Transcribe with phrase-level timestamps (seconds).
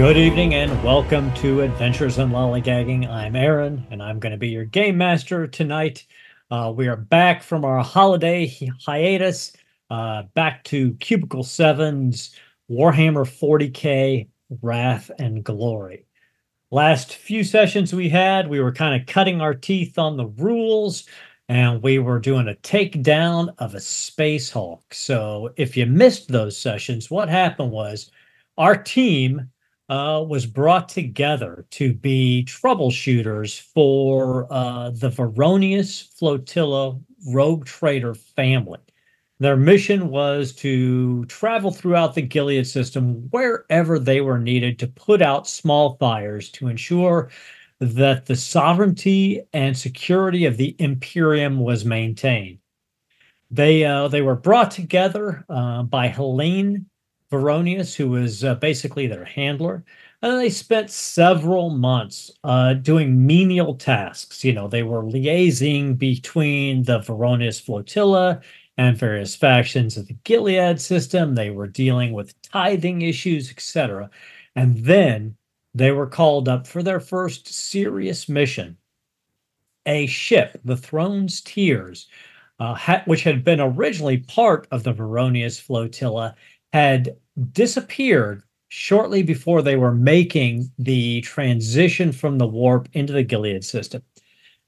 [0.00, 3.06] Good evening and welcome to Adventures in Lollygagging.
[3.06, 6.06] I'm Aaron and I'm going to be your game master tonight.
[6.50, 9.52] Uh, we are back from our holiday hi- hiatus,
[9.90, 12.34] uh, back to Cubicle 7's
[12.70, 14.26] Warhammer 40k
[14.62, 16.06] Wrath and Glory.
[16.70, 21.04] Last few sessions we had, we were kind of cutting our teeth on the rules
[21.50, 24.94] and we were doing a takedown of a Space Hulk.
[24.94, 28.10] So if you missed those sessions, what happened was
[28.56, 29.50] our team
[29.90, 38.78] uh, was brought together to be troubleshooters for uh, the Veronius Flotilla rogue trader family.
[39.40, 45.20] Their mission was to travel throughout the Gilead system wherever they were needed to put
[45.22, 47.30] out small fires to ensure
[47.80, 52.58] that the sovereignty and security of the Imperium was maintained.
[53.50, 56.86] They uh, they were brought together uh, by Helene
[57.30, 59.84] Veronius, who was uh, basically their handler.
[60.22, 64.44] And they spent several months uh, doing menial tasks.
[64.44, 68.40] You know, they were liaising between the Veronius flotilla
[68.76, 71.34] and various factions of the Gilead system.
[71.34, 74.10] They were dealing with tithing issues, etc.
[74.56, 75.36] And then
[75.74, 78.76] they were called up for their first serious mission.
[79.86, 82.08] A ship, the Throne's Tears,
[82.58, 86.34] uh, ha- which had been originally part of the Veronius flotilla,
[86.72, 87.16] had
[87.52, 94.02] disappeared shortly before they were making the transition from the warp into the Gilead system.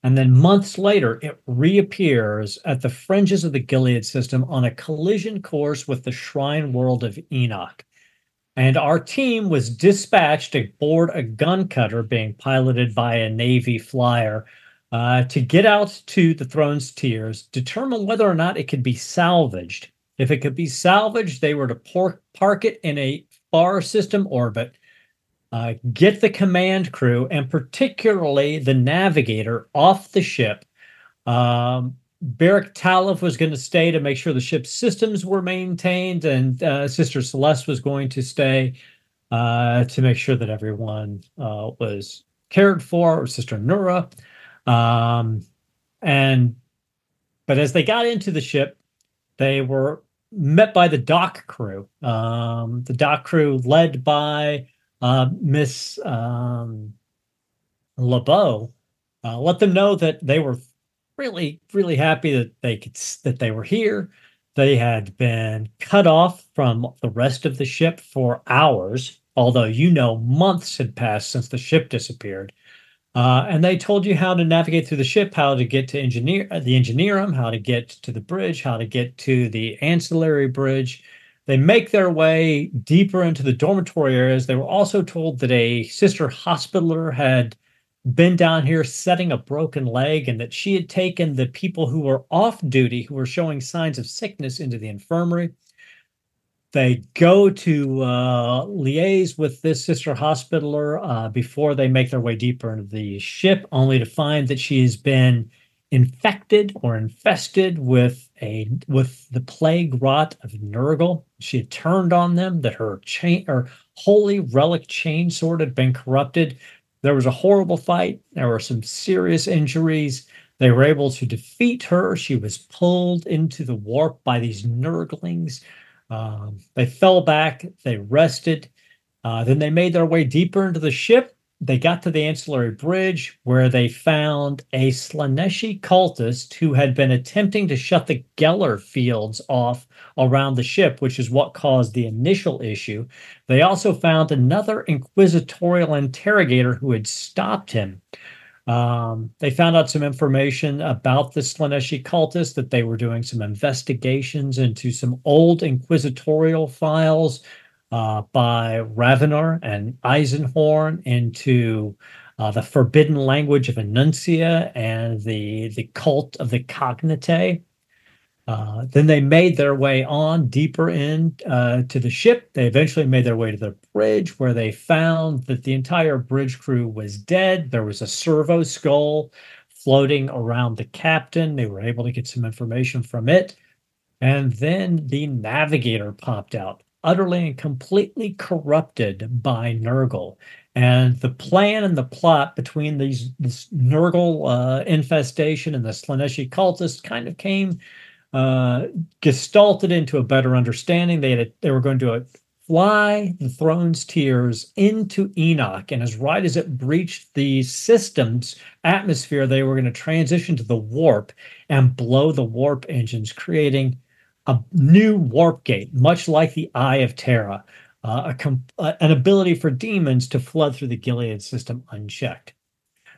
[0.02, 4.74] And then months later, it reappears at the fringes of the Gilead system on a
[4.74, 7.84] collision course with the Shrine World of Enoch.
[8.56, 14.44] And our team was dispatched aboard a gun cutter being piloted by a Navy flyer
[14.90, 18.94] uh, to get out to the Throne's Tears, determine whether or not it could be
[18.94, 19.90] salvaged.
[20.22, 24.28] If it could be salvaged, they were to por- park it in a far system
[24.30, 24.78] orbit,
[25.50, 30.64] uh, get the command crew, and particularly the navigator off the ship.
[31.26, 36.24] Um, Byrrc Tallov was going to stay to make sure the ship's systems were maintained,
[36.24, 38.74] and uh, Sister Celeste was going to stay
[39.32, 44.08] uh, to make sure that everyone uh, was cared for, or Sister Nura.
[44.68, 45.44] Um,
[46.00, 46.54] and
[47.48, 48.78] but as they got into the ship,
[49.38, 51.88] they were met by the dock crew.
[52.02, 54.68] Um, the dock crew led by
[55.00, 56.94] uh, Miss um,
[57.96, 58.72] LeBeau.
[59.24, 60.58] Uh, let them know that they were
[61.16, 64.10] really, really happy that they could that they were here.
[64.54, 69.90] They had been cut off from the rest of the ship for hours, although you
[69.90, 72.52] know months had passed since the ship disappeared.
[73.14, 76.00] Uh, and they told you how to navigate through the ship, how to get to
[76.00, 79.78] engineer uh, the engineerum, how to get to the bridge, how to get to the
[79.82, 81.04] ancillary bridge.
[81.46, 84.46] They make their way deeper into the dormitory areas.
[84.46, 87.56] They were also told that a sister hospitaler had
[88.14, 92.00] been down here setting a broken leg and that she had taken the people who
[92.00, 95.52] were off duty, who were showing signs of sickness, into the infirmary.
[96.72, 102.34] They go to uh, liaise with this sister hospitaler uh, before they make their way
[102.34, 105.50] deeper into the ship, only to find that she's been
[105.90, 111.24] infected or infested with a with the plague rot of Nurgle.
[111.40, 115.92] She had turned on them, that her chain or holy relic chain sword had been
[115.92, 116.56] corrupted.
[117.02, 118.22] There was a horrible fight.
[118.32, 120.26] There were some serious injuries.
[120.58, 122.16] They were able to defeat her.
[122.16, 125.60] She was pulled into the warp by these Nurglings.
[126.12, 128.68] Um, they fell back, they rested.
[129.24, 131.34] Uh, then they made their way deeper into the ship.
[131.58, 137.12] They got to the ancillary bridge where they found a Slaaneshi cultist who had been
[137.12, 139.86] attempting to shut the Geller fields off
[140.18, 143.06] around the ship, which is what caused the initial issue.
[143.46, 148.02] They also found another inquisitorial interrogator who had stopped him.
[148.66, 153.42] Um, they found out some information about the Slaaneshi cultists, that they were doing some
[153.42, 157.42] investigations into some old inquisitorial files
[157.90, 161.96] uh, by Ravenor and Eisenhorn into
[162.38, 167.62] uh, the forbidden language of Enuncia and the, the cult of the Cognitae.
[168.48, 172.52] Uh, then they made their way on deeper in uh, to the ship.
[172.54, 176.58] They eventually made their way to the bridge, where they found that the entire bridge
[176.58, 177.70] crew was dead.
[177.70, 179.32] There was a servo skull
[179.68, 181.54] floating around the captain.
[181.54, 183.54] They were able to get some information from it,
[184.20, 190.36] and then the navigator popped out, utterly and completely corrupted by Nurgle.
[190.74, 196.48] And the plan and the plot between these this Nurgle uh, infestation and the Slaaneshi
[196.48, 197.78] cultists kind of came
[198.32, 198.86] uh,
[199.20, 201.20] gestalted into a better understanding.
[201.20, 202.26] They had a, they were going to
[202.66, 205.90] fly the throne's tears into Enoch.
[205.92, 210.62] And as right as it breached the system's atmosphere, they were going to transition to
[210.62, 211.32] the warp
[211.68, 213.98] and blow the warp engines, creating
[214.46, 217.62] a new warp gate, much like the Eye of Terror,
[218.04, 222.54] uh, com- uh, an ability for demons to flood through the Gilead system unchecked.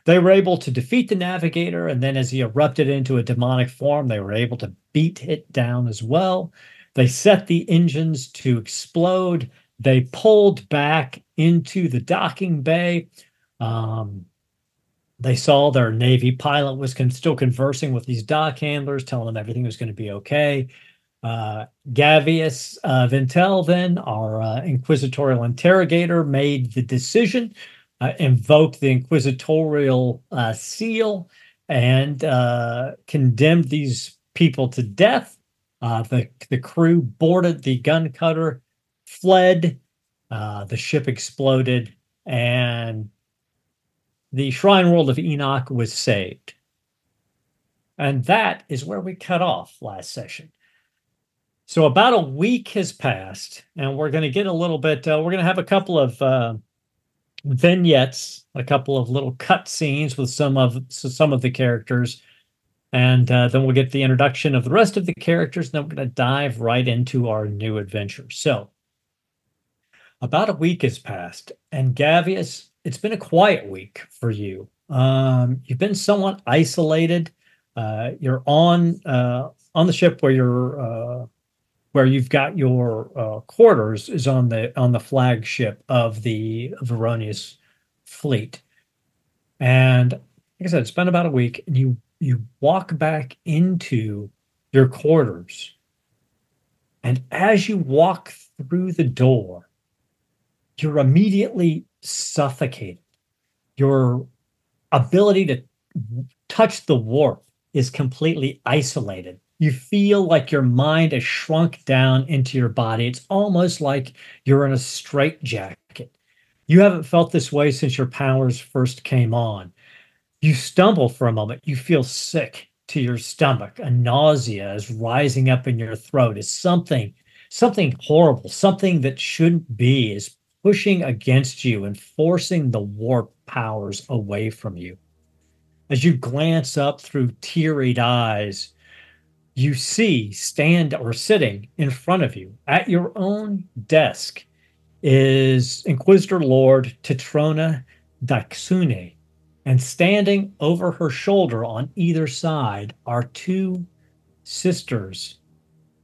[0.05, 3.69] They were able to defeat the Navigator, and then as he erupted into a demonic
[3.69, 6.53] form, they were able to beat it down as well.
[6.93, 9.49] They set the engines to explode.
[9.79, 13.09] They pulled back into the docking bay.
[13.59, 14.25] Um,
[15.19, 19.37] they saw their Navy pilot was con- still conversing with these dock handlers, telling them
[19.37, 20.67] everything was going to be okay.
[21.23, 27.55] Uh, Gavious uh, Vintael, then, our uh, inquisitorial interrogator, made the decision,
[28.01, 31.29] uh, invoked the inquisitorial uh, seal,
[31.69, 35.37] and uh, condemned these people to death.
[35.81, 38.61] Uh, the the crew boarded the gun cutter,
[39.05, 39.79] fled.
[40.31, 41.93] Uh, the ship exploded,
[42.25, 43.09] and
[44.33, 46.55] the Shrine World of Enoch was saved.
[47.97, 50.51] And that is where we cut off last session.
[51.67, 55.07] So about a week has passed, and we're going to get a little bit.
[55.07, 56.55] Uh, we're going to have a couple of uh,
[57.45, 62.21] vignettes, a couple of little cut scenes with some of some of the characters
[62.95, 65.67] and uh, then we'll get the introduction of the rest of the characters.
[65.67, 68.29] And then we're going to dive right into our new adventure.
[68.29, 68.69] So,
[70.21, 74.69] about a week has passed, and Gavious, it's been a quiet week for you.
[74.89, 77.31] Um, you've been somewhat isolated.
[77.75, 81.25] Uh, you're on uh, on the ship where you're uh,
[81.95, 87.57] where you've got your uh, quarters is on the on the flagship of the Veronius
[88.03, 88.61] fleet,
[89.61, 90.19] and like
[90.65, 94.29] I said, it's been about a week, and you you walk back into
[94.73, 95.73] your quarters.
[97.01, 98.33] And as you walk
[98.67, 99.69] through the door,
[100.77, 102.99] you're immediately suffocated.
[103.77, 104.27] Your
[104.91, 105.63] ability to
[106.49, 109.39] touch the warp is completely isolated.
[109.59, 113.07] You feel like your mind is shrunk down into your body.
[113.07, 114.13] It's almost like
[114.43, 116.17] you're in a straitjacket.
[116.67, 119.71] You haven't felt this way since your powers first came on
[120.45, 125.49] you stumble for a moment, you feel sick to your stomach, a nausea is rising
[125.49, 127.11] up in your throat, is something,
[127.49, 134.05] something horrible, something that shouldn't be, is pushing against you and forcing the warp powers
[134.09, 134.95] away from you.
[135.89, 138.73] As you glance up through teary eyes,
[139.55, 144.45] you see stand or sitting in front of you at your own desk
[145.01, 147.83] is Inquisitor Lord Titrona
[148.25, 149.15] Daxune,
[149.65, 153.85] and standing over her shoulder on either side are two
[154.43, 155.39] sisters,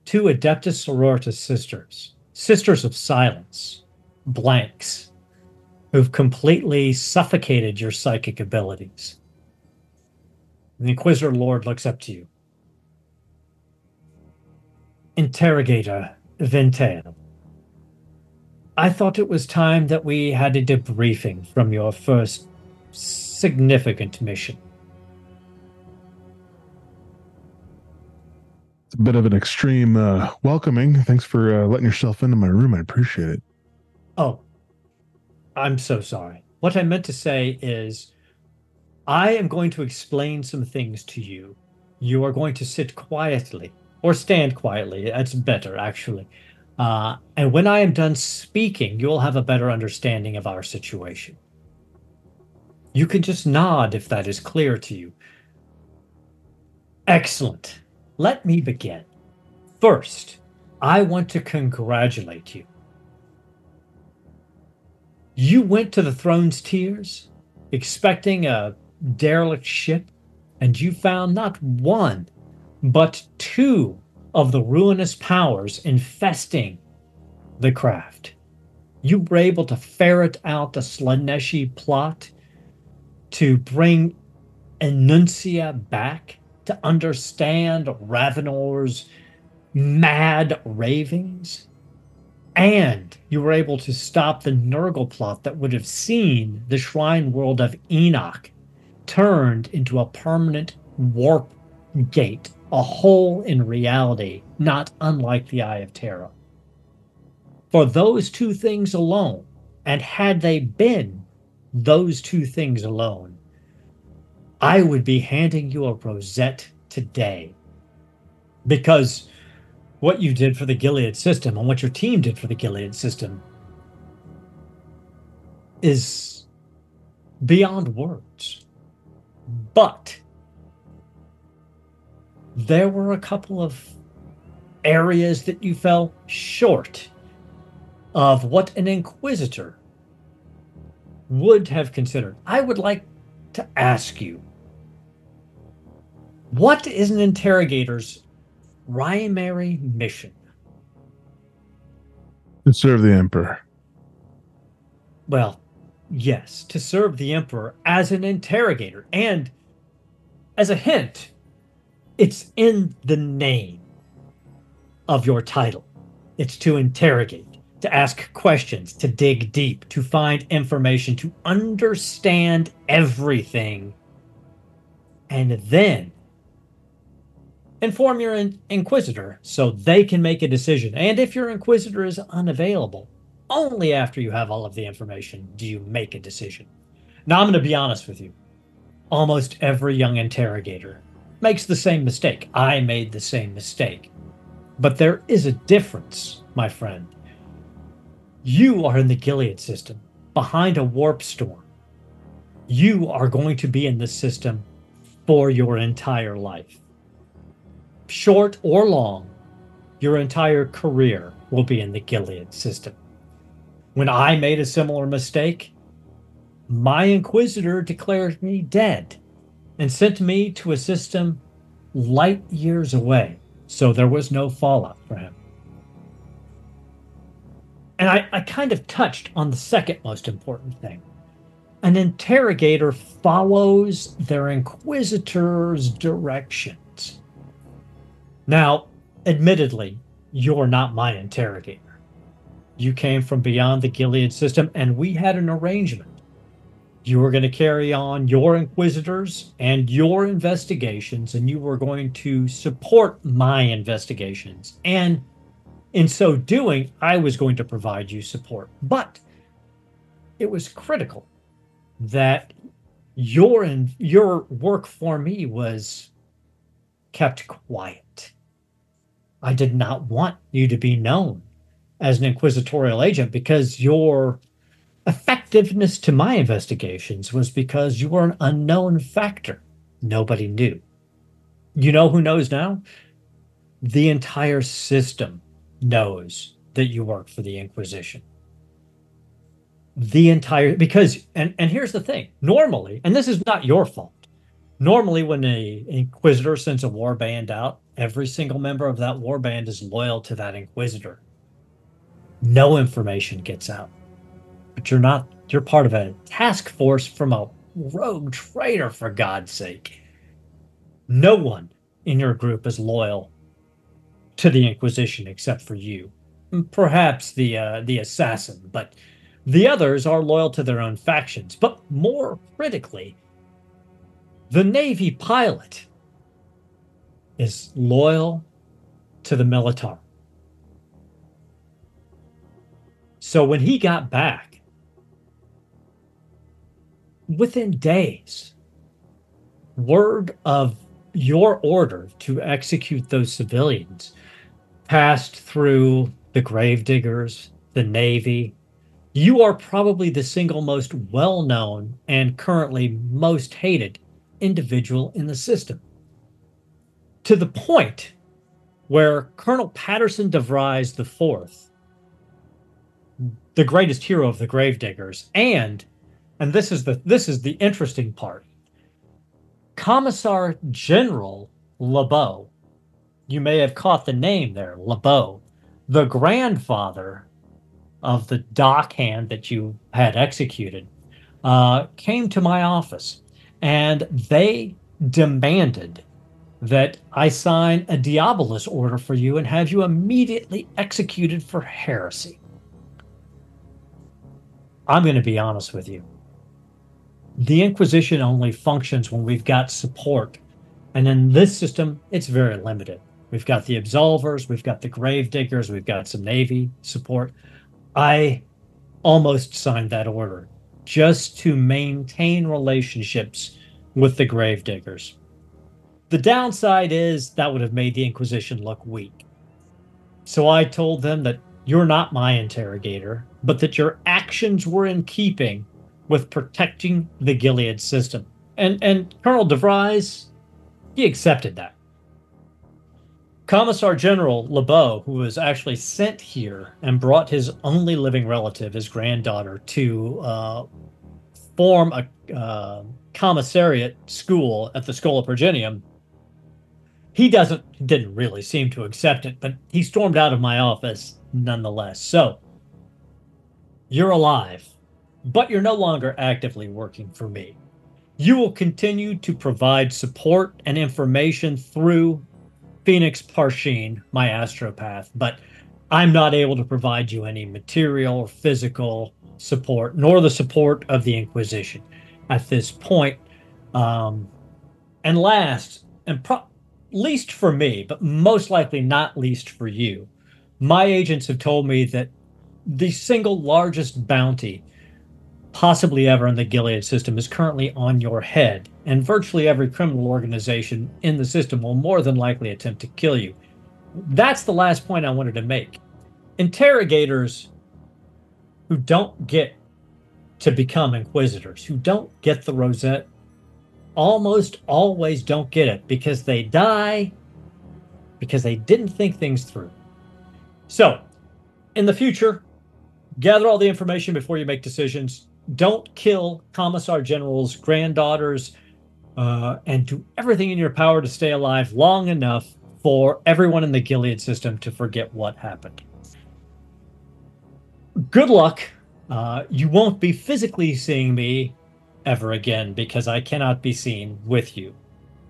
[0.05, 3.83] two Adeptus Sororitas sisters, sisters of silence,
[4.27, 5.11] blanks,
[5.91, 9.19] who've completely suffocated your psychic abilities.
[10.79, 12.27] The Inquisitor Lord looks up to you.
[15.17, 17.13] Interrogator Vintael.
[18.77, 22.47] I thought it was time that we had a debriefing from your first
[22.91, 24.57] significant mission.
[28.85, 30.95] It's a bit of an extreme uh, welcoming.
[31.03, 32.73] Thanks for uh, letting yourself into my room.
[32.73, 33.43] I appreciate it.
[34.17, 34.39] Oh,
[35.55, 36.43] I'm so sorry.
[36.61, 38.13] What I meant to say is,
[39.07, 41.55] I am going to explain some things to you.
[41.99, 43.71] You are going to sit quietly
[44.01, 45.05] or stand quietly.
[45.05, 46.27] That's better, actually.
[46.79, 50.63] Uh, and when I am done speaking, you will have a better understanding of our
[50.63, 51.37] situation.
[52.93, 55.13] You can just nod if that is clear to you.
[57.07, 57.81] Excellent.
[58.17, 59.05] Let me begin.
[59.79, 60.37] First,
[60.81, 62.65] I want to congratulate you.
[65.35, 67.29] You went to the throne's tears
[67.71, 68.75] expecting a
[69.15, 70.11] derelict ship,
[70.59, 72.27] and you found not one,
[72.83, 73.99] but two
[74.33, 76.77] of the ruinous powers infesting
[77.59, 78.33] the craft.
[79.01, 82.29] You were able to ferret out the Slaaneshi plot
[83.31, 84.15] to bring
[84.79, 89.09] Enuncia back to understand Ravenor's
[89.73, 91.67] mad ravings.
[92.55, 97.31] And you were able to stop the Nurgle plot that would have seen the shrine
[97.31, 98.51] world of Enoch
[99.05, 101.53] turned into a permanent warp
[102.11, 106.29] gate, a hole in reality, not unlike the Eye of Terror.
[107.71, 109.45] For those two things alone,
[109.85, 111.25] and had they been
[111.73, 113.37] those two things alone,
[114.59, 117.55] I would be handing you a rosette today.
[118.67, 119.27] Because
[119.99, 122.93] what you did for the Gilead system and what your team did for the Gilead
[122.93, 123.41] system
[125.81, 126.45] is
[127.45, 128.65] beyond words.
[129.73, 130.20] But
[132.55, 133.87] there were a couple of
[134.83, 137.09] areas that you fell short
[138.13, 139.77] of what an inquisitor
[141.29, 142.35] would have considered.
[142.45, 143.05] I would like
[143.53, 144.41] to ask you
[146.51, 148.23] what is an interrogator's
[148.91, 150.33] primary mission?
[152.65, 153.59] To serve the Emperor.
[155.27, 155.61] Well,
[156.09, 159.05] yes, to serve the Emperor as an interrogator.
[159.13, 159.49] And
[160.57, 161.30] as a hint,
[162.21, 163.81] it's in the name
[165.07, 165.83] of your title.
[166.37, 167.47] It's to interrogate,
[167.81, 173.95] to ask questions, to dig deep, to find information, to understand everything,
[175.31, 176.11] and then
[177.81, 180.93] inform your in- inquisitor so they can make a decision.
[180.93, 183.09] And if your inquisitor is unavailable,
[183.49, 186.67] only after you have all of the information do you make a decision.
[187.25, 188.31] Now, I'm going to be honest with you.
[189.09, 191.01] Almost every young interrogator
[191.41, 192.49] makes the same mistake.
[192.53, 194.11] I made the same mistake.
[194.79, 197.07] But there is a difference, my friend.
[198.43, 199.99] You are in the Gilead system,
[200.33, 201.63] behind a warp storm.
[202.67, 204.63] You are going to be in the system
[205.27, 206.81] for your entire life
[208.11, 209.29] short or long,
[209.99, 212.93] your entire career will be in the Gilead system.
[213.93, 215.73] When I made a similar mistake,
[216.67, 219.17] my inquisitor declared me dead
[219.81, 221.41] and sent me to a system
[221.95, 225.33] light years away, so there was no fallout for him.
[227.97, 231.01] And I, I kind of touched on the second most important thing.
[231.81, 237.19] An interrogator follows their inquisitor's directions.
[238.45, 238.85] Now,
[239.25, 239.97] admittedly,
[240.31, 241.99] you're not my interrogator.
[242.77, 246.10] You came from beyond the Gilead system, and we had an arrangement.
[247.03, 252.13] You were going to carry on your inquisitors and your investigations, and you were going
[252.13, 254.79] to support my investigations.
[254.85, 255.23] And
[255.93, 258.69] in so doing, I was going to provide you support.
[258.83, 259.19] But
[260.39, 261.27] it was critical
[261.99, 262.53] that
[263.15, 263.65] your
[263.97, 266.11] your work for me was
[267.11, 268.33] kept quiet.
[269.43, 271.41] I did not want you to be known
[271.99, 274.39] as an inquisitorial agent because your
[275.07, 279.61] effectiveness to my investigations was because you were an unknown factor.
[280.01, 280.81] Nobody knew.
[281.75, 282.81] You know who knows now?
[283.81, 285.41] The entire system
[285.81, 288.21] knows that you work for the Inquisition.
[289.97, 292.29] The entire because and and here's the thing.
[292.41, 294.27] Normally, and this is not your fault.
[294.79, 299.37] Normally when a inquisitor sends a war band out, every single member of that war
[299.37, 301.21] band is loyal to that inquisitor.
[302.41, 303.91] No information gets out.
[304.75, 309.51] But you're not, you're part of a task force from a rogue trader, for God's
[309.51, 310.01] sake.
[311.07, 311.71] No one
[312.05, 313.31] in your group is loyal
[314.37, 316.11] to the Inquisition except for you.
[316.71, 318.95] Perhaps the uh, the assassin, but
[319.45, 321.55] the others are loyal to their own factions.
[321.55, 323.15] But more critically,
[324.49, 325.85] the Navy pilot
[327.37, 328.43] is loyal
[329.23, 329.97] to the Militar.
[333.19, 334.50] So when he got back,
[337.37, 338.53] within days,
[339.77, 340.75] word of
[341.13, 344.13] your order to execute those civilians
[344.85, 348.55] passed through the gravediggers, the Navy.
[349.13, 353.99] You are probably the single most well known and currently most hated
[354.39, 355.81] individual in the system
[357.23, 358.13] to the point
[358.87, 361.69] where Colonel Patterson DeVries IV,
[363.55, 365.85] the greatest hero of the Gravediggers, and
[366.41, 368.43] and this is the this is the interesting part.
[369.75, 372.49] Commissar General LeBeau,
[373.27, 375.39] you may have caught the name there, LeBeau,
[375.87, 377.27] the grandfather
[378.01, 380.87] of the dockhand that you had executed,
[381.43, 383.21] uh, came to my office,
[383.61, 384.75] and they
[385.11, 386.03] demanded
[386.63, 392.39] that I sign a Diabolus order for you and have you immediately executed for heresy.
[394.87, 396.03] I'm going to be honest with you.
[397.37, 400.37] The Inquisition only functions when we've got support.
[400.93, 402.99] And in this system, it's very limited.
[403.31, 407.31] We've got the absolvers, we've got the gravediggers, we've got some Navy support.
[407.95, 408.43] I
[409.03, 410.49] almost signed that order
[410.83, 413.57] just to maintain relationships
[413.95, 415.17] with the gravediggers.
[416.09, 419.25] The downside is that would have made the Inquisition look weak.
[420.25, 425.03] So I told them that you're not my interrogator, but that your actions were in
[425.03, 425.65] keeping
[426.11, 428.27] with protecting the Gilead system.
[428.57, 430.25] And and Colonel DeVries,
[430.95, 431.73] he accepted that.
[433.47, 438.87] Commissar General LeBeau, who was actually sent here and brought his only living relative, his
[438.87, 440.65] granddaughter, to uh,
[441.57, 445.81] form a uh, commissariat school at the Schola Progenium,
[447.13, 451.15] he doesn't didn't really seem to accept it, but he stormed out of my office
[451.33, 452.01] nonetheless.
[452.01, 452.39] So
[453.89, 454.67] you're alive,
[455.25, 457.55] but you're no longer actively working for me.
[458.17, 462.25] You will continue to provide support and information through
[462.85, 465.39] Phoenix Parsheen, my astropath, but
[465.91, 471.03] I'm not able to provide you any material or physical support, nor the support of
[471.03, 471.83] the Inquisition
[472.29, 473.19] at this point.
[473.73, 474.27] Um,
[475.03, 476.43] and last, and pro-
[476.91, 480.07] least for me, but most likely not least for you,
[480.59, 482.09] my agents have told me that
[482.65, 484.63] the single largest bounty
[485.53, 490.07] possibly ever in the Gilead system is currently on your head, and virtually every criminal
[490.07, 493.35] organization in the system will more than likely attempt to kill you.
[494.09, 495.79] That's the last point I wanted to make.
[496.37, 497.49] Interrogators
[498.69, 499.53] who don't get
[500.39, 503.07] to become inquisitors, who don't get the rosette,
[503.95, 507.11] almost always don't get it because they die
[508.19, 509.71] because they didn't think things through.
[510.67, 511.01] So,
[511.75, 512.43] in the future,
[513.19, 515.27] gather all the information before you make decisions.
[515.55, 518.55] Don't kill Commissar General's granddaughters,
[519.17, 523.71] uh, and do everything in your power to stay alive long enough for everyone in
[523.71, 525.83] the Gilead system to forget what happened.
[528.09, 528.61] Good luck.
[529.09, 531.53] Uh, you won't be physically seeing me
[532.05, 534.73] ever again because I cannot be seen with you.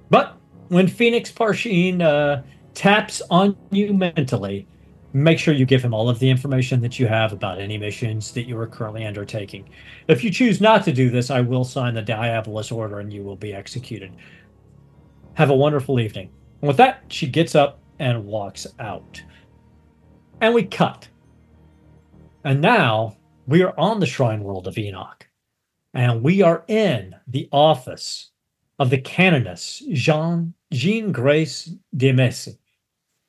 [0.09, 0.37] But
[0.69, 2.43] when Phoenix Parsheen uh,
[2.73, 4.67] taps on you mentally,
[5.13, 8.31] make sure you give him all of the information that you have about any missions
[8.33, 9.69] that you are currently undertaking.
[10.07, 13.23] If you choose not to do this, I will sign the Diabolus order and you
[13.23, 14.13] will be executed.
[15.33, 16.29] Have a wonderful evening.
[16.61, 19.21] And with that, she gets up and walks out.
[20.39, 21.07] And we cut.
[22.43, 25.27] And now we are on the shrine world of Enoch.
[25.93, 28.31] And we are in the office
[28.79, 32.57] of the canoness Jean Jean Grace de Messi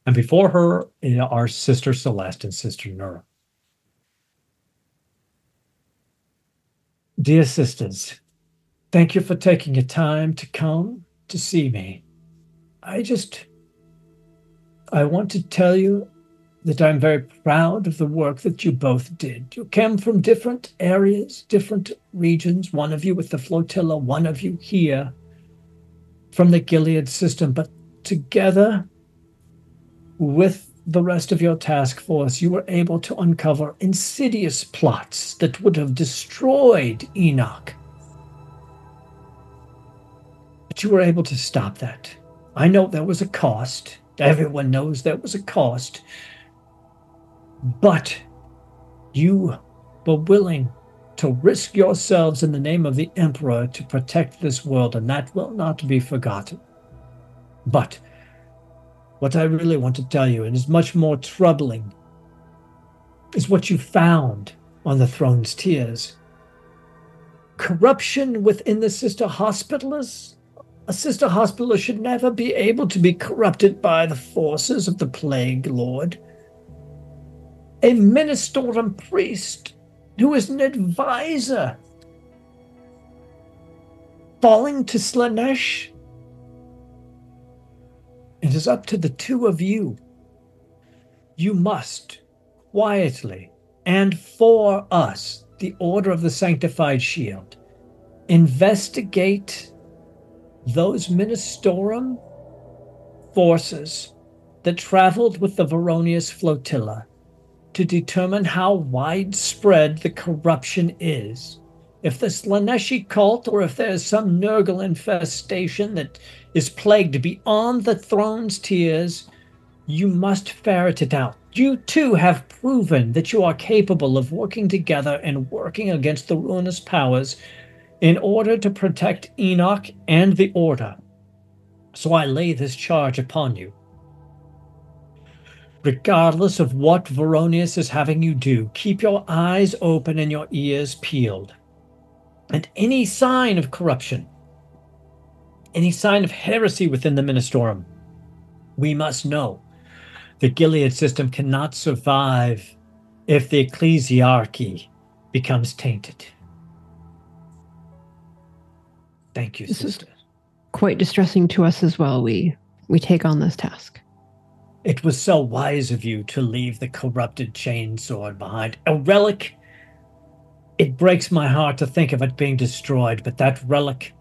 [0.06, 3.22] and before her eh, are Sister Celeste and Sister Nura.
[7.20, 8.20] Dear sisters,
[8.90, 12.04] thank you for taking your time to come to see me.
[12.82, 13.46] I just,
[14.92, 16.08] I want to tell you
[16.64, 19.54] that I'm very proud of the work that you both did.
[19.56, 24.42] You came from different areas, different regions, one of you with the flotilla, one of
[24.42, 25.12] you here
[26.32, 27.68] from the Gilead system, but
[28.04, 28.88] together
[30.18, 35.60] with the rest of your task force, you were able to uncover insidious plots that
[35.60, 37.74] would have destroyed Enoch.
[40.68, 42.14] But you were able to stop that.
[42.56, 43.98] I know there was a cost.
[44.18, 46.02] Everyone knows there was a cost.
[47.80, 48.16] But
[49.12, 49.58] you
[50.06, 50.70] were willing
[51.16, 55.32] to risk yourselves in the name of the Emperor to protect this world, and that
[55.34, 56.58] will not be forgotten.
[57.66, 57.98] But
[59.22, 61.94] what I really want to tell you, and is much more troubling,
[63.36, 64.52] is what you found
[64.84, 66.16] on the throne's tears.
[67.56, 70.34] Corruption within the sister hospitallers.
[70.88, 75.06] A sister hospitaller should never be able to be corrupted by the forces of the
[75.06, 76.18] plague lord.
[77.84, 79.74] A minister and priest
[80.18, 81.76] who is an advisor
[84.40, 85.91] falling to Slaanesh
[88.42, 89.96] it is up to the two of you.
[91.36, 92.20] You must
[92.70, 93.52] quietly
[93.86, 97.56] and for us, the Order of the Sanctified Shield,
[98.28, 99.72] investigate
[100.66, 102.18] those Ministorum
[103.34, 104.14] forces
[104.62, 107.06] that traveled with the Veronius flotilla
[107.74, 111.58] to determine how widespread the corruption is.
[112.02, 116.18] If the Slaaneshi cult or if there's some Nurgle infestation that
[116.54, 119.28] is plagued beyond the throne's tears,
[119.86, 121.36] you must ferret it out.
[121.54, 126.36] You too have proven that you are capable of working together and working against the
[126.36, 127.36] ruinous powers
[128.00, 130.96] in order to protect Enoch and the Order.
[131.94, 133.72] So I lay this charge upon you.
[135.82, 140.94] Regardless of what Veronius is having you do, keep your eyes open and your ears
[140.96, 141.54] peeled.
[142.50, 144.28] And any sign of corruption,
[145.74, 147.84] any sign of heresy within the Ministorum,
[148.76, 149.60] we must know
[150.40, 152.74] The Gilead system cannot survive
[153.28, 154.88] if the ecclesiarchy
[155.32, 156.24] becomes tainted.
[159.34, 160.06] Thank you, This is- sister.
[160.72, 162.22] Quite distressing to us as well.
[162.22, 162.56] We
[162.88, 164.00] we take on this task.
[164.84, 168.76] It was so wise of you to leave the corrupted chainsword behind.
[168.86, 169.54] A relic.
[170.78, 174.12] It breaks my heart to think of it being destroyed, but that relic,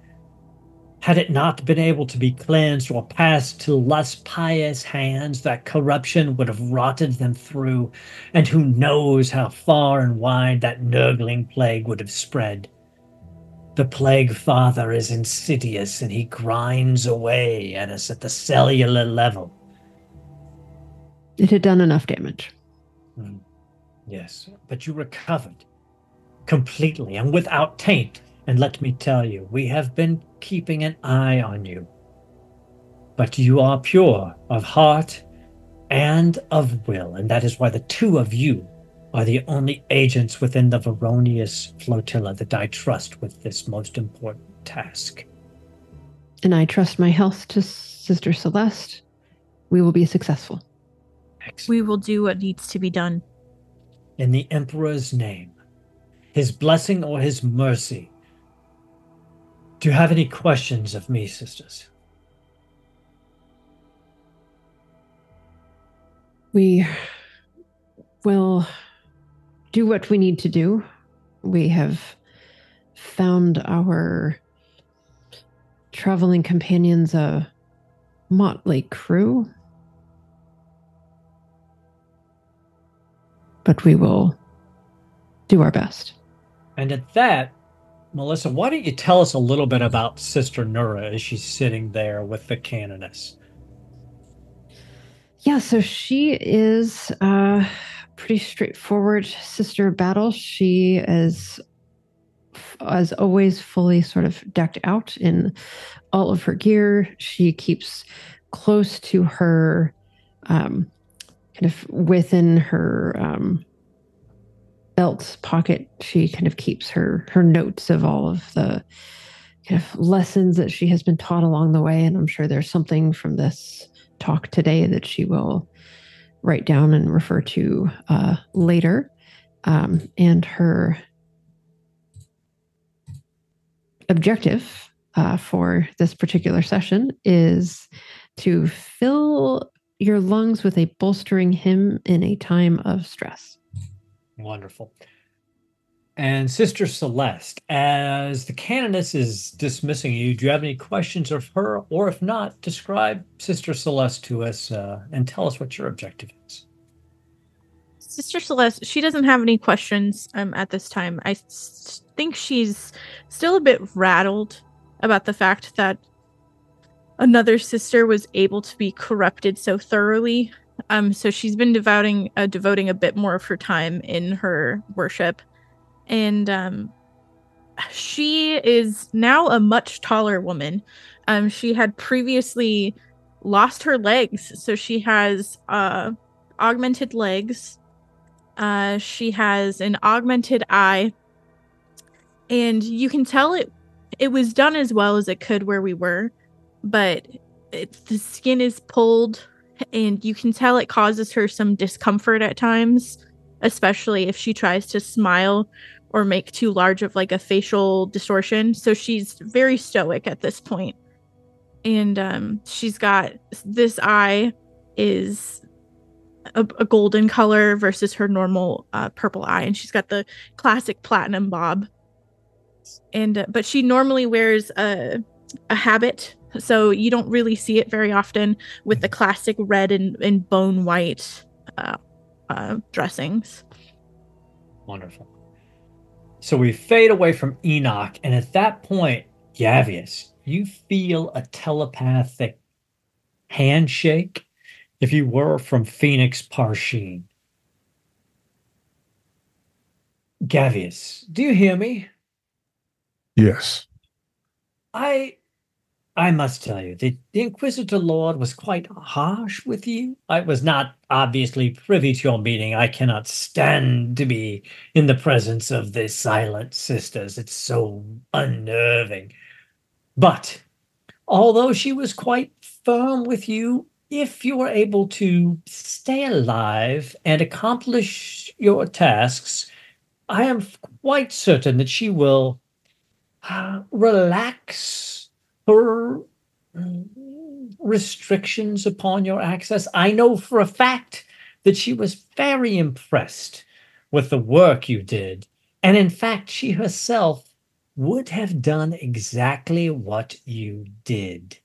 [1.02, 5.66] had it not been able to be cleansed or passed to less pious hands, that
[5.66, 7.92] corruption would have rotted them through,
[8.36, 12.68] and who knows how far and wide that nurgling plague would have spread.
[13.76, 19.52] The plague father is insidious and he grinds away at us at the cellular level.
[21.38, 22.52] It had done enough damage.
[23.16, 23.38] Hmm.
[24.08, 25.66] Yes, but you recovered
[26.46, 28.22] completely and without taint.
[28.52, 31.88] And let me tell you, we have been keeping an eye on you.
[33.16, 35.24] But you are pure of heart
[35.90, 38.68] and of will, and that is why the two of you
[39.14, 44.66] are the only agents within the Veronius flotilla that I trust with this most important
[44.66, 45.24] task.
[46.44, 49.02] And I trust my health to Sister Celeste.
[49.70, 50.62] We will be successful.
[51.48, 51.70] Excellent.
[51.70, 53.22] We will do what needs to be done.
[54.18, 55.54] in the Emperor's name,
[56.34, 58.11] his blessing or his mercy.
[59.82, 61.88] Do you have any questions of me, sisters?
[66.54, 66.86] We
[68.24, 68.68] will
[69.72, 70.84] do what we need to do.
[71.42, 72.00] We have
[72.94, 74.38] found our
[75.92, 77.52] traveling companions a
[78.30, 79.50] motley crew.
[83.64, 84.38] But we will
[85.48, 86.14] do our best.
[86.78, 87.52] And at that,
[88.14, 91.92] Melissa, why don't you tell us a little bit about Sister Nura as she's sitting
[91.92, 93.38] there with the canoness?
[95.40, 97.66] Yeah, so she is uh
[98.16, 100.32] pretty straightforward sister battle.
[100.32, 101.60] She is
[102.82, 105.54] as always fully sort of decked out in
[106.14, 107.08] all of her gear.
[107.18, 108.04] She keeps
[108.52, 109.94] close to her
[110.48, 110.92] um
[111.56, 113.66] kind of within her um
[115.02, 115.90] belt pocket.
[116.02, 118.84] She kind of keeps her her notes of all of the
[119.68, 122.70] kind of lessons that she has been taught along the way and I'm sure there's
[122.70, 125.68] something from this talk today that she will
[126.44, 129.10] write down and refer to uh, later.
[129.64, 130.96] Um, and her
[134.08, 137.90] objective uh, for this particular session is
[138.38, 143.58] to fill your lungs with a bolstering hymn in a time of stress.
[144.42, 144.92] Wonderful.
[146.18, 151.50] And Sister Celeste, as the canoness is dismissing you, do you have any questions of
[151.56, 151.80] her?
[151.90, 156.30] Or if not, describe Sister Celeste to us uh, and tell us what your objective
[156.46, 156.66] is.
[157.98, 161.22] Sister Celeste, she doesn't have any questions um, at this time.
[161.24, 161.34] I
[162.18, 162.92] think she's
[163.30, 164.62] still a bit rattled
[165.00, 165.98] about the fact that
[167.20, 170.52] another sister was able to be corrupted so thoroughly.
[170.90, 174.82] Um, so she's been devoting uh, devoting a bit more of her time in her
[174.96, 175.42] worship,
[176.08, 176.92] and um,
[177.92, 180.82] she is now a much taller woman.
[181.28, 182.96] Um, she had previously
[183.44, 186.12] lost her legs, so she has uh,
[186.60, 187.78] augmented legs.
[188.58, 191.14] Uh, she has an augmented eye,
[192.50, 193.72] and you can tell it
[194.20, 196.32] it was done as well as it could where we were,
[196.84, 197.28] but
[197.72, 199.48] it, the skin is pulled,
[199.94, 203.18] and you can tell it causes her some discomfort at times,
[203.62, 205.70] especially if she tries to smile
[206.10, 208.74] or make too large of like a facial distortion.
[208.74, 210.96] So she's very stoic at this point,
[211.86, 213.34] and um, she's got
[213.66, 214.54] this eye
[214.98, 215.62] is
[216.56, 220.26] a, a golden color versus her normal uh, purple eye, and she's got the
[220.58, 221.88] classic platinum bob.
[223.14, 225.24] And uh, but she normally wears a
[225.70, 230.18] a habit, so you don't really see it very often with the classic red and,
[230.22, 231.46] and bone white
[231.78, 231.98] uh,
[232.50, 233.64] uh, dressings.
[234.86, 235.28] Wonderful.
[236.40, 242.60] So we fade away from Enoch, and at that point, Gavious, you feel a telepathic
[243.50, 244.46] handshake,
[245.00, 247.24] if you were from Phoenix Parsheen.
[250.48, 252.10] Gavious, do you hear me?
[253.36, 253.86] Yes.
[254.94, 255.38] I
[256.18, 260.18] I must tell you, the, the Inquisitor Lord was quite harsh with you.
[260.28, 262.76] I was not obviously privy to your meeting.
[262.76, 267.38] I cannot stand to be in the presence of the silent sisters.
[267.38, 269.32] It's so unnerving.
[270.18, 270.62] But
[271.30, 272.52] although she was quite
[272.84, 279.72] firm with you, if you are able to stay alive and accomplish your tasks,
[280.28, 280.68] I am
[281.02, 282.60] quite certain that she will
[283.50, 285.11] uh, relax
[285.68, 286.22] her
[286.76, 289.88] mm, restrictions upon your access.
[289.94, 291.26] I know for a fact
[291.64, 293.64] that she was very impressed
[294.12, 295.48] with the work you did.
[295.84, 297.48] And in fact, she herself
[297.96, 301.58] would have done exactly what you did.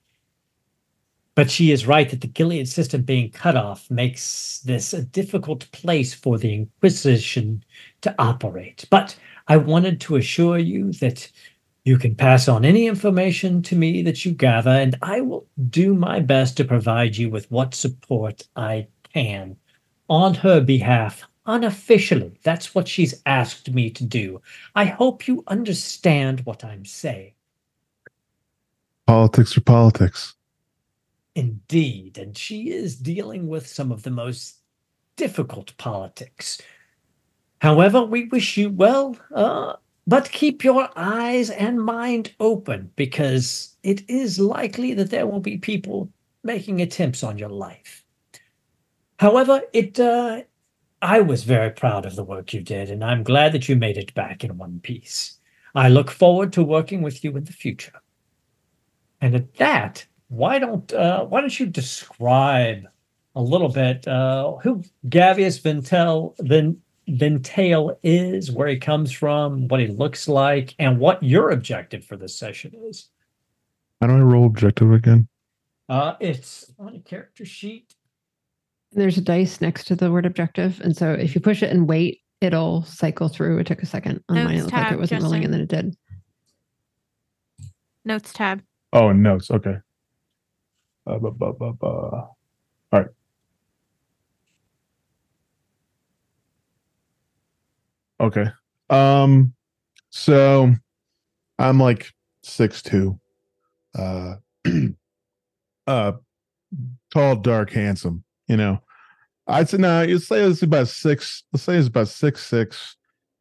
[1.35, 5.71] But she is right that the Gilead system being cut off makes this a difficult
[5.71, 7.63] place for the Inquisition
[8.01, 8.87] to operate.
[8.91, 11.31] But I wanted to assure you that
[11.87, 15.95] you can pass on any information to me that you gather, and I will do
[15.95, 19.57] my best to provide you with what support I can
[20.11, 22.41] on her behalf unofficially.
[22.43, 24.43] That's what she's asked me to do.
[24.75, 27.35] I hope you understand what I'm saying.
[29.07, 30.35] Politics are politics.
[31.37, 34.57] Indeed, and she is dealing with some of the most
[35.15, 36.61] difficult politics.
[37.61, 39.75] However, we wish you well, uh,
[40.07, 45.59] but keep your eyes and mind open because it is likely that there will be
[45.59, 46.11] people
[46.45, 48.05] making attempts on your life.
[49.19, 50.43] However, it uh,
[51.03, 53.99] I was very proud of the work you did, and I'm glad that you made
[53.99, 55.39] it back in one piece.
[55.75, 58.01] I look forward to working with you in the future.
[59.21, 62.87] And at that, why don't uh, why don't you describe
[63.35, 66.35] a little bit uh, who Gavious Vintael
[67.09, 72.05] Vin, Tail is, where he comes from, what he looks like, and what your objective
[72.05, 73.09] for this session is?
[74.01, 75.29] How do I roll objective again?
[75.89, 77.95] Uh, it's on a character sheet.
[78.93, 81.89] There's a dice next to the word objective, and so if you push it and
[81.89, 83.59] wait, it'll cycle through.
[83.59, 84.57] It took a second on Notes mine.
[84.57, 85.97] It looked like it wasn't rolling, and then it did.
[88.05, 88.63] Notes tab.
[88.93, 89.51] Oh, notes.
[89.51, 89.77] Okay.
[91.07, 92.37] Uh, bu- bu- bu- bu- All
[92.93, 93.07] right.
[98.21, 98.47] Okay.
[98.91, 99.55] Um.
[100.11, 100.73] So,
[101.59, 103.19] I'm like six two.
[103.97, 104.37] Uh.
[105.87, 106.13] uh.
[107.13, 108.25] Tall, dark, handsome.
[108.49, 108.83] You know.
[109.47, 110.03] I'd say no.
[110.03, 111.45] You'd say it's about six.
[111.53, 112.97] Let's say it's about six six.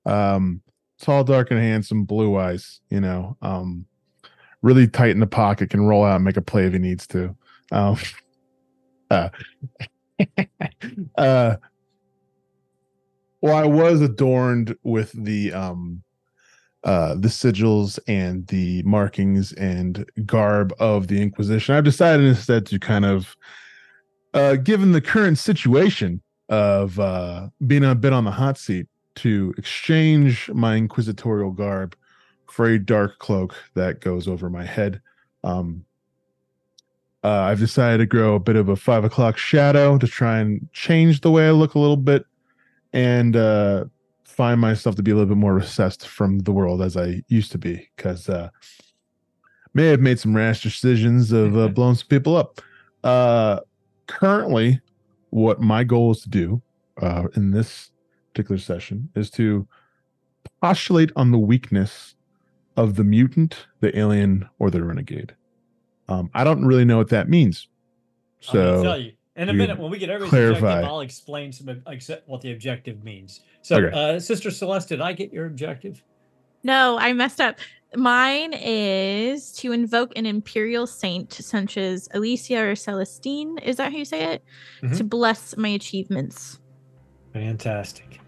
[0.06, 0.62] Um.
[1.02, 2.06] Tall, dark, and handsome.
[2.06, 2.82] Blue eyes.
[2.90, 3.38] You know.
[3.42, 3.86] Um.
[4.62, 5.70] Really tight in the pocket.
[5.70, 7.36] Can roll out and make a play if he needs to.
[7.72, 7.98] Um,
[9.12, 9.30] uh,
[11.18, 11.56] uh,
[13.46, 16.02] well, I was adorned with the um,
[16.84, 21.76] uh, the sigils and the markings and garb of the Inquisition.
[21.76, 23.38] I've decided instead to kind of,
[24.34, 29.54] uh, given the current situation of uh, being a bit on the hot seat, to
[29.60, 31.96] exchange my inquisitorial garb
[32.48, 35.02] for a dark cloak that goes over my head.
[35.44, 35.86] Um,
[37.24, 40.68] uh, I've decided to grow a bit of a five o'clock shadow to try and
[40.74, 42.26] change the way I look a little bit
[42.96, 43.84] and uh,
[44.24, 47.52] find myself to be a little bit more recessed from the world as I used
[47.52, 48.50] to be because uh,
[49.74, 52.62] may have made some rash decisions of uh, blowing some people up.
[53.04, 53.60] Uh,
[54.08, 54.80] currently,
[55.30, 56.62] what my goal is to do
[57.02, 57.92] uh, in this
[58.34, 59.68] particular session is to
[60.62, 62.16] postulate on the weakness
[62.78, 65.36] of the mutant, the alien, or the renegade.
[66.08, 67.68] Um, I don't really know what that means.
[68.40, 70.82] So in a you minute when we get everything clarify.
[70.82, 73.42] I'll explain some ob- what the objective means.
[73.62, 74.16] So, Okay.
[74.16, 76.02] uh, Sister Celeste, did I get your objective?
[76.64, 77.58] No, I messed up.
[77.96, 83.58] Mine is to invoke an imperial saint such as Alicia or Celestine.
[83.64, 84.44] Is that how you say it?
[84.82, 84.98] Mhm.
[84.98, 86.60] To bless my achievements.
[87.34, 88.20] Fantastic.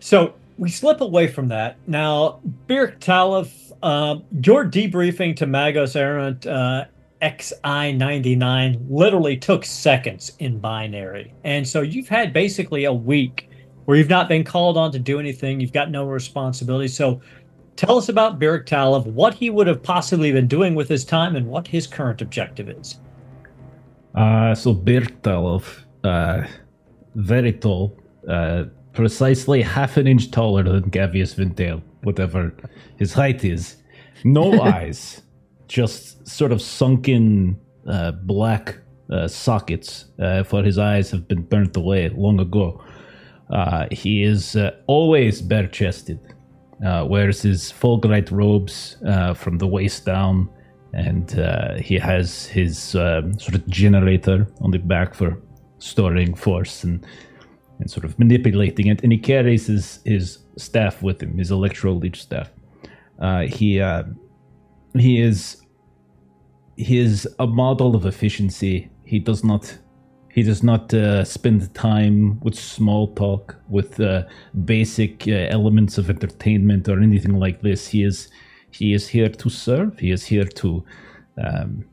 [0.00, 1.76] So we slip away from that.
[1.86, 3.50] Now, Byrrc Tallov,
[3.82, 6.84] uh, your debriefing to Magos Errant uh,
[7.24, 11.32] XI99 literally took seconds in binary.
[11.44, 13.48] And so you've had basically a week
[13.86, 15.60] where you've not been called on to do anything.
[15.60, 16.88] You've got no responsibility.
[16.88, 17.20] So
[17.76, 21.34] tell us about Byrrc Tallov, what he would have possibly been doing with his time,
[21.36, 23.00] and what his current objective is.
[24.14, 26.46] Uh, so Byrrc Tallov, uh,
[27.14, 27.96] very tall,
[28.28, 32.54] uh, precisely half an inch taller than Gavious Vintael, whatever
[32.96, 33.76] his height is.
[34.24, 35.22] No eyes,
[35.74, 37.58] just sort of sunken
[37.88, 38.78] uh, black
[39.10, 42.80] uh, sockets, uh, for his eyes have been burnt away long ago.
[43.50, 46.20] Uh, he is uh, always bare chested,
[46.80, 50.48] wears his fulgurite robes uh, from the waist down,
[50.92, 51.32] and
[51.80, 55.36] he has his um, sort of generator on the back for
[55.78, 57.04] storing force and
[57.80, 59.02] and sort of manipulating it.
[59.02, 62.48] And he carries his his staff with him, his electro leech staff.
[63.18, 64.04] Uh, he uh,
[64.96, 65.63] he is
[66.76, 68.90] he is a model of efficiency.
[69.04, 69.78] He does not
[70.34, 74.24] He does not uh, spend time with small talk, with uh,
[74.64, 77.86] basic uh, elements of entertainment or anything like this.
[77.86, 78.28] He is
[78.72, 79.98] he is here to serve.
[80.00, 80.84] He is here to
[81.38, 81.84] um,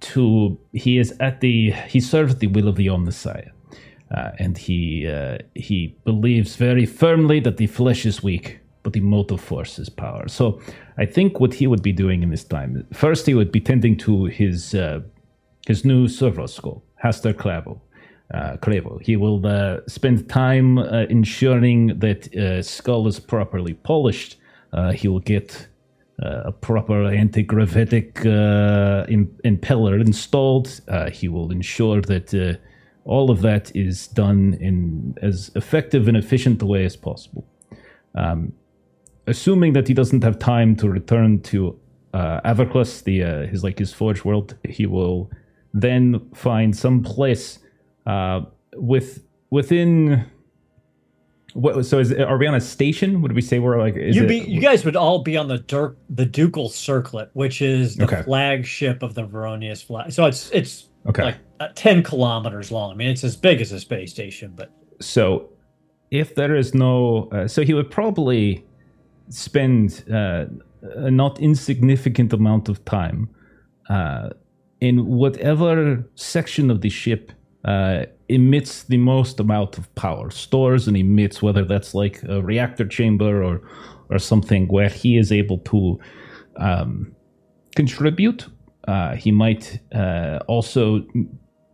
[0.00, 3.50] to he is at the he serves the will of the Omnissiah.
[4.10, 9.00] Uh, and he uh, he believes very firmly that the flesh is weak, but the
[9.00, 10.28] motive force is power.
[10.28, 10.60] So
[10.96, 13.96] I think what he would be doing in this time, first he would be tending
[13.98, 15.00] to his uh,
[15.66, 17.80] his new servo skull, Haster Clavo.
[18.32, 19.00] Uh, Crevo.
[19.02, 24.36] He will uh, spend time uh, ensuring that uh, skull is properly polished.
[24.72, 25.68] Uh, he will get
[26.18, 30.80] a proper anti-gravitic in, impeller installed.
[31.12, 32.58] He will ensure that
[33.04, 37.44] all of that is done in as effective and efficient a way as possible.
[38.14, 38.52] Um,
[39.26, 41.78] assuming that he doesn't have time to return to
[42.12, 45.30] uh, Averclus, the uh, his like his forge world, he will
[45.72, 47.58] then find some place
[48.06, 48.42] uh,
[48.76, 50.24] with within.
[51.54, 53.22] What, so is are we on a station?
[53.22, 53.96] Would we say we're like?
[53.96, 57.30] Is you it, be you guys would all be on the Dirk the Ducal Circlet,
[57.34, 58.22] which is the Okay.
[58.22, 60.10] flagship of the Veronius flag.
[60.12, 61.22] So it's it's okay?
[61.22, 62.90] like uh, ten kilometers long.
[62.90, 65.48] I mean, it's as big as a space station, but so
[66.10, 68.64] if there is no uh, so he would probably
[69.28, 70.46] spend uh,
[70.82, 73.28] a not insignificant amount of time
[73.88, 74.30] uh,
[74.80, 77.32] in whatever section of the ship
[77.64, 82.86] uh, emits the most amount of power stores and emits whether that's like a reactor
[82.86, 83.62] chamber or
[84.10, 85.98] or something where he is able to
[86.56, 87.14] um,
[87.74, 88.46] contribute
[88.86, 91.02] uh, he might uh, also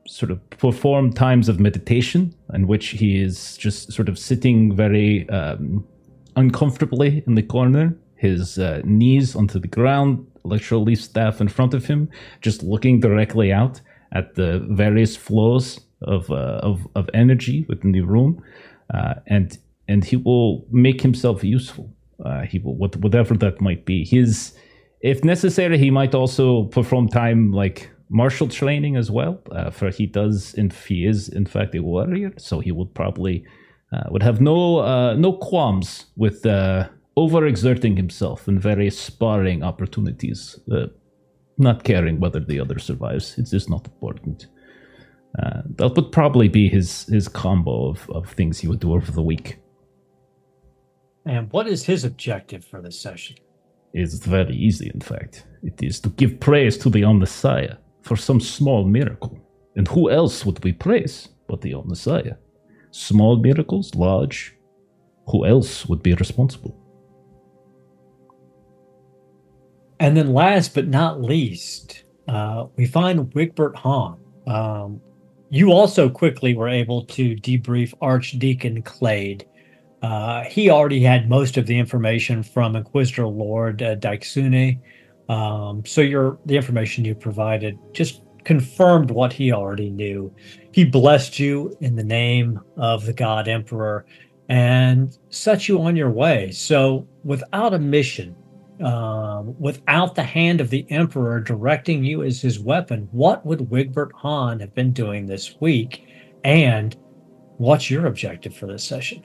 [0.06, 5.28] sort of perform times of meditation in which he is just sort of sitting very
[5.30, 5.84] um,
[6.36, 11.86] uncomfortably in the corner, his uh, knees onto the ground, electroleech staff in front of
[11.86, 12.08] him,
[12.40, 13.80] just looking directly out
[14.12, 18.42] at the various flows of uh, of, of energy within the room,
[18.92, 21.90] uh, and and he will make himself useful.
[22.24, 24.04] Uh, he will what, whatever that might be.
[24.04, 24.52] His
[25.00, 29.40] if necessary, he might also perform time like martial training as well.
[29.50, 33.44] Uh, for he does, and he is in fact a warrior, so he would probably
[33.92, 40.59] uh, would have no uh, no qualms with uh, overexerting himself in various sparring opportunities,
[40.72, 40.87] uh,
[41.59, 43.37] not caring whether the other survives.
[43.38, 44.46] It's just not important.
[45.42, 49.12] Uh, that would probably be his his combo of, of things he would do over
[49.12, 49.59] the week.
[51.26, 53.37] and what is his objective for this session?
[53.92, 55.46] It's very easy, in fact.
[55.62, 59.38] It is to give praise to the Omnissiah for some small miracle.
[59.76, 62.37] And who else would we praise but the Omnissiah?
[62.90, 64.57] Small miracles, large.
[65.29, 66.76] Who else would be responsible?
[70.00, 74.18] And then last but not least, uh, we find Wigbert Hahn.
[74.46, 75.00] Um,
[75.50, 79.46] you also quickly were able to debrief Archdeacon Clade.
[80.03, 84.81] Uh, he already had most of the information from Inquisitor Lord uh, Daixune.
[85.29, 90.34] Um, so your the information you provided just confirmed what he already knew.
[90.72, 94.04] He blessed you in the name of the God Emperor
[94.48, 96.50] and set you on your way.
[96.50, 98.34] So without a mission,
[98.82, 104.10] um, without the hand of the Emperor directing you as his weapon, what would Wigbert
[104.16, 106.08] Hahn have been doing this week?
[106.42, 106.96] And
[107.58, 109.24] what's your objective for this session?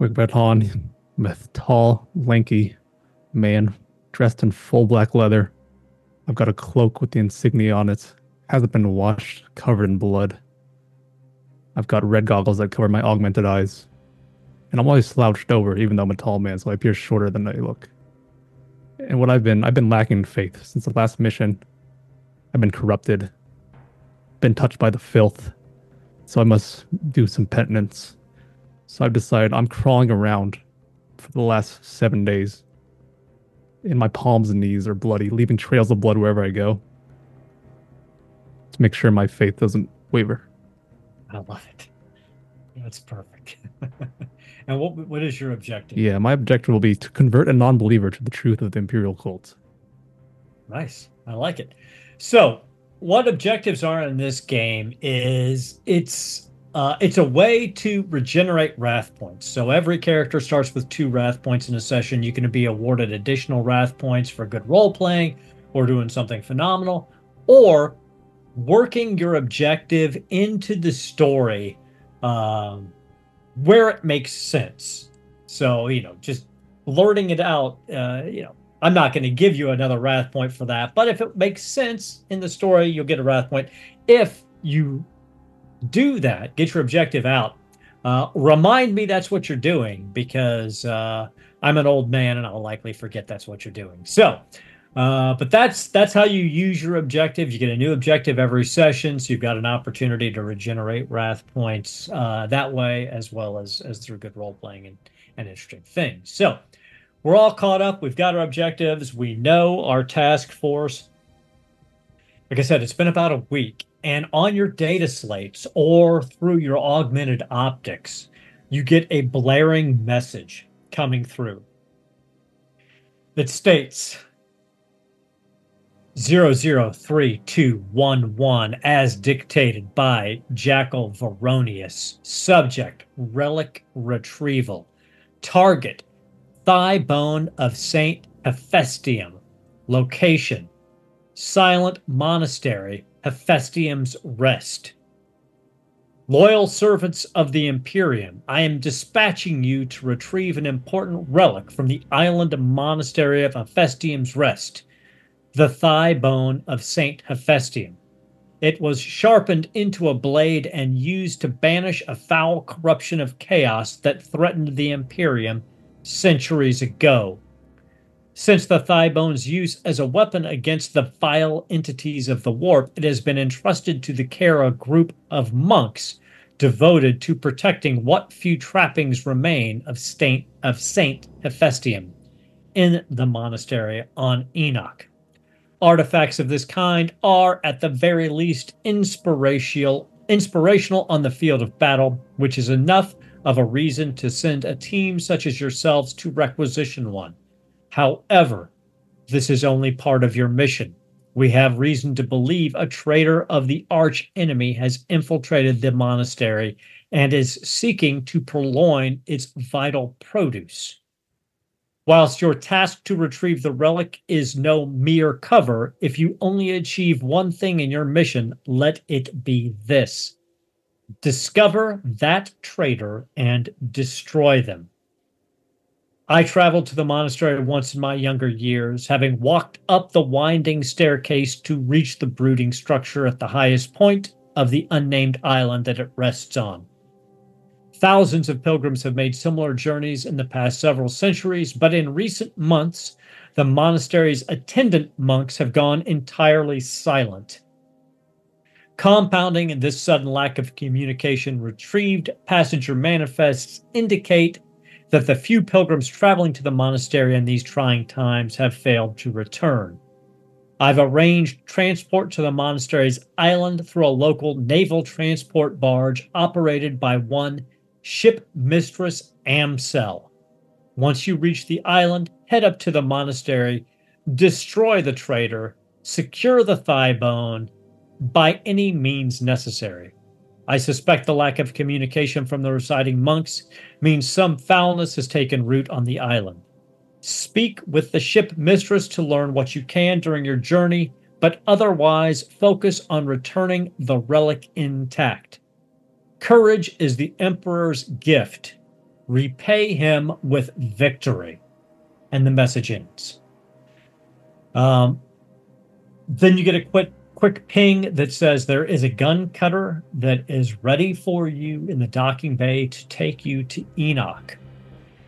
[0.00, 2.74] Wigbert Hahn, with tall, lanky
[3.32, 3.72] man
[4.10, 5.52] dressed in full black leather.
[6.28, 8.14] I've got a cloak with the insignia on it.
[8.50, 10.38] Hasn't been washed, covered in blood.
[11.74, 13.86] I've got red goggles that cover my augmented eyes.
[14.70, 17.30] And I'm always slouched over, even though I'm a tall man, so I appear shorter
[17.30, 17.88] than I look.
[18.98, 21.62] And what I've been, I've been lacking faith since the last mission.
[22.52, 23.30] I've been corrupted,
[24.40, 25.50] been touched by the filth.
[26.26, 28.16] So I must do some penitence.
[28.86, 30.58] So I've decided I'm crawling around
[31.16, 32.64] for the last seven days.
[33.84, 36.80] And my palms and knees are bloody, leaving trails of blood wherever I go.
[38.72, 40.48] To make sure my faith doesn't waver.
[41.30, 41.88] I love it.
[42.76, 43.56] That's perfect.
[44.66, 45.98] and what what is your objective?
[45.98, 48.78] Yeah, my objective will be to convert a non believer to the truth of the
[48.78, 49.54] Imperial cult.
[50.68, 51.08] Nice.
[51.26, 51.74] I like it.
[52.18, 52.62] So,
[53.00, 59.14] what objectives are in this game is it's uh, it's a way to regenerate wrath
[59.14, 59.46] points.
[59.46, 62.22] So every character starts with two wrath points in a session.
[62.22, 65.38] You can be awarded additional wrath points for good role playing
[65.72, 67.12] or doing something phenomenal,
[67.46, 67.96] or
[68.56, 71.78] working your objective into the story
[72.22, 72.92] um,
[73.64, 75.10] where it makes sense.
[75.46, 76.46] So you know, just
[76.84, 77.78] blurting it out.
[77.92, 81.08] Uh, you know, I'm not going to give you another wrath point for that, but
[81.08, 83.68] if it makes sense in the story, you'll get a wrath point.
[84.06, 85.04] If you
[85.90, 86.56] do that.
[86.56, 87.56] Get your objective out.
[88.04, 91.28] Uh, remind me that's what you're doing because uh,
[91.62, 94.00] I'm an old man and I'll likely forget that's what you're doing.
[94.04, 94.40] So,
[94.96, 97.52] uh, but that's that's how you use your objective.
[97.52, 101.44] You get a new objective every session, so you've got an opportunity to regenerate wrath
[101.52, 104.98] points uh, that way, as well as as through good role playing and,
[105.36, 106.30] and interesting things.
[106.32, 106.58] So,
[107.22, 108.00] we're all caught up.
[108.00, 109.12] We've got our objectives.
[109.12, 111.08] We know our task force.
[112.50, 113.84] Like I said, it's been about a week.
[114.08, 118.30] And on your data slates or through your augmented optics,
[118.70, 121.62] you get a blaring message coming through
[123.34, 124.16] that states
[126.16, 132.18] 003211 as dictated by Jackal Veronius.
[132.22, 134.88] Subject Relic Retrieval.
[135.42, 136.02] Target
[136.64, 139.34] Thigh Bone of Saint Hephaestium.
[139.86, 140.66] Location
[141.34, 144.92] Silent Monastery, Hephaestium's Rest.
[146.28, 151.88] Loyal servants of the Imperium, I am dispatching you to retrieve an important relic from
[151.88, 154.82] the island monastery of Hephaestium's Rest,
[155.54, 157.94] the thigh bone of Saint Hephaestium.
[158.60, 163.96] It was sharpened into a blade and used to banish a foul corruption of chaos
[163.96, 165.62] that threatened the Imperium
[166.02, 167.38] centuries ago.
[168.40, 172.92] Since the thigh bone's use as a weapon against the vile entities of the warp,
[172.94, 176.20] it has been entrusted to the care of a group of monks
[176.56, 182.12] devoted to protecting what few trappings remain of, Saint, of Saint Hephaestium
[182.76, 185.08] in the monastery on Enoch.
[185.82, 191.76] Artifacts of this kind are, at the very least, inspirational, inspirational on the field of
[191.80, 196.30] battle, which is enough of a reason to send a team such as yourselves to
[196.30, 197.34] requisition one.
[197.98, 198.70] However,
[199.26, 200.94] this is only part of your mission.
[201.34, 206.76] We have reason to believe a traitor of the arch enemy has infiltrated the monastery
[207.10, 211.00] and is seeking to purloin its vital produce.
[212.06, 217.24] Whilst your task to retrieve the relic is no mere cover, if you only achieve
[217.24, 220.36] one thing in your mission, let it be this
[221.20, 224.88] discover that traitor and destroy them.
[226.30, 230.82] I traveled to the monastery once in my younger years, having walked up the winding
[230.82, 235.98] staircase to reach the brooding structure at the highest point of the unnamed island that
[235.98, 236.84] it rests on.
[237.94, 242.56] Thousands of pilgrims have made similar journeys in the past several centuries, but in recent
[242.58, 243.16] months,
[243.54, 247.62] the monastery's attendant monks have gone entirely silent.
[248.98, 254.58] Compounding this sudden lack of communication, retrieved passenger manifests indicate
[255.10, 259.30] that the few pilgrims traveling to the monastery in these trying times have failed to
[259.30, 259.98] return.
[260.80, 267.16] I've arranged transport to the monastery's island through a local naval transport barge operated by
[267.16, 267.66] one
[268.02, 270.30] ship mistress Amsel.
[270.96, 273.86] Once you reach the island, head up to the monastery,
[274.34, 277.68] destroy the traitor, secure the thigh bone
[278.20, 280.12] by any means necessary.
[280.68, 283.62] I suspect the lack of communication from the residing monks
[284.02, 286.60] means some foulness has taken root on the island.
[287.20, 291.10] Speak with the ship mistress to learn what you can during your journey,
[291.40, 295.60] but otherwise focus on returning the relic intact.
[296.38, 298.76] Courage is the Emperor's gift.
[299.26, 301.60] Repay him with victory.
[302.30, 303.40] And the message ends.
[304.74, 305.20] Um,
[306.28, 310.44] then you get a quick quick ping that says there is a gun cutter that
[310.48, 314.58] is ready for you in the docking bay to take you to Enoch.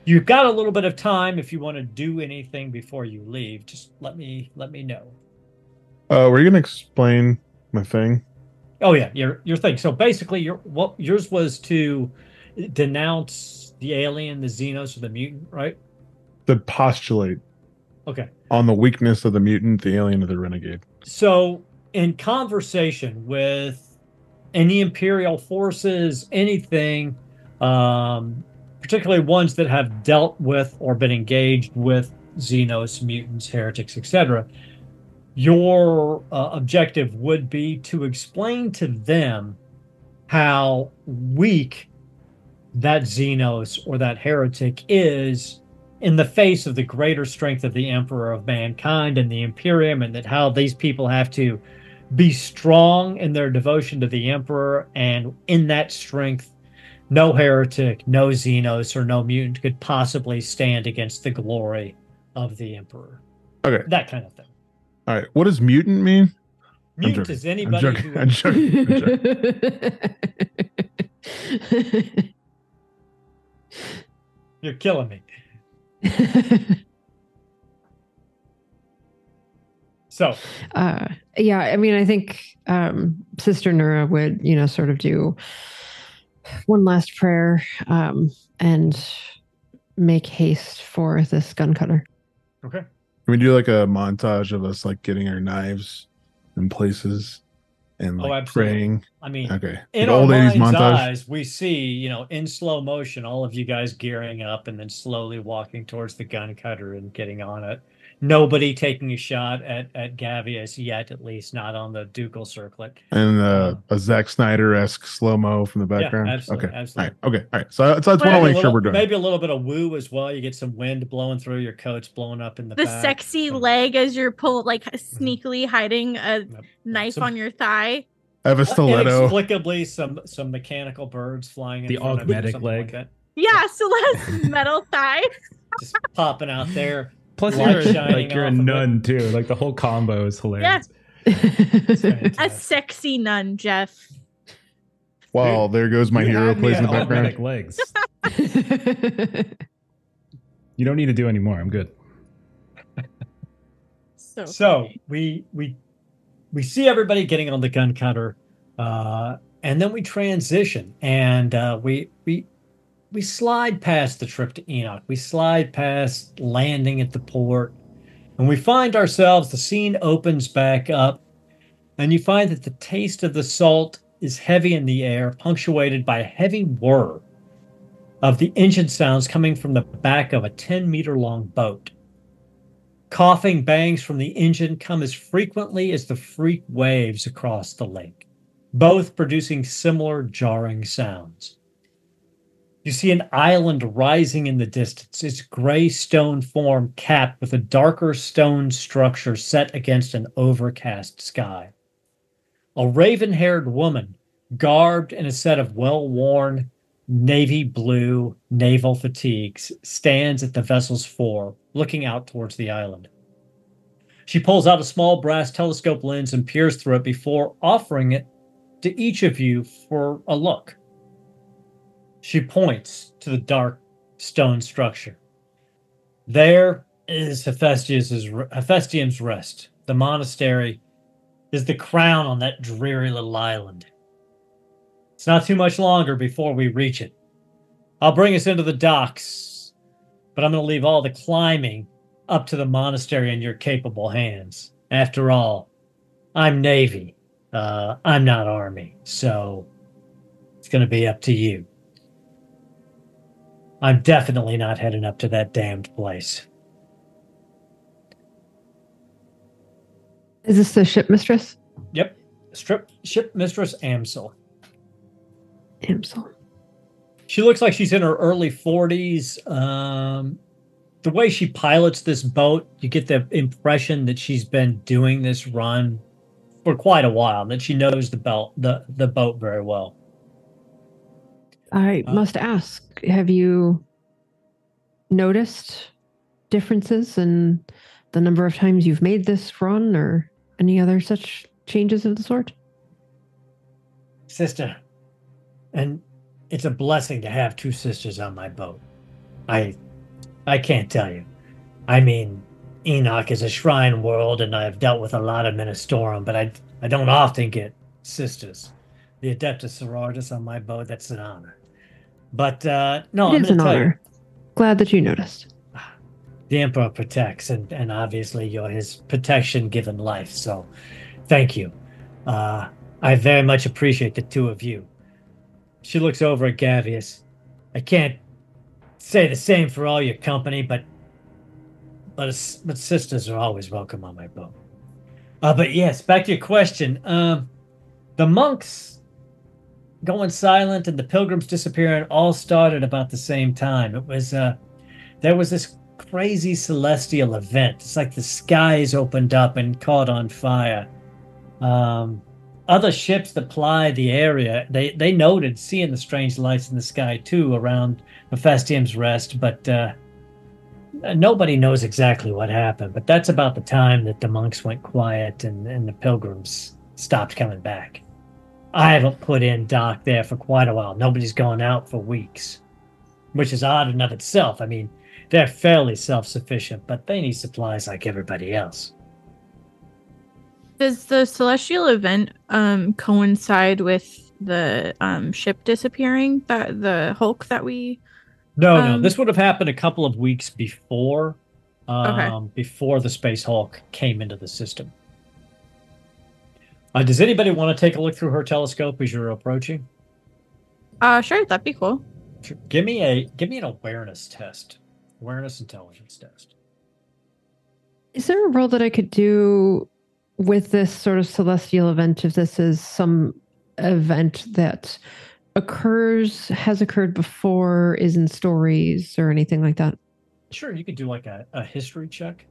[0.07, 3.23] You've got a little bit of time if you want to do anything before you
[3.29, 3.65] leave.
[3.65, 5.05] Just let me let me know.
[6.11, 7.39] Uh, were you gonna explain
[7.71, 8.25] my thing?
[8.81, 9.77] Oh yeah, your your thing.
[9.77, 12.11] So basically, your what yours was to
[12.73, 15.79] denounce the alien, the Xenos, or the mutant, right?
[16.49, 17.39] To postulate
[18.09, 18.31] Okay.
[18.51, 20.81] on the weakness of the mutant, the alien, or the renegade.
[21.05, 21.63] So
[21.93, 23.99] in conversation with
[24.55, 27.17] any imperial forces, anything,
[27.61, 28.45] um,
[28.81, 34.47] particularly ones that have dealt with or been engaged with Xenos, mutants, heretics, etc.,
[35.35, 39.57] your uh, objective would be to explain to them
[40.27, 41.89] how weak
[42.75, 45.61] that Xenos or that heretic is
[46.01, 50.03] in the face of the greater strength of the Emperor of mankind and the Imperium,
[50.03, 51.61] and that how these people have to
[52.15, 56.51] be strong in their devotion to the Emperor, and in that strength,
[57.09, 61.97] no heretic, no Xenos, or no mutant could possibly stand against the glory
[62.37, 63.21] of the Emperor.
[63.65, 63.85] Okay.
[63.89, 64.47] That kind of thing.
[65.07, 65.27] All right.
[65.33, 66.35] What does mutant mean?
[66.97, 68.13] Mutant is I'm anybody joking.
[68.13, 68.79] who I'm joking.
[68.79, 68.87] I'm
[71.71, 72.35] joking.
[74.61, 75.23] you're killing me.
[80.21, 80.35] So
[80.75, 81.07] uh,
[81.39, 85.35] yeah, I mean, I think um, Sister Nura would, you know, sort of do
[86.67, 89.03] one last prayer um, and
[89.97, 92.05] make haste for this gun cutter.
[92.67, 92.81] okay.
[92.81, 96.07] Can we do like a montage of us like getting our knives
[96.59, 97.41] in places
[97.99, 98.73] and Oh, like absolutely.
[98.75, 99.05] praying?
[99.23, 99.79] I mean, Okay.
[99.95, 100.97] in Like our old 80s mind's montage.
[100.97, 104.79] eyes, we see, you know, in slow motion, all of you guys gearing up and
[104.79, 107.81] then slowly walking towards the gun cutter and getting on it.
[108.23, 112.99] Nobody taking a shot at at Gavious yet, at least not on the ducal circlet.
[113.13, 116.29] And uh, a Zack Snyder esque slow mo from the background.
[116.29, 116.77] absolutely, okay.
[116.77, 117.17] absolutely.
[117.23, 117.41] All right.
[117.41, 117.47] Okay.
[117.53, 117.73] All right.
[117.73, 118.93] So, so I just want to make sure we're doing.
[118.93, 120.31] Maybe a little bit of woo as well.
[120.31, 123.01] You get some wind blowing through your coats, blowing up in the, The back.
[123.03, 126.65] sexy Some- leg as you're pull like sneakily hiding a Yep.
[126.85, 128.05] knife Some- on your thigh.
[128.45, 129.19] I have a stiletto.
[129.21, 132.93] Inexplicably, some some mechanical birds flying in The front of you, augmetic something like leg.
[132.93, 133.09] that.
[133.37, 135.23] Yeah, Celeste's metal thigh.
[135.81, 137.13] just popping out there.
[137.41, 138.63] Plus, you're shining like you're a off of it.
[138.65, 139.19] nun too.
[139.31, 140.89] Like the whole combo is hilarious.
[141.25, 143.97] It's A sexy nun, Jeff.
[145.33, 147.39] Wow, there goes my You hero had plays in the background.
[147.39, 147.79] legs.
[150.77, 151.59] You don't need to do any more.
[151.61, 151.91] I'm good.
[154.17, 155.77] So, So we we
[156.53, 158.37] we see everybody getting on the gun cutter,
[158.79, 162.47] uh, and then we transition, and uh, we we
[163.13, 165.03] we slide past the trip to Enoch.
[165.07, 167.75] We slide past landing at the port,
[168.39, 169.51] and we find ourselves.
[169.51, 171.23] The scene opens back up,
[171.99, 176.05] and you find that the taste of the salt is heavy in the air, punctuated
[176.05, 177.21] by a heavy whir
[178.23, 181.91] of the engine sounds coming from the back of a 10 meter long boat.
[183.09, 188.29] Coughing bangs from the engine come as frequently as the freak waves across the lake,
[188.75, 191.57] both producing similar jarring sounds.
[192.83, 197.59] You see an island rising in the distance, its gray stone form capped with a
[197.59, 201.73] darker stone structure set against an overcast sky.
[202.77, 204.15] A raven haired woman,
[204.57, 206.71] garbed in a set of well worn
[207.07, 213.09] navy blue naval fatigues, stands at the vessel's fore, looking out towards the island.
[214.25, 218.27] She pulls out a small brass telescope lens and peers through it before offering it
[218.81, 220.77] to each of you for a look.
[222.21, 223.81] She points to the dark
[224.19, 225.19] stone structure.
[226.27, 229.71] There is Hephaestus's, Hephaestium's rest.
[229.87, 230.81] The monastery
[231.53, 233.87] is the crown on that dreary little island.
[235.15, 237.13] It's not too much longer before we reach it.
[238.01, 239.73] I'll bring us into the docks,
[240.35, 241.87] but I'm going to leave all the climbing
[242.29, 244.73] up to the monastery in your capable hands.
[244.91, 245.69] After all,
[246.35, 247.17] I'm Navy.
[247.53, 249.67] Uh, I'm not Army, so
[250.59, 251.67] it's going to be up to you.
[253.83, 256.47] I'm definitely not heading up to that damned place.
[260.45, 261.57] Is this the ship mistress?
[261.93, 262.17] Yep.
[262.53, 264.33] Strip ship mistress Amsel.
[265.83, 266.31] Amsel.
[267.27, 269.49] She looks like she's in her early 40s.
[269.51, 270.39] Um,
[271.03, 275.47] the way she pilots this boat, you get the impression that she's been doing this
[275.47, 276.01] run
[276.65, 279.97] for quite a while, and that she knows the belt the, the boat very well.
[281.73, 283.83] I Uh, must ask, have you
[285.11, 285.91] noticed
[286.51, 287.65] differences in
[288.13, 292.23] the number of times you've made this run or any other such changes of the
[292.23, 292.53] sort?
[294.27, 294.77] Sister,
[295.73, 296.01] and
[296.51, 298.81] it's a blessing to have two sisters on my boat.
[299.49, 299.75] I
[300.47, 301.25] I can't tell you.
[301.89, 302.43] I mean,
[302.87, 306.53] Enoch is a shrine world and I've dealt with a lot of Ministorum, but I
[306.83, 308.73] I don't often get sisters.
[309.21, 311.57] The Adeptus Sororitas on my boat, that's an honor.
[312.33, 314.01] But uh no, it I'm is an gonna you, honor.
[314.55, 315.55] Glad that you noticed.
[316.49, 320.31] the Emperor protects, and, and obviously you're his protection given life.
[320.31, 320.67] So
[321.29, 321.73] thank you.
[322.27, 322.69] Uh,
[323.03, 324.87] I very much appreciate the two of you.
[325.83, 327.23] She looks over at Gavious.
[327.75, 328.17] I can't
[328.99, 330.85] say the same for all your company, but
[332.17, 332.27] but,
[332.67, 334.53] but sisters are always welcome on my boat.
[335.43, 337.01] Uh, but yes, back to your question.
[337.05, 337.49] Um,
[338.17, 339.00] the monks
[340.05, 343.95] going silent and the pilgrims disappearing all started about the same time.
[343.95, 344.57] It was uh,
[345.21, 347.77] there was this crazy celestial event.
[347.77, 350.89] It's like the skies opened up and caught on fire.
[351.61, 352.23] Um,
[352.69, 356.83] other ships that ply the area, they, they noted seeing the strange lights in the
[356.83, 359.93] sky too around Hephaestium's rest, but uh,
[361.17, 362.95] nobody knows exactly what happened.
[362.95, 367.37] But that's about the time that the monks went quiet and, and the pilgrims stopped
[367.37, 368.03] coming back.
[368.73, 370.95] I haven't put in dock there for quite a while.
[370.95, 372.61] Nobody's gone out for weeks,
[373.33, 374.61] which is odd in of itself.
[374.61, 374.89] I mean,
[375.31, 378.93] they're fairly self-sufficient, but they need supplies like everybody else.
[380.79, 386.43] Does the celestial event um coincide with the um ship disappearing?
[386.47, 388.01] That the Hulk that we
[388.57, 391.37] No, no, Um, this would have happened a couple of weeks before,
[391.89, 392.53] um, Okay.
[392.55, 394.93] before the Space Hulk came into the system.
[396.95, 399.87] Uh, does anybody want to take a look through her telescope as you're approaching?
[401.01, 402.05] uh sure, that'd be cool.
[402.43, 402.59] Sure.
[402.69, 404.79] Give me a give me an awareness test,
[405.21, 406.55] awareness intelligence test.
[408.15, 409.89] Is there a role that I could do
[410.37, 413.35] with this sort of celestial event if this is some
[413.79, 414.99] event that
[415.55, 419.99] occurs, has occurred before, is in stories or anything like that?
[420.51, 422.47] Sure, you could do like a, a history check.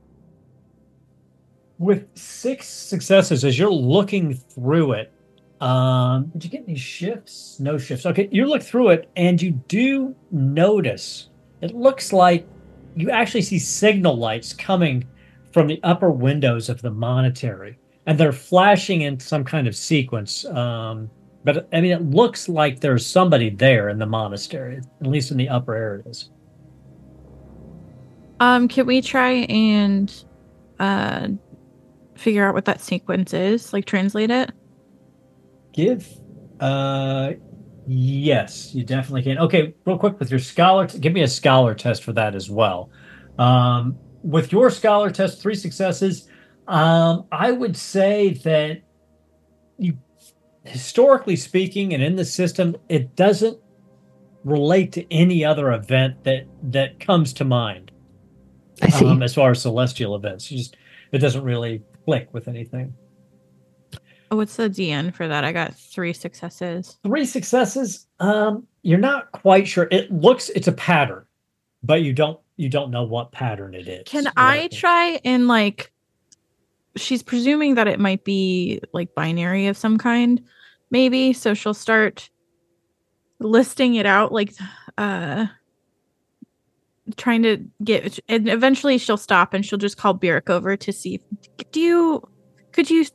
[1.80, 5.14] With six successes, as you're looking through it,
[5.62, 7.60] um, did you get any shifts?
[7.60, 8.06] No shifts.
[8.06, 11.30] Okay, you look through it and you do notice
[11.62, 12.48] it looks like
[12.96, 15.08] you actually see signal lights coming
[15.52, 20.46] from the upper windows of the monetary, and they're flashing in some kind of sequence.
[20.46, 21.10] Um,
[21.44, 25.38] but I mean, it looks like there's somebody there in the monastery, at least in
[25.38, 26.30] the upper areas.
[28.40, 30.24] Um, can we try and
[30.80, 31.28] uh
[32.20, 33.74] figure out what that sequence is?
[33.74, 34.52] Like translate it?
[35.74, 36.08] Give
[36.60, 37.32] uh
[37.88, 39.38] yes, you definitely can.
[39.40, 42.50] Okay, real quick with your scholar t- give me a scholar test for that as
[42.50, 42.90] well.
[43.38, 46.28] Um with your scholar test three successes,
[46.68, 48.82] um I would say that
[49.78, 49.98] you
[50.66, 53.58] historically speaking and in the system it doesn't
[54.44, 57.92] relate to any other event that that comes to mind
[58.82, 59.06] I see.
[59.06, 60.52] um, as far as celestial events.
[60.52, 60.76] You just
[61.12, 62.94] it doesn't really click with anything.
[64.32, 65.44] Oh, what's the DN for that?
[65.44, 66.98] I got three successes.
[67.04, 71.26] three successes um you're not quite sure it looks it's a pattern
[71.84, 75.92] but you don't you don't know what pattern it is Can I try and like
[76.96, 80.42] she's presuming that it might be like binary of some kind,
[80.92, 81.34] maybe.
[81.34, 82.30] So she'll start
[83.40, 84.54] listing it out like
[84.98, 85.46] uh
[87.18, 91.22] trying to get and eventually she'll stop and she'll just call Byrrc over to see
[91.72, 92.22] do you
[92.72, 93.06] could you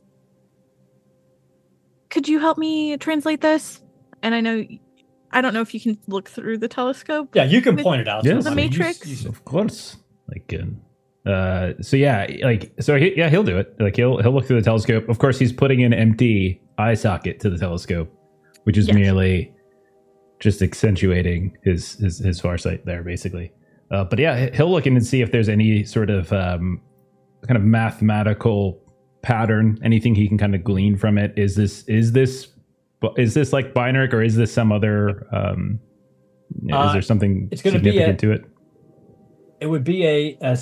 [2.09, 3.81] could you help me translate this?
[4.23, 4.63] And I know
[5.31, 7.29] I don't know if you can look through the telescope.
[7.35, 8.43] yeah you can with point it out Yes.
[8.43, 8.53] The them.
[8.53, 9.23] I mean, you- Matrix?
[9.23, 9.97] you- Of course,
[10.29, 10.81] like, um,
[11.25, 13.75] uh, so yeah, like, so he, yeah, he'll do it.
[13.79, 15.09] Like, he'll he'll look through the telescope.
[15.09, 18.11] Of course, he's putting an empty eye socket to the telescope,
[18.63, 18.95] which is Yes.
[18.95, 19.51] merely
[20.39, 23.51] just accentuating his his his farsight there, basically.
[23.95, 26.81] Uh, but yeah, he'll look in and see if there's any sort of um,
[27.47, 28.81] kind of mathematical
[29.21, 31.33] pattern, anything he can kind of glean from it.
[31.37, 32.49] Is this is this
[33.17, 35.25] is this like binary or is this some other?
[35.33, 35.79] Um,
[36.65, 38.45] is Uh, there something it's gonna be significant a- to it?
[39.61, 40.57] it would be a, a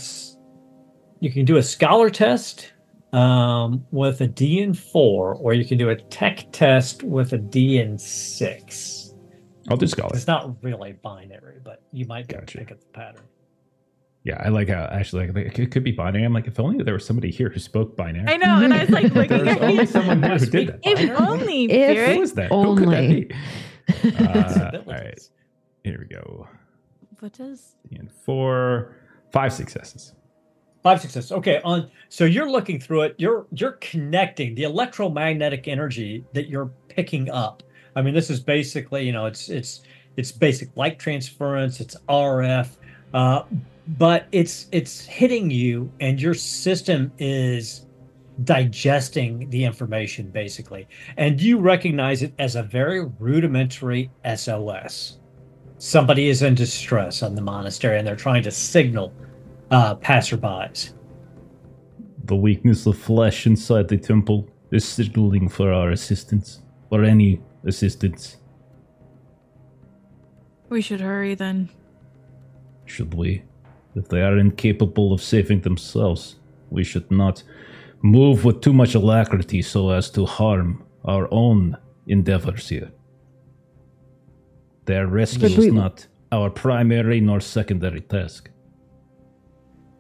[1.20, 2.72] you can do a scholar test
[3.14, 7.78] um with a D dn4 or you can do a tech test with a D
[7.80, 9.03] dn6
[9.70, 10.12] I'll do scholar.
[10.16, 12.58] it's not really binary but you might be able Gotcha.
[12.60, 13.24] to pick up the pattern
[14.24, 16.24] Yeah, I like how actually like, it could be binary.
[16.24, 18.26] I'm like, if only there was somebody here who spoke binary.
[18.30, 20.80] I know, and I was like looking There's at only someone here who did that.
[20.84, 21.18] If Binary?
[21.18, 22.18] only, If- Who Barry.
[22.20, 22.50] was that?
[22.52, 23.26] Who could that Only.
[23.26, 23.36] be?
[24.18, 25.20] Uh, all right,
[25.84, 26.48] here we go.
[27.20, 27.76] What does?
[27.92, 28.96] And four,
[29.34, 30.14] five successes.
[30.84, 31.32] Five successes.
[31.34, 33.16] Okay, on so you're looking through it.
[33.18, 37.62] You're you're connecting the electromagnetic energy that you're picking up.
[37.96, 39.82] I mean, this is basically, you know, it's it's
[40.18, 41.80] it's basic light transference.
[41.80, 42.70] It's RF,
[43.14, 43.44] uh,
[43.98, 47.86] but it's it's hitting you, and your system is
[48.44, 50.88] digesting the information basically,
[51.18, 55.20] and you recognize it as a very rudimentary SOS.
[55.78, 59.14] Somebody is in distress on the monastery, and they're trying to signal
[59.70, 60.94] uh, passerbys.
[62.26, 68.38] The weakness of flesh inside the temple is signaling for our assistance, or any assistance.
[70.70, 71.70] We should hurry then.
[72.86, 73.44] Should we?
[73.96, 76.36] If they are incapable of saving themselves,
[76.72, 77.44] we should not
[78.02, 82.92] move with too much alacrity so as to harm our own endeavors here.
[84.86, 88.50] Their rescue we- is not our primary nor secondary task.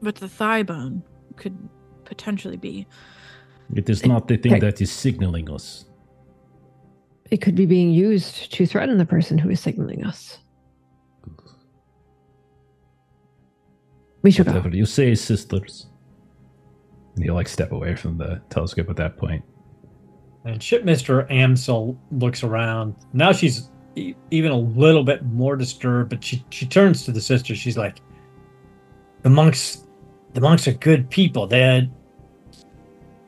[0.02, 1.04] But the thigh bone
[1.38, 1.58] could
[2.04, 2.88] potentially be.
[3.76, 4.60] It is not the thing Okay.
[4.60, 5.86] that is signaling us.
[7.34, 10.38] It could be being used to threaten the person who is signaling us.
[14.22, 14.64] We should go.
[14.72, 15.88] You say, sisters.
[17.16, 19.44] And he'll like step away from the telescope at that point.
[20.46, 22.96] And Shipmaster Amsel looks around.
[23.14, 27.22] Now she's e- even a little bit more disturbed, but she, she turns to the
[27.22, 27.56] sister.
[27.56, 27.98] She's like,
[29.24, 29.88] "The monks,
[30.34, 31.48] the monks are good people.
[31.48, 31.90] They're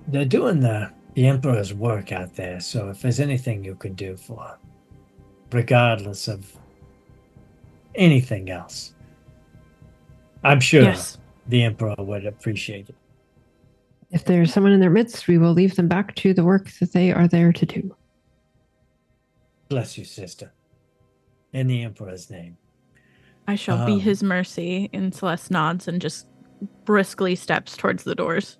[0.09, 2.59] they're doing the the emperor's work out there.
[2.59, 4.57] So if there's anything you can do for,
[5.51, 6.55] regardless of
[7.95, 8.93] anything else,
[10.43, 11.17] I'm sure Yes.
[11.47, 12.95] the emperor would appreciate it."
[14.11, 16.93] If there's someone in their midst, we will leave them back to the work that
[16.93, 17.95] they are there to do.
[19.67, 20.53] Bless you, sister.
[21.53, 22.57] In the Emperor's name.
[23.47, 24.89] I shall Um, be his mercy.
[24.93, 26.27] And Celeste nods and just
[26.85, 28.59] briskly steps towards the doors.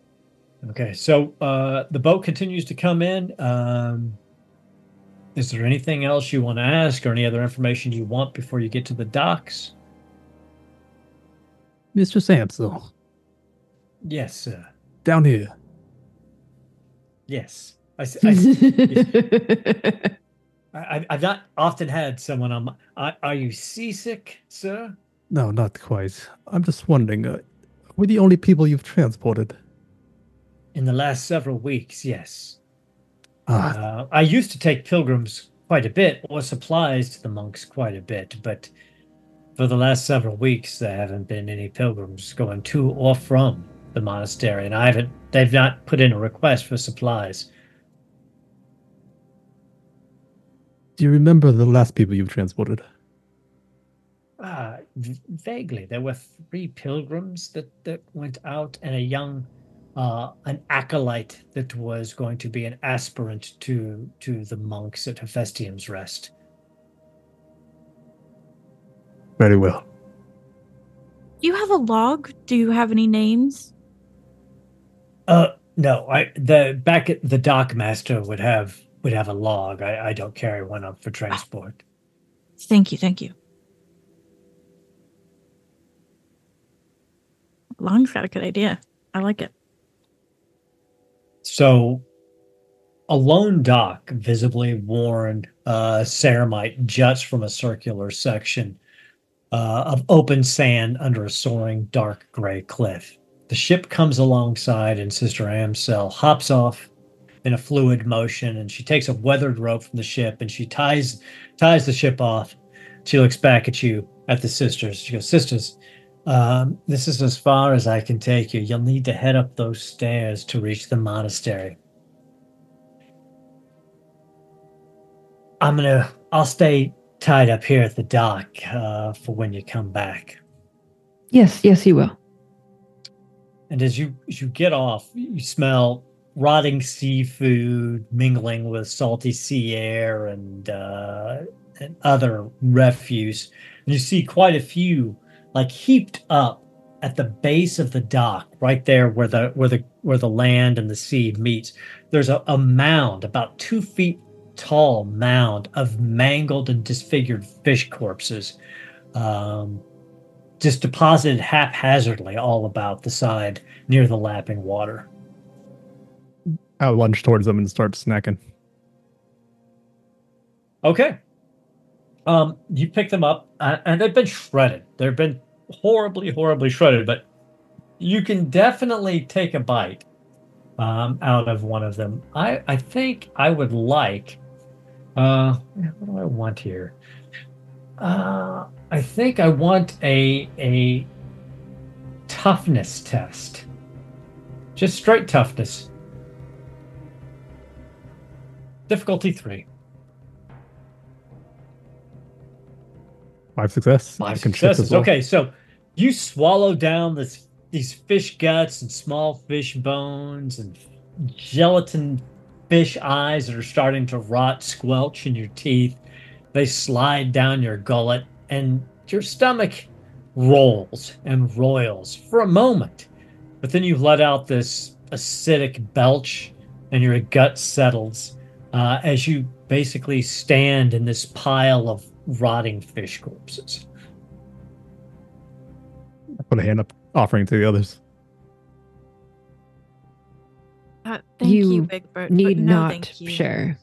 [0.69, 3.33] Okay, so uh, the boat continues to come in.
[3.39, 4.17] Um,
[5.35, 8.59] is there anything else you want to ask or any other information you want before
[8.59, 9.73] you get to the docks?
[11.93, 12.91] Mistress Amsel,
[14.07, 14.65] Yes, sir.
[15.03, 15.55] down here.
[17.27, 17.73] Yes.
[20.73, 22.73] I've not often had someone on my.
[22.97, 24.95] Are, are you seasick, sir?
[25.29, 26.27] No, not quite.
[26.47, 27.39] I'm just wondering, uh,
[27.95, 29.55] we're the only people you've transported.
[30.75, 32.59] In the last several weeks, yes.
[33.47, 37.65] Ah, Uh, I used to take pilgrims quite a bit, or supplies to the monks
[37.65, 38.69] quite a bit, but
[39.55, 43.63] for the last several weeks, there haven't been any pilgrims going to or from
[43.93, 45.09] the monastery, and I haven't.
[45.31, 47.51] They've not put in a request for supplies.
[50.97, 52.81] do you remember the last people you've transported?
[54.39, 59.45] Uh, v- vaguely, there were three pilgrims that that went out, and a young,
[59.95, 65.19] uh, an acolyte that was going to be an aspirant to to the monks at
[65.19, 66.31] Hephaestium's Rest.
[69.37, 69.85] Very well.
[71.41, 72.31] Do you have a log?
[72.45, 73.73] Do you have any names?
[75.27, 79.81] Uh, no, I the back at the dock master would have would have a log.
[79.81, 81.83] I, I don't carry one up for transport.
[82.57, 83.33] Thank you, thank you.
[87.79, 88.79] Long's got a good idea.
[89.13, 89.53] I like it.
[91.45, 92.01] So,
[93.07, 98.79] a lone dock, visibly worn uh, ceramite, juts from a circular section
[99.51, 103.15] uh, of open sand under a soaring dark gray cliff.
[103.47, 106.89] The ship comes alongside, and Sister Amsel hops off
[107.43, 110.65] in a fluid motion, and she takes a weathered rope from the ship and she
[110.65, 111.21] ties
[111.57, 112.55] ties the ship off.
[113.03, 114.97] She looks back at you, at the sisters.
[114.97, 115.77] She goes, "Sisters,
[116.25, 118.61] um, this is as far as I can take you.
[118.61, 121.77] You'll need to head up those stairs to reach the monastery.
[125.61, 126.11] I'm gonna.
[126.31, 130.37] I'll stay tied up here at the dock uh, for when you come back.
[131.29, 132.17] yes, yes, you will.
[133.69, 136.03] And as you as you get off, you smell
[136.35, 141.43] rotting seafood mingling with salty sea air and uh,
[141.79, 143.51] and other refuse.
[143.85, 145.15] And you see quite a few
[145.55, 146.61] like heaped up
[147.01, 150.77] at the base of the dock, right there where the where the where the land
[150.77, 151.73] and the sea meets.
[152.11, 154.19] There's a, a mound about two feet
[154.55, 158.57] tall mound of mangled and disfigured fish corpses.
[159.15, 159.81] Um,
[160.59, 165.09] just deposited haphazardly all about the side near the lapping water.
[166.79, 168.37] I'll lunge towards them and start snacking.
[170.83, 171.19] Okay.
[172.25, 174.83] Um, you pick them up, uh, and they've been shredded.
[174.97, 175.39] They've been
[175.69, 177.25] horribly, horribly shredded, but
[177.99, 180.03] you can definitely take a bite
[180.77, 182.21] um, out of one of them.
[182.33, 184.37] I, I think I would like.
[185.15, 186.93] Uh, what do I want here?
[187.97, 191.07] Uh, I think I want a a
[192.27, 193.65] toughness test.
[194.75, 195.89] Just straight toughness.
[198.89, 199.65] Difficulty three.
[203.55, 204.17] Five success.
[204.17, 204.91] Five I can trip as successes.
[204.91, 205.01] well.
[205.01, 205.51] Okay, so
[205.95, 210.77] you swallow down this these fish guts and small fish bones and
[211.35, 212.21] gelatin
[212.69, 215.97] fish eyes that are starting to rot, squelch in your teeth.
[216.53, 219.85] They slide down your gullet, and your stomach
[220.35, 223.07] rolls and roils for a moment.
[223.61, 226.53] But then you let out this acidic belch,
[226.91, 228.37] and your gut settles
[228.73, 233.87] uh, as you basically stand in this pile of rotting fish corpses.
[236.39, 238.01] I put a hand up, offering to the others.
[241.05, 242.31] Uh, thank you, You Big Bird.
[242.31, 243.29] Need no, not thank you.
[243.29, 243.77] share.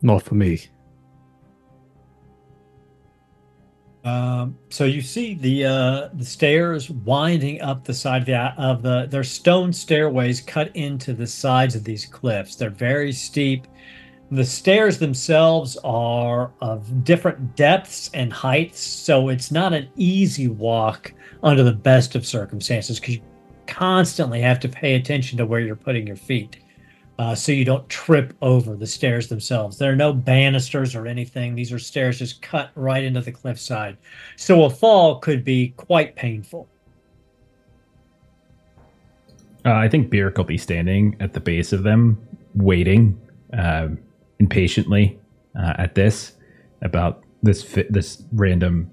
[0.00, 0.60] Not for me.
[4.04, 8.82] Um, so you see the uh, the stairs winding up the side of the of
[8.82, 12.54] the there's stone stairways cut into the sides of these cliffs.
[12.54, 13.66] They're very steep.
[14.30, 21.12] The stairs themselves are of different depths and heights, so it's not an easy walk
[21.42, 23.22] under the best of circumstances because you
[23.66, 26.58] constantly have to pay attention to where you're putting your feet
[27.18, 29.78] uh, so you don't trip over the stairs themselves.
[29.78, 31.54] There are no banisters or anything.
[31.54, 33.96] These are stairs just cut right into the cliffside.
[34.36, 36.68] So a fall could be quite painful.
[39.64, 42.18] Uh, I think Byrrc will be standing at the base of them,
[42.54, 43.18] waiting
[43.52, 43.98] um,
[44.38, 45.18] impatiently
[45.58, 46.32] uh, at this
[46.82, 48.90] about this fi- this random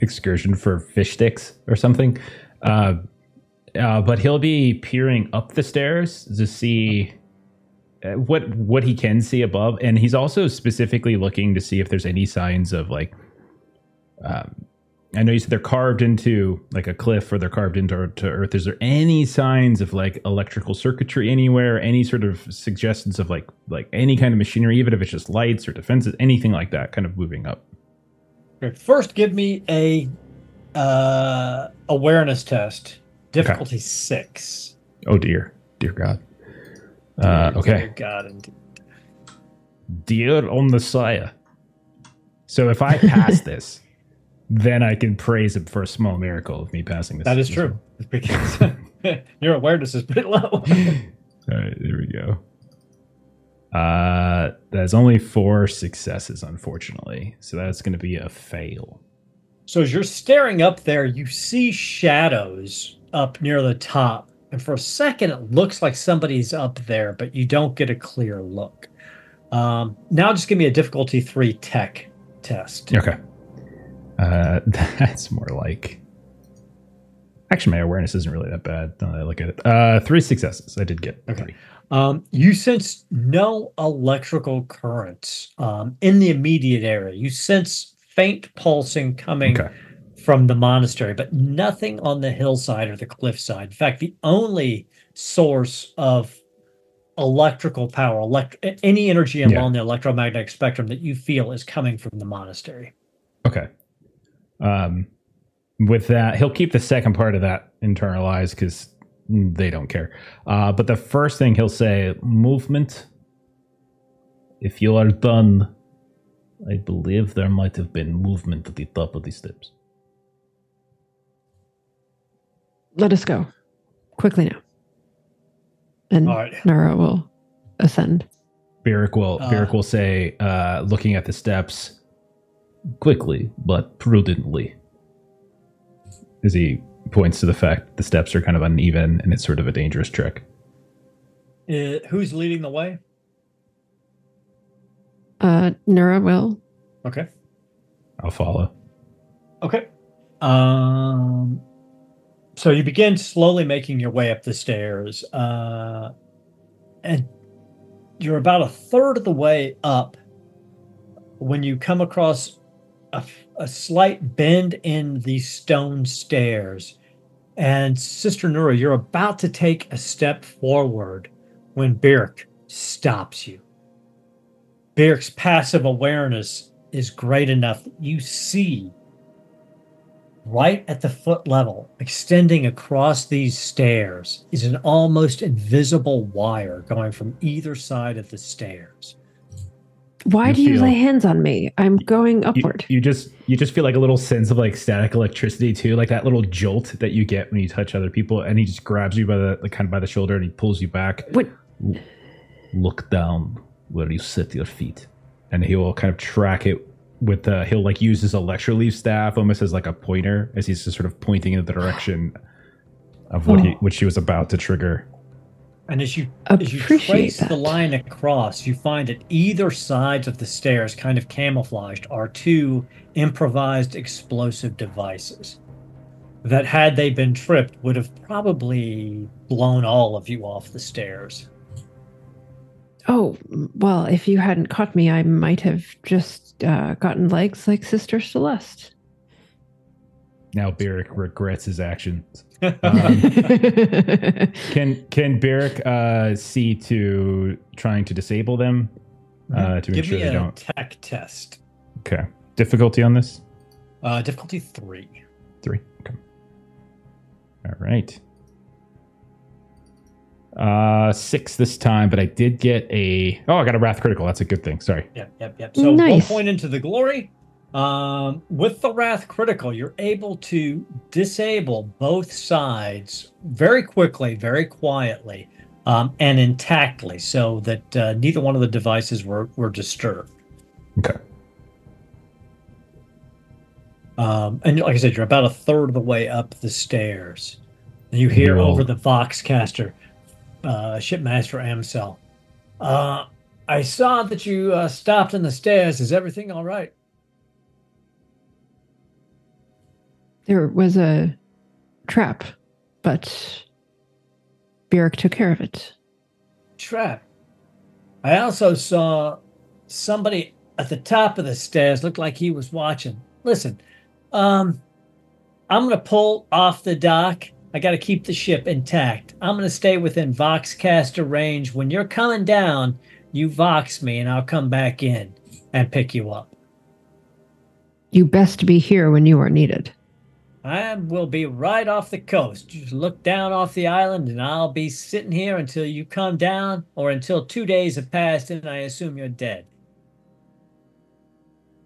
[0.00, 2.18] excursion for fish sticks or something.
[2.62, 2.94] Uh,
[3.78, 7.12] uh, but he'll be peering up the stairs to see
[8.04, 11.88] uh, what what he can see above, and he's also specifically looking to see if
[11.88, 13.14] there's any signs of like.
[14.24, 14.66] Um,
[15.16, 18.28] I know you said they're carved into like a cliff or they're carved into to
[18.28, 18.54] earth.
[18.54, 21.80] Is there any signs of like electrical circuitry anywhere?
[21.80, 25.30] Any sort of suggestions of like like any kind of machinery, even if it's just
[25.30, 27.64] lights or defenses, anything like that, kind of moving up?
[28.62, 30.08] Okay, First, give me a
[30.74, 32.98] uh, awareness test.
[33.32, 34.76] Difficulty six.
[35.06, 36.22] Oh dear, dear God.
[37.18, 38.54] Uh, Dear okay, God, indeed.
[40.06, 41.32] dear on the sire.
[42.46, 43.80] So if I pass this,
[44.50, 47.24] then I can praise him for a small miracle of me passing this.
[47.24, 47.78] That is true.
[48.10, 48.58] Because
[49.40, 50.40] your awareness is pretty low.
[51.50, 52.38] All right, there we go.
[53.78, 57.34] Uh, that's only four successes, unfortunately.
[57.40, 59.00] So that's going to be a fail.
[59.66, 64.30] So as you're staring up there, you see shadows up near the top.
[64.52, 67.94] And for a second, it looks like somebody's up there, but you don't get a
[67.94, 68.88] clear look.
[69.50, 72.08] Um, now just give me a difficulty three tech
[72.42, 72.94] test.
[72.94, 73.16] Okay.
[74.18, 76.00] Uh, that's more like.
[77.50, 78.94] Actually, my awareness isn't really that bad.
[79.00, 79.66] Now that I look at it.
[79.66, 80.76] Uh, three successes.
[80.78, 81.42] I did get Okay.
[81.42, 81.54] three.
[81.90, 87.14] Um, you sense no electrical currents um, in the immediate area.
[87.14, 89.72] You sense faint pulsing coming Okay.
[90.24, 93.66] from the monastery, but nothing on the hillside or the cliffside.
[93.66, 96.34] In fact, the only source of
[97.18, 99.48] electrical power, elect- any energy Yeah.
[99.48, 102.94] along the electromagnetic spectrum that you feel is coming from the monastery.
[103.46, 103.68] Okay.
[104.60, 105.06] Um,
[105.80, 108.88] with that, he'll keep the second part of that internalized because
[109.28, 110.16] they don't care.
[110.46, 113.06] Uh, but the first thing he'll say, movement.
[114.60, 115.74] If you are done,
[116.70, 119.72] I believe there might have been movement at the top of the steps.
[122.96, 123.46] Let us go.
[124.16, 124.60] Quickly now.
[126.10, 126.54] And All right.
[126.64, 127.28] Nura will
[127.80, 128.26] ascend.
[128.84, 132.00] Byrrc will Uh, Byrrc will say, uh, looking at the steps,
[133.00, 134.74] quickly but prudently,
[136.44, 136.80] as he
[137.10, 139.72] points to the fact the steps are kind of uneven and it's sort of a
[139.72, 140.44] dangerous trick.
[141.68, 142.98] Uh, who's leading the way?
[145.40, 146.60] Uh, Nura will.
[147.06, 147.28] Okay.
[148.20, 148.72] I'll follow.
[149.62, 149.88] Okay.
[150.40, 151.60] Um,
[152.56, 156.10] so you begin slowly making your way up the stairs, uh,
[157.02, 157.28] and
[158.18, 160.16] you're about a third of the way up
[161.38, 162.58] when you come across
[163.14, 163.24] a,
[163.56, 166.98] a slight bend in the stone stairs.
[167.56, 171.30] And Sister Nura, you're about to take a step forward
[171.74, 173.60] when Byrrc stops you.
[174.96, 178.92] Byrrc's passive awareness is great enough that you see
[180.44, 187.12] right at the foot level, extending across these stairs, is an almost invisible wire going
[187.12, 189.16] from either side of the stairs.
[190.24, 191.72] Why You do you feel- lay hands on me?
[191.78, 192.84] I'm going upward.
[192.88, 196.08] you just you just feel like a little sense of like static electricity too, like
[196.08, 199.16] that little jolt that you get when you touch other people, and he just grabs
[199.18, 201.24] you by the like, kind of by the shoulder and he pulls you back.
[201.32, 201.46] what?
[202.72, 205.06] look down where you set your feet
[205.52, 206.78] and he will kind of track it
[207.20, 210.66] with uh he'll like use his electro leaf staff almost as like a pointer as
[210.66, 212.32] he's just sort of pointing in the direction
[213.30, 213.76] of what he Oh.
[213.80, 215.06] what she was about to trigger
[215.88, 217.50] And as you as you trace that.
[217.50, 222.26] the line across, you find that either sides of the stairs, kind of camouflaged, are
[222.26, 225.60] two improvised explosive devices
[226.42, 231.50] that, had they been tripped, would have probably blown all of you off the stairs.
[233.06, 233.36] Oh,
[233.74, 238.20] well, if you hadn't caught me, I might have just uh, gotten legs like Sister
[238.20, 238.94] Celeste.
[240.54, 242.72] now Byrrc regrets his actions Um,
[244.70, 248.88] can can Byrrc uh see to trying to disable them
[249.54, 251.58] uh to make Give sure me they a don't tech test.
[251.98, 252.24] okay
[252.56, 253.40] difficulty on this
[254.02, 255.08] Uh, difficulty three.
[255.62, 255.80] Three.
[256.00, 256.14] Okay.
[257.66, 258.20] All right.
[260.56, 263.42] Uh, six this time, but I did get a.
[263.48, 264.24] Oh, I got a wrath critical.
[264.26, 264.80] That's a good thing.
[264.80, 265.08] Sorry.
[265.16, 265.76] Yep, yep, yep.
[265.76, 266.28] So one Nice.
[266.28, 267.30] point into the glory.
[267.74, 275.48] Um, with the wrath critical, you're able to disable both sides very quickly, very quietly,
[275.84, 280.30] um, and intactly, so that uh, neither one of the devices were were disturbed.
[280.98, 281.18] Okay.
[284.16, 287.56] Um, and like I said, you're about a third of the way up the stairs.
[288.12, 288.70] And you hear Roll.
[288.70, 289.92] over the Voxcaster,
[290.62, 292.16] uh, Shipmaster Amsel.
[292.80, 293.26] Uh,
[293.66, 296.00] I saw that you uh, stopped in the stairs.
[296.00, 296.92] Is everything all right?
[300.46, 301.36] There was a
[302.06, 302.44] trap,
[303.02, 303.64] but
[304.90, 305.94] Byrrc took care of it.
[306.76, 307.22] Trap.
[308.22, 309.38] I also saw
[309.86, 312.02] somebody at the top of the stairs.
[312.02, 313.20] Looked like he was watching.
[313.44, 313.80] Listen,
[314.32, 314.80] um,
[315.70, 317.44] I'm gonna pull off the dock.
[317.72, 319.34] I got to keep the ship intact.
[319.42, 321.74] I'm gonna stay within Voxcaster range.
[321.74, 322.98] When you're coming down,
[323.32, 325.34] you Vox me, and I'll come back in
[325.72, 326.54] and pick you up.
[328.12, 329.92] You best be here when you are needed.
[330.64, 332.68] I will be right off the coast.
[332.68, 336.86] Just look down off the island, and I'll be sitting here until you come down,
[336.94, 339.66] or until two days have passed and I assume you're dead.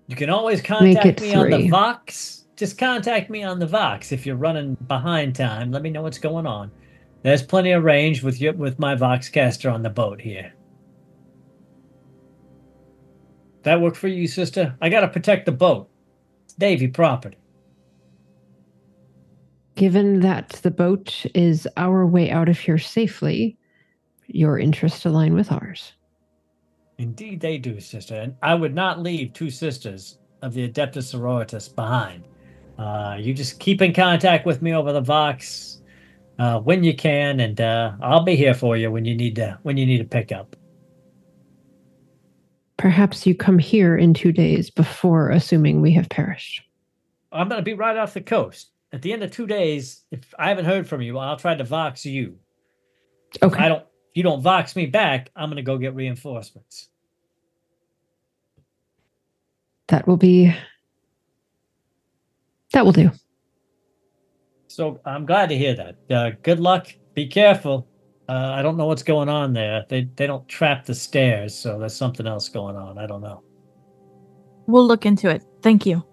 [0.07, 1.69] You can always contact me on the.
[1.69, 2.47] Vox.
[2.57, 5.71] Just contact me on the Vox if you're running behind time.
[5.73, 6.71] Let me know what's going on.
[7.23, 10.53] There's plenty of range with your, with my Voxcaster on the boat here.
[13.63, 14.77] That work for you, sister?
[14.81, 15.89] I gotta protect the boat.
[16.45, 17.38] It's Davy property.
[19.79, 23.57] Given that the boat is our way out of here safely,
[24.27, 25.93] your interests align with ours.
[26.99, 28.17] Indeed, they do, sister.
[28.17, 32.25] And I would not leave two sisters of the Adeptus Sororitas behind.
[32.77, 35.81] Uh, you just keep in contact with me over the Vox
[36.41, 39.61] uh, when you can, and uh, I'll be here for you when you need to
[39.63, 40.57] when you need a pick up.
[42.79, 46.63] Perhaps you come here in two days before assuming we have perished.
[47.31, 48.73] I'm gonna be right off the coast.
[48.93, 51.65] At the end of two days, if I haven't heard from you, I'll try to
[51.65, 52.39] Vox you.
[53.35, 53.65] If Okay.
[53.65, 53.83] I don't.
[53.83, 56.89] If you don't Vox me back, I'm gonna go get reinforcements.
[59.89, 60.55] That will be.
[62.73, 63.11] That will do.
[64.69, 65.97] So I'm glad to hear that.
[66.11, 66.89] Uh, good luck.
[67.15, 67.89] Be careful.
[68.29, 69.85] Uh, I don't know what's going on there.
[69.89, 72.99] They they don't trap the stairs, so there's something else going on.
[72.99, 73.43] I don't know.
[74.67, 75.43] We'll look into it.
[75.63, 76.05] Thank you.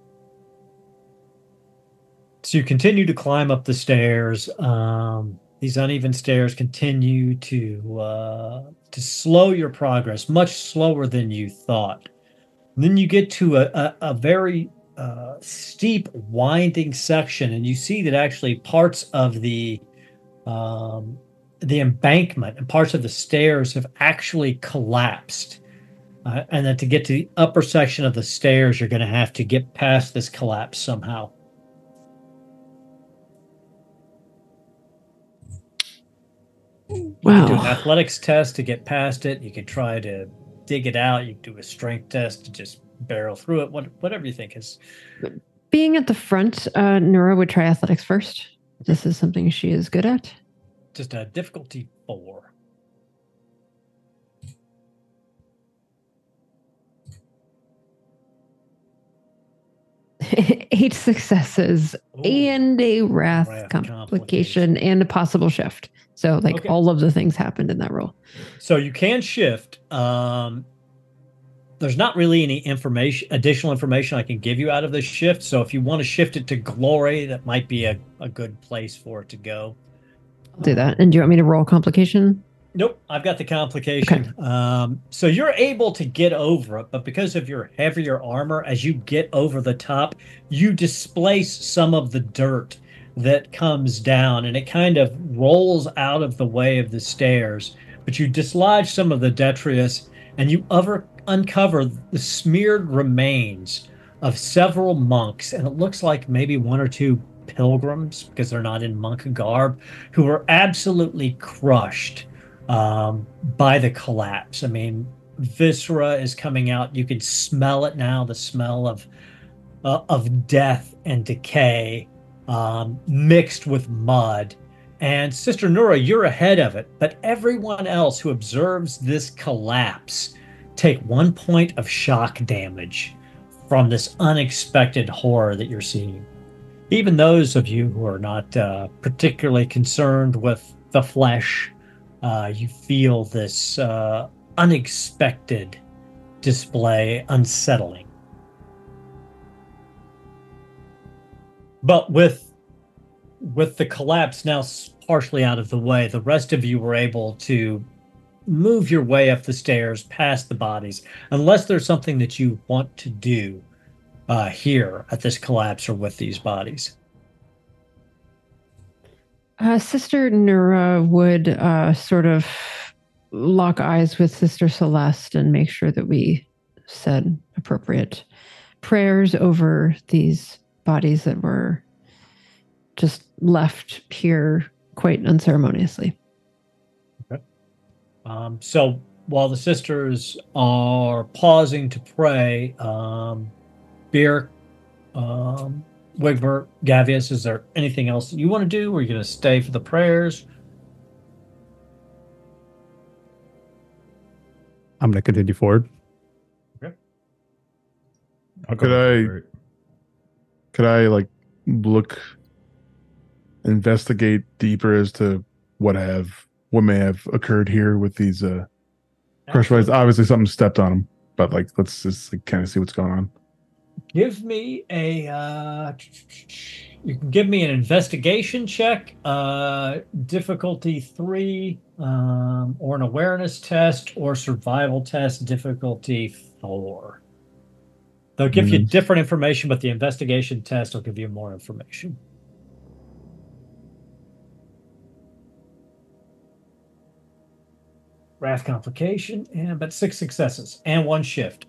[2.45, 4.51] So you continue to climb up the stairs.
[4.59, 11.49] Um, these uneven stairs continue to uh, to slow your progress, much slower than you
[11.49, 12.07] thought.
[12.75, 17.73] And then you get to a, a, a very uh, steep, winding section, and you
[17.73, 19.81] see that actually parts of the
[20.45, 21.17] um,
[21.61, 25.61] the embankment and parts of the stairs have actually collapsed.
[26.27, 29.07] Uh, and that to get to the upper section of the stairs, you're going to
[29.07, 31.31] have to get past this collapse somehow.
[37.26, 39.41] You can do an athletics test to get past it.
[39.41, 40.28] You can try to
[40.65, 41.26] dig it out.
[41.26, 43.71] You can do a strength test to just barrel through it.
[43.71, 44.78] What, whatever you think is.
[45.71, 48.47] Being at the front, uh, Nura would try athletics first.
[48.86, 50.32] This is something she is good at.
[50.93, 52.53] Just a difficulty four.
[60.71, 62.21] Eight successes Ooh.
[62.23, 65.89] and a wrath, Wrath complication and a possible shift.
[66.15, 66.69] So, like, Okay.
[66.69, 68.15] all of the things happened in that roll.
[68.59, 69.80] So you can shift.
[69.91, 70.65] Um,
[71.80, 75.43] there's not really any information, additional information I can give you out of this shift.
[75.43, 78.59] So if you want to shift it to glory, that might be a, a good
[78.61, 79.76] place for it to go.
[80.55, 80.99] I'll do that.
[80.99, 82.41] And do you want me to roll complication?
[82.78, 84.34] Nope, I've got the complication.
[84.38, 88.84] Um, so you're able to get over it, but because of your heavier armor, as
[88.84, 90.13] you get over the top,
[90.49, 92.78] you displace some of the dirt
[93.15, 97.78] that comes down and it kind of rolls out of the way of the stairs.
[98.03, 103.88] But you dislodge some of the detritus and you over, uncover the smeared remains
[104.21, 105.53] of several monks.
[105.53, 109.80] And it looks like maybe one or two pilgrims, because they're not in monk garb,
[110.11, 112.26] who are absolutely crushed
[112.70, 114.63] um, by the collapse.
[114.63, 115.07] I mean,
[115.38, 116.95] viscera is coming out.
[116.95, 118.24] You can smell it now.
[118.24, 119.07] The smell of
[119.84, 122.07] uh, of death and decay
[122.47, 124.55] um, mixed with mud.
[125.01, 126.89] And Sister Nura, you're ahead of it.
[126.99, 130.34] But everyone else who observes this collapse
[130.76, 133.16] take one point of shock damage
[133.68, 136.26] from this unexpected horror that you're seeing.
[136.91, 141.72] Even those of you who are not uh, particularly concerned with the flesh,
[142.22, 145.78] uh, you feel this uh, unexpected
[146.41, 148.07] display unsettling.
[151.84, 152.51] But with
[153.41, 154.63] with the collapse now
[155.07, 157.84] partially out of the way, the rest of you were able to
[158.47, 162.95] move your way up the stairs past the bodies, unless there's something that you want
[162.97, 163.63] to do
[164.30, 166.97] uh, here at this collapse or with these bodies.
[169.59, 172.45] Uh, Sister Nura would uh, sort of
[173.31, 176.45] lock eyes with Sister Celeste and make sure that we
[176.87, 178.25] said appropriate
[178.81, 181.83] prayers over these bodies that were
[182.97, 186.17] just left here quite unceremoniously.
[187.31, 187.41] Okay.
[188.25, 193.51] Um, so while the sisters are pausing to pray, um,
[194.11, 194.49] Beer,
[195.15, 195.83] um,
[196.18, 198.95] Wigbert, Gavious, is there anything else you want to do?
[198.95, 200.45] Are you going to stay for the prayers?
[205.01, 205.89] I'm going to continue forward.
[206.82, 206.95] Okay.
[208.78, 209.41] Could I,
[210.72, 211.28] could I like
[211.68, 212.20] look,
[213.66, 215.43] investigate deeper as to
[215.78, 218.66] what have what may have occurred here with these uh
[219.51, 219.89] crush rights?
[219.89, 223.11] Obviously, something stepped on them, but like let's just like, kind of see what's going
[223.11, 223.30] on.
[224.13, 225.27] Give me a.
[225.27, 225.93] Uh,
[227.03, 234.11] you can give me an investigation check, uh, difficulty three, um, or an awareness test,
[234.15, 237.21] or survival test, difficulty four.
[238.37, 238.89] They'll give you Mhm.
[238.89, 242.19] different information, but the investigation test will give you more information.
[248.39, 251.65] Wrath complication, and but six successes and one shift.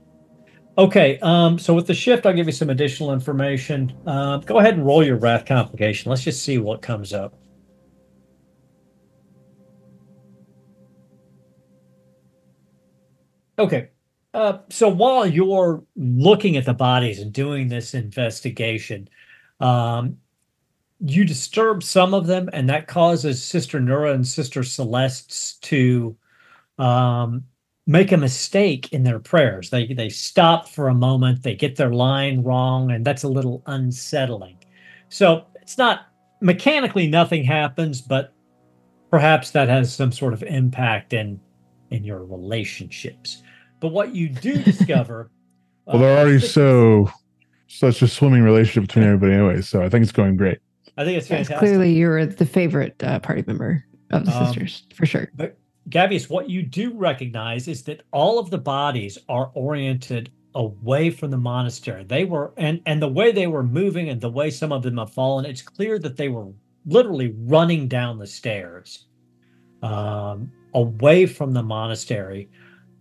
[0.79, 3.97] Okay, um, so with the shift, I'll give you some additional information.
[4.07, 6.11] Uh, go ahead and roll your wrath complication.
[6.11, 7.35] Let's just see what comes up.
[13.59, 13.89] Okay,
[14.35, 19.09] uh, so while you're looking at the bodies and doing this investigation,
[19.61, 20.19] um,
[21.01, 26.15] you disturb some of them, and that causes Sister Nura and Sister Celeste to
[26.79, 27.45] um,
[27.87, 29.71] make a mistake in their prayers.
[29.71, 33.63] They they stop for a moment, they get their line wrong, and that's a little
[33.67, 34.59] unsettling.
[35.09, 36.07] So it's not
[36.41, 38.33] mechanically nothing happens, but
[39.11, 41.41] perhaps that has some sort of impact in
[41.91, 43.43] in your relationships.
[43.81, 45.31] But what you do discover,
[45.85, 47.11] Well, they're uh, already so
[47.69, 50.59] such a swimming relationship between everybody anyway, so I think it's going great.
[50.97, 54.85] I think it's Yes, clearly, you're the favorite uh, party member of the Um, sisters,
[54.95, 55.31] for sure.
[55.35, 55.59] But
[55.89, 61.31] Gavious, what you do recognize is that all of the bodies are oriented away from
[61.31, 62.03] the monastery.
[62.03, 64.99] They were and and the way they were moving and the way some of them
[64.99, 66.49] have fallen, it's clear that they were
[66.87, 69.07] literally running down the stairs
[69.83, 72.49] um, away from the monastery.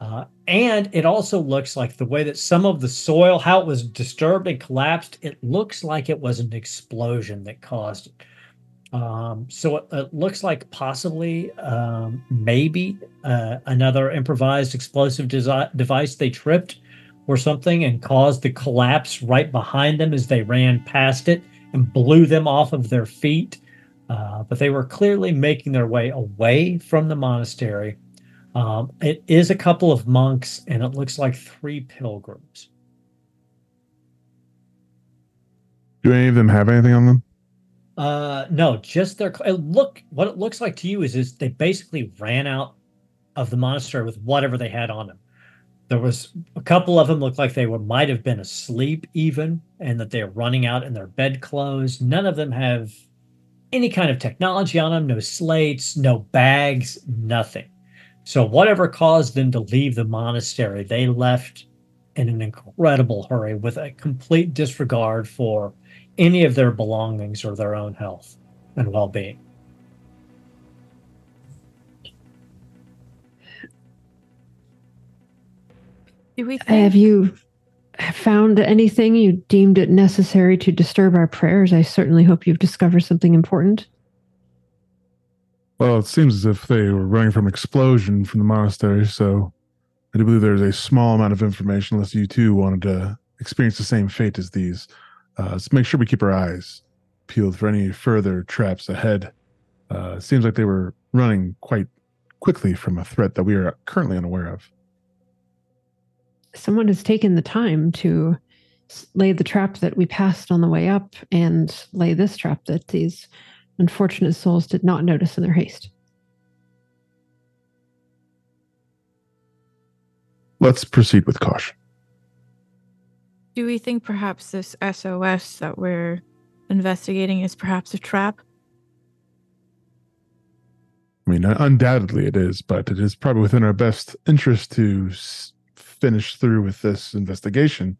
[0.01, 3.65] Uh, and it also looks like the way that some of the soil, how it
[3.65, 8.13] was disturbed and collapsed, it looks like it was an explosion that caused it.
[8.95, 16.15] Um, so it, it looks like possibly, um, maybe uh, another improvised explosive desi- device
[16.15, 16.79] they tripped
[17.27, 21.43] or something and caused the collapse right behind them as they ran past it
[21.73, 23.59] and blew them off of their feet.
[24.09, 27.97] Uh, but they were clearly making their way away from the monastery.
[28.53, 32.69] Um, it is a couple of monks, and it looks like three pilgrims.
[36.03, 37.23] Do any of them have anything on them?
[37.97, 39.33] Uh, no, just their.
[39.47, 42.75] Look what it looks like to you is is they basically ran out
[43.35, 45.19] of the monastery with whatever they had on them.
[45.87, 49.61] There was a couple of them looked like they were might have been asleep even,
[49.79, 52.01] and that they're running out in their bedclothes.
[52.01, 52.91] None of them have
[53.71, 55.07] any kind of technology on them.
[55.07, 57.69] No slates, no bags, nothing.
[58.23, 61.67] So whatever caused them to leave the monastery, they left
[62.15, 65.73] in an incredible hurry with a complete disregard for
[66.17, 68.37] any of their belongings or their own health
[68.75, 69.39] and well-being.
[76.37, 77.33] Do we think Have you
[78.11, 81.71] found anything you deemed it necessary to disturb our prayers?
[81.71, 83.87] I certainly hope you've discovered something important.
[85.77, 89.53] Well, it seems as if they were running from explosion from the monastery, so
[90.13, 93.77] I do believe there's a small amount of information, unless you too wanted to experience
[93.77, 94.87] the same fate as these.
[95.37, 96.81] Uh, let's make sure we keep our eyes
[97.27, 99.31] peeled for any further traps ahead.
[99.89, 101.87] Uh, seems like they were running quite
[102.39, 104.69] quickly from a threat that we are currently unaware of.
[106.53, 108.37] Someone has taken the time to
[109.13, 112.87] lay the trap that we passed on the way up and lay this trap that
[112.89, 113.27] these
[113.79, 115.89] unfortunate souls did not notice in their haste.
[120.59, 121.75] Let's proceed with caution.
[123.55, 126.21] Do we think perhaps this SOS that we're
[126.69, 128.41] investigating is perhaps a trap?
[131.25, 135.53] I mean, undoubtedly it is, but it is probably within our best interest to s-
[135.77, 137.97] finish through with this investigation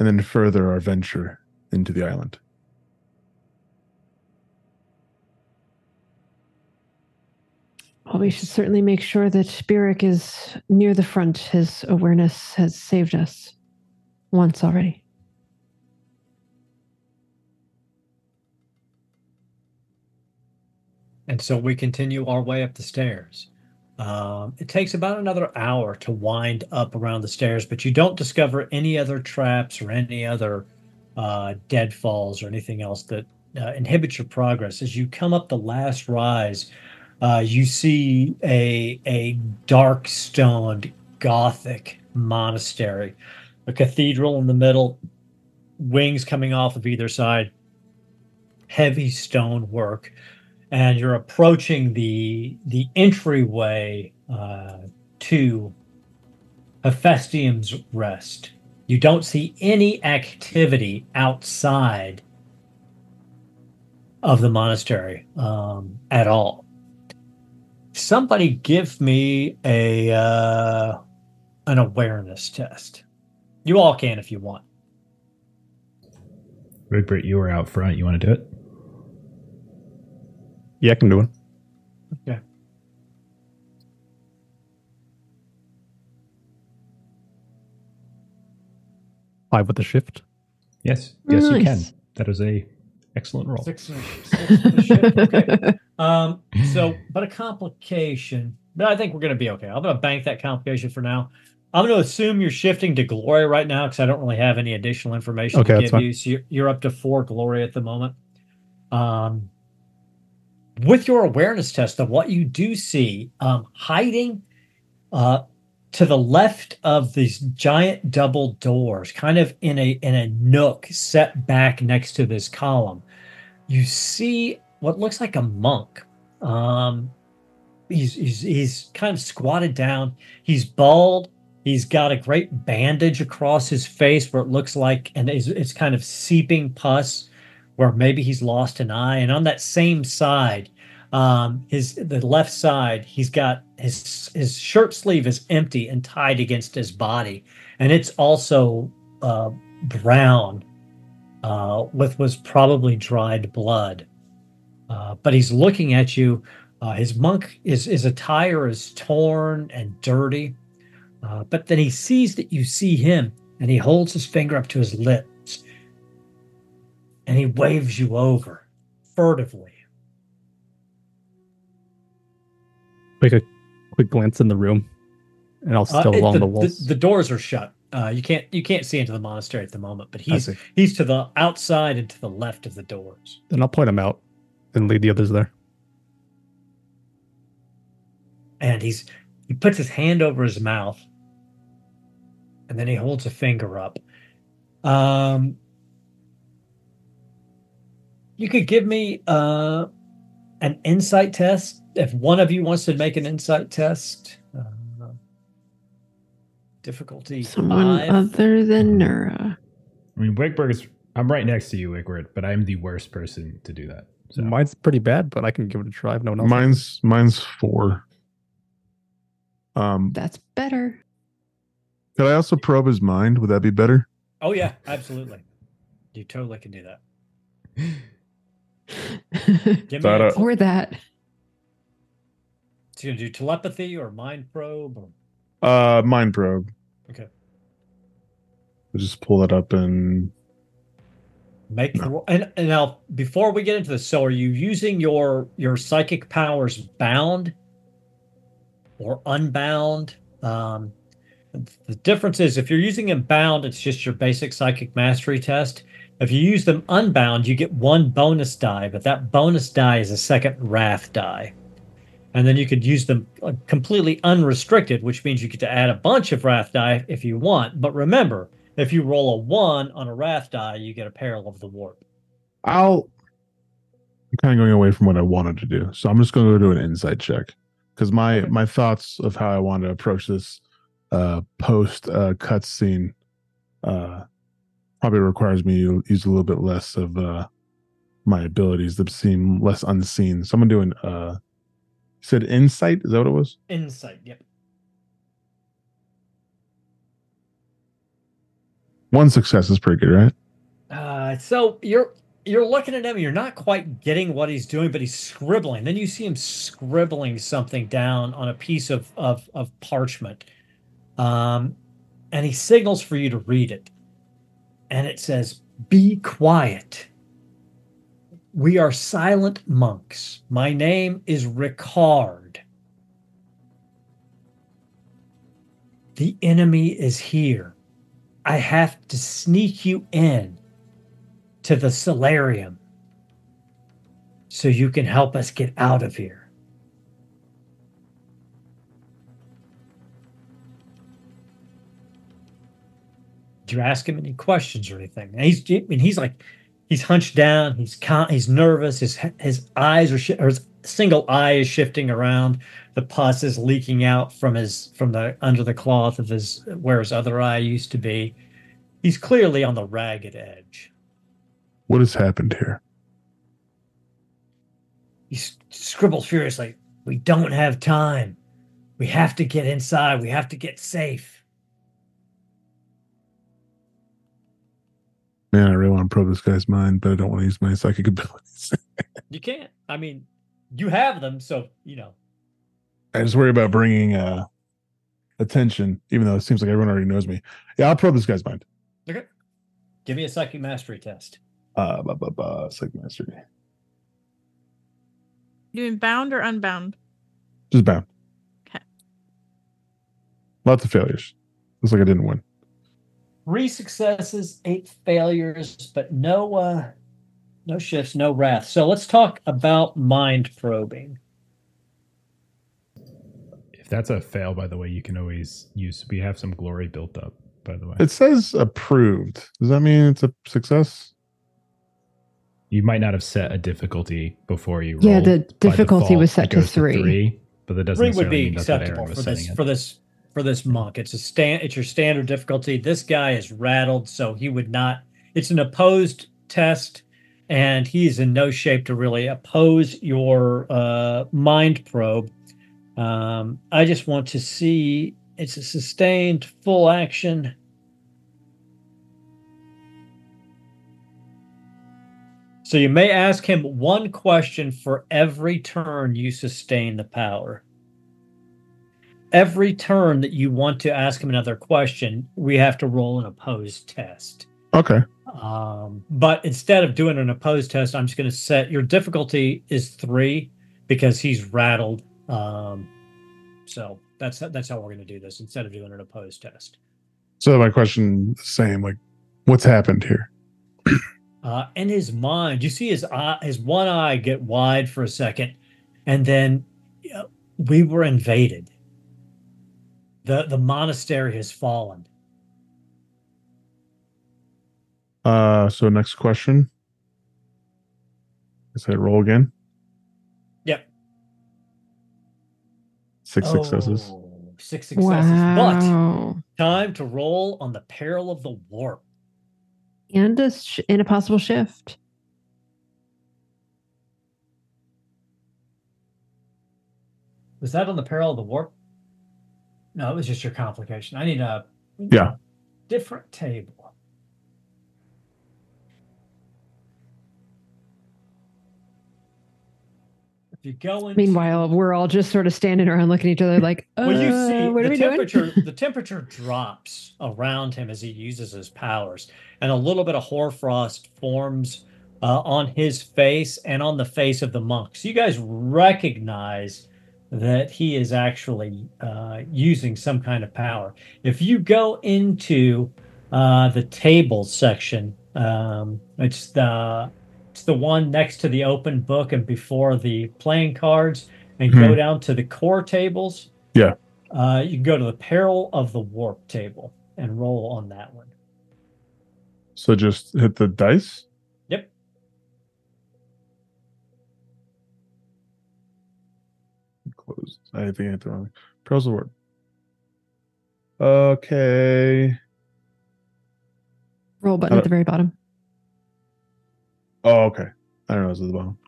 [0.00, 1.38] and then further our venture
[1.70, 2.40] into the island.
[8.06, 11.38] Well, we should certainly make sure that Spirik is near the front.
[11.38, 13.54] His awareness has saved us
[14.30, 15.02] once already.
[21.28, 23.48] And so we continue our way up the stairs.
[23.98, 28.16] Um, it takes about another hour to wind up around the stairs, but you don't
[28.16, 30.66] discover any other traps or any other
[31.16, 33.26] uh, deadfalls or anything else that
[33.60, 34.82] uh, inhibits your progress.
[34.82, 36.72] As you come up the last rise,
[37.20, 39.34] uh, you see a a
[39.66, 43.14] dark stoned Gothic monastery,
[43.66, 44.98] a cathedral in the middle,
[45.78, 47.50] wings coming off of either side,
[48.68, 50.12] heavy stone work
[50.70, 54.78] and you're approaching the the entryway uh,
[55.18, 55.74] to
[56.84, 58.52] Hephaestium's Rest.
[58.86, 62.22] You don't see any activity outside
[64.22, 66.64] of the monastery um, at all.
[67.92, 70.98] Somebody give me a uh,
[71.66, 73.04] an awareness test.
[73.64, 74.64] You all can if you want.
[76.90, 77.96] Wigbert, you were out front.
[77.96, 78.46] You want to do it?
[80.80, 81.28] Yeah, I can do it.
[82.28, 82.40] Okay.
[89.50, 90.22] Five with the shift.
[90.82, 91.14] Yes.
[91.28, 91.80] Yes, you can.
[92.14, 92.64] That is a
[93.16, 93.62] excellent roll.
[93.64, 95.18] Six, and a- six and a shift.
[95.18, 95.78] Okay.
[95.98, 96.42] Um,
[96.72, 98.56] so, but a complication.
[98.76, 99.66] But I think we're going to be okay.
[99.66, 101.30] I'm going to bank that complication for now.
[101.72, 104.58] I'm going to assume you're shifting to glory right now because I don't really have
[104.58, 106.12] any additional information Okay, to give you.
[106.12, 108.14] So you're, you're up to four glory at the moment.
[108.90, 109.48] Um,
[110.82, 114.42] with your awareness test of what you do see, um, hiding
[115.12, 115.42] uh,
[115.92, 120.86] to the left of these giant double doors, kind of in a in a nook
[120.90, 123.02] set back next to this column,
[123.68, 126.02] you see what looks like a monk.
[126.40, 127.10] Um,
[127.88, 130.16] he's, he's he's kind of squatted down.
[130.42, 131.30] He's bald.
[131.64, 135.72] He's got a great bandage across his face where it looks like, and it's, it's
[135.72, 137.28] kind of seeping pus,
[137.76, 139.18] where maybe he's lost an eye.
[139.18, 140.70] And on that same side,
[141.12, 146.40] um, his the left side, he's got his his shirt sleeve is empty and tied
[146.40, 147.44] against his body,
[147.78, 148.90] and it's also
[149.22, 149.50] uh,
[149.84, 150.64] brown
[151.42, 154.06] uh, with was probably dried blood.
[154.88, 156.42] Uh, but he's looking at you.
[156.82, 160.54] Uh, his monk is his attire is torn and dirty,
[161.22, 164.66] uh, but then he sees that you see him, and he holds his finger up
[164.68, 165.64] to his lips,
[167.26, 168.66] and he waves you over
[169.14, 169.72] furtively.
[173.22, 173.42] Take a
[173.92, 174.88] quick glance in the room,
[175.62, 176.86] and I'll Uh, still it- along the, the the- walls.
[176.86, 177.74] the doors are shut.
[177.92, 180.96] Uh, you can't you can't see into the monastery at the moment, but he's he's
[180.96, 183.40] to the outside and to the left of the doors.
[183.48, 184.20] Then I'll point him out
[184.74, 185.52] and lead the others there.
[188.62, 189.06] and he's
[189.48, 191.00] he puts his hand over his mouth
[192.70, 193.98] and then he holds a finger up
[194.84, 195.56] um
[198.36, 199.84] you could give me uh
[200.62, 205.08] an insight test if one of you wants to make an insight test uh,
[206.82, 208.10] difficulty Someone five.
[208.10, 209.56] other than Nura.
[210.16, 210.86] I mean, Wigbert is.
[211.16, 214.06] I'm right next to you, Wigbert, but I'm the worst person to do that.
[214.30, 216.50] So Mine's pretty bad, but I can give it a try if no one else.
[216.50, 218.04] Mine's mine's four.
[219.76, 221.00] Um, That's better.
[222.16, 223.38] Could I also probe his mind?
[223.38, 224.06] Would that be better?
[224.42, 225.38] oh yeah absolutely
[226.14, 227.00] you totally can do that
[229.88, 230.92] give me That, or that.
[232.96, 235.08] so you gonna do telepathy or mind probe or
[235.62, 236.70] Uh, mind probe.
[237.10, 237.26] Okay.
[238.92, 240.32] We'll just pull that up and
[241.68, 242.02] Make No.
[242.04, 245.48] the ro- and, and now before we get into this, so are you using your
[245.56, 247.52] your psychic powers bound
[248.98, 250.16] or unbound?
[250.42, 250.92] Um,
[251.52, 255.82] the difference is if you're using them bound, it's just your basic psychic mastery test.
[256.20, 260.10] If you use them unbound, you get one bonus die, but that bonus die is
[260.10, 261.54] a second wrath die.
[262.34, 265.90] And then you could use them uh, completely unrestricted, which means you get to add
[265.90, 267.80] a bunch of wrath die if you want.
[267.80, 271.48] But remember, If you roll a one on a wrath die, you get a peril
[271.48, 272.02] of the warp.
[272.64, 273.08] I'll.
[274.32, 276.46] I'm kind of going away from what I wanted to do, so I'm just going
[276.46, 277.52] to go do an insight check
[277.94, 278.48] because my Okay.
[278.48, 280.60] my thoughts of how I want to approach this
[281.12, 283.14] uh, post uh, cutscene
[283.84, 284.24] uh,
[285.00, 287.46] probably requires me to use a little bit less of uh,
[288.24, 290.44] my abilities that seem less unseen.
[290.44, 290.92] So I'm doing.
[291.02, 291.36] Uh,
[292.20, 293.00] said insight.
[293.04, 293.56] Is that what it was?
[293.68, 294.20] Insight.
[294.24, 294.42] Yep.
[299.10, 300.32] One success is pretty good, right?
[300.90, 302.12] Uh, so you're
[302.44, 303.18] you're looking at him.
[303.18, 305.84] You're not quite getting what he's doing, but he's scribbling.
[305.84, 310.44] Then you see him scribbling something down on a piece of of, of parchment,
[311.20, 311.76] um,
[312.32, 313.90] and he signals for you to read it.
[314.90, 317.08] And it says, "Be quiet.
[318.54, 320.42] We are silent monks.
[320.50, 322.58] My name is Ricard.
[326.16, 327.76] The enemy is here.
[328.44, 330.58] I have to sneak you in."
[331.62, 332.78] to the solarium
[334.48, 336.39] so you can help us get out of here.
[343.70, 345.30] Did you ask him any questions or anything?
[345.32, 346.42] And he's, I mean, he's like,
[346.88, 347.76] he's hunched down.
[347.76, 348.98] He's con- he's nervous.
[348.98, 352.58] His his eyes are shi- or his single eye is shifting around.
[352.94, 356.98] The pus is leaking out from his from the under the cloth of his where
[356.98, 358.34] his other eye used to be.
[359.04, 360.90] He's clearly on the ragged edge.
[361.86, 362.82] What has happened here?
[365.28, 366.74] He s- scribbles furiously.
[367.04, 368.36] We don't have time.
[368.98, 370.20] We have to get inside.
[370.20, 371.39] We have to get safe.
[375.52, 377.60] Man, I really want to probe this guy's mind, but I don't want to use
[377.60, 378.72] my psychic abilities.
[379.30, 379.70] You can't.
[379.88, 380.26] I mean,
[380.76, 382.14] you have them, so you know.
[383.14, 384.46] I just worry about bringing uh,
[385.40, 387.42] attention, even though it seems like everyone already knows me.
[387.76, 388.64] Yeah, I'll probe this guy's mind.
[389.08, 389.24] Okay.
[390.04, 391.40] Give me a psychic mastery test.
[391.74, 393.32] Uh, blah, blah, blah, psychic mastery.
[395.74, 396.96] Doing bound or unbound?
[397.72, 398.06] Just bound.
[398.68, 398.84] Okay.
[400.64, 401.34] Lots of failures.
[401.82, 402.42] Looks like I didn't win.
[403.50, 406.90] Three successes, eight failures, but no uh
[407.66, 408.68] no shifts, no wrath.
[408.68, 411.18] So let's talk about mind probing.
[413.72, 416.06] If that's a fail, by the way, you can always use.
[416.08, 417.96] We have some glory built up, by the way.
[417.98, 419.48] It says approved.
[419.58, 421.12] Does that mean it's a success?
[422.70, 424.98] you might not have set a difficulty before you.
[425.00, 425.24] Yeah, rolled.
[425.24, 427.40] the difficulty default, was set it to three.
[427.66, 429.64] but that doesn't Three would be mean that's what Aaron acceptable was for this for
[429.64, 429.99] this
[430.32, 430.98] for this monk.
[430.98, 432.78] It's a stand it's your standard difficulty.
[432.78, 435.02] This guy is rattled, so he would not
[435.34, 437.02] it's an opposed test,
[437.48, 442.30] and he's in no shape to really oppose your uh mind probe.
[442.96, 447.54] Um I just want to see it's a sustained full action.
[452.62, 457.64] So you may ask him one question for every turn you sustain the power.
[459.32, 463.26] Every turn that you want to ask him another question, we have to roll an
[463.26, 464.46] opposed test.
[464.74, 465.02] Okay.
[465.40, 469.64] Um, but instead of doing an opposed test, I'm just going to set your difficulty
[469.68, 470.50] is three
[470.86, 472.02] because he's rattled.
[472.28, 472.88] Um,
[473.66, 476.78] so that's that's how we're going to do this instead of doing an opposed test.
[477.38, 478.96] So my question the same, like,
[479.44, 480.30] what's happened here?
[481.42, 485.08] uh, in his mind, you see his eye, his one eye get wide for a
[485.08, 485.54] second,
[486.06, 486.64] and then
[487.14, 487.24] uh,
[487.56, 488.69] we were invaded.
[490.24, 492.06] The The monastery has fallen.
[495.24, 496.70] Uh, so next question.
[498.74, 499.52] Is that roll again?
[500.64, 500.88] Yep.
[503.24, 504.12] Six successes.
[504.58, 505.42] Six successes.
[505.54, 506.36] But Wow.
[506.58, 509.02] time to roll on the peril of the warp.
[510.14, 511.98] And a, sh- and a possible shift.
[517.60, 518.72] Was that on the peril of the warp?
[519.94, 521.18] No, it was just your complication.
[521.18, 521.66] I need a
[521.98, 522.36] Yeah.
[522.88, 523.74] different table.
[530.52, 533.42] If you go into Meanwhile, we're all just sort of standing around looking at each
[533.42, 535.46] other like, uh, well, you see what are the we temperature.
[535.46, 535.52] doing?
[535.64, 539.30] the temperature drops around him as he uses his powers,
[539.62, 541.84] and a little bit of hoarfrost forms
[542.22, 544.96] uh, on his face and on the face of the monk.
[544.96, 546.88] So you guys recognize
[547.30, 550.94] that he is actually uh, using some kind of power.
[551.22, 552.90] If you go into
[553.32, 557.10] uh, the table section, um, it's the
[557.50, 561.28] it's the one next to the open book and before the playing cards,
[561.58, 561.94] and go Hmm.
[561.96, 563.50] down to the core tables.
[563.74, 563.94] Yeah.
[564.30, 568.14] Uh, you can go to the peril of the warp table and roll on that
[568.14, 568.26] one.
[569.74, 571.26] So just hit the dice.
[577.40, 577.58] Close.
[577.74, 578.50] I think I hit the wrong.
[578.84, 579.30] Pearls of word.
[581.00, 582.38] Okay.
[584.42, 585.32] Roll button Uh, at the very bottom.
[587.24, 587.66] Oh, okay.
[588.08, 588.30] I don't know.
[588.30, 588.78] It's at the bottom.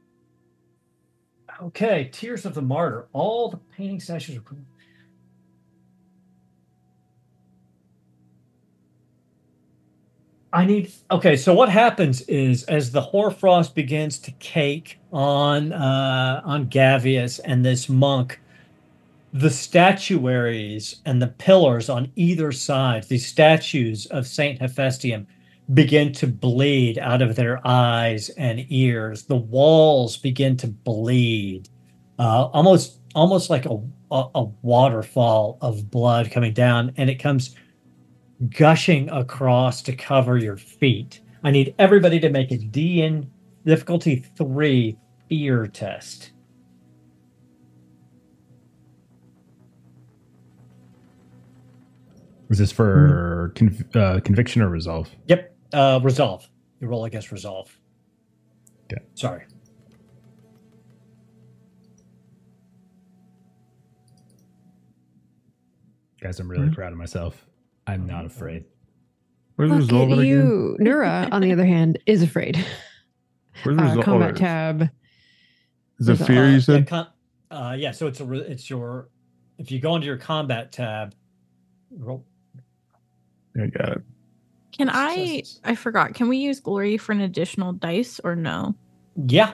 [1.63, 3.07] Okay, Tears of the Martyr.
[3.13, 4.43] All the painting statues are.
[10.53, 10.93] I need.
[11.11, 17.39] Okay, so what happens is as the hoarfrost begins to cake on uh, on Gavious
[17.39, 18.39] and this monk,
[19.33, 25.27] the statuaries and the pillars on either side, these statues of Saint Hephaestium,
[25.73, 29.23] begin to bleed out of their eyes and ears.
[29.23, 31.71] The walls begin to bleed,
[32.19, 33.81] uh, almost almost like a,
[34.11, 37.57] a a waterfall of blood coming down, and it comes
[38.51, 41.21] gushing across to cover your feet.
[41.45, 43.29] I need everybody to make a DN
[43.65, 44.97] difficulty three
[45.29, 46.33] fear test.
[52.49, 55.09] Was this for conv- uh, conviction or resolve?
[55.27, 56.49] Yep, uh, resolve.
[56.81, 57.75] You roll against resolve.
[58.93, 59.03] Okay.
[59.15, 59.45] Sorry.
[66.21, 66.75] Guys, I'm really Mhm.
[66.75, 67.47] proud of myself.
[67.87, 68.65] I'm not afraid.
[69.57, 70.29] Where's Look result at of it again?
[70.39, 70.77] you.
[70.81, 72.65] Nura, on the other hand, is afraid.
[73.65, 74.05] Where's Uh, result?
[74.05, 74.89] combat tab.
[75.99, 76.45] Is it fear?
[76.45, 76.87] Uh, You yeah, said.
[76.87, 77.07] com-
[77.51, 79.09] uh, yeah, so it's a re- it's your
[79.59, 81.15] if you go into your combat tab,
[81.97, 82.25] roll
[83.55, 84.03] Yeah, got it.
[84.73, 85.43] Can I?
[85.65, 86.15] I forgot.
[86.15, 88.75] Can we use glory for an additional dice or no?
[89.27, 89.53] Yeah,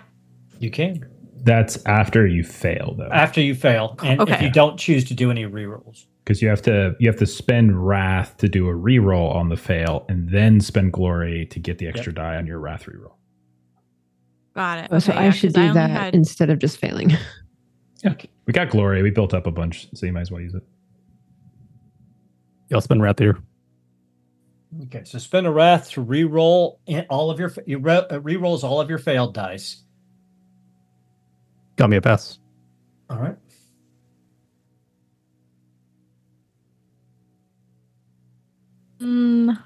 [0.60, 1.04] you can
[1.42, 5.30] That's after you fail, though, after you fail, and if you don't choose to do
[5.32, 6.06] any rerolls.
[6.28, 9.56] Because you have to you have to spend wrath to do a reroll on the
[9.56, 13.14] fail, and then spend glory to get the extra die on your wrath reroll.
[14.54, 14.88] Got it.
[14.92, 17.12] Oh, so Okay, I yeah, should 'cause do only that had- instead of just failing.
[18.04, 18.14] Yeah,
[18.46, 19.02] We got glory.
[19.02, 20.62] We built up a bunch, so you might as well use it.
[22.68, 23.38] Y'all spend wrath here.
[24.84, 26.78] Okay, so spend a wrath to re-roll
[27.10, 29.82] all of your you re- uh, re-rolls all of your failed dice.
[31.74, 32.38] Got me a pass.
[33.10, 33.36] All right.
[39.00, 39.58] Mm,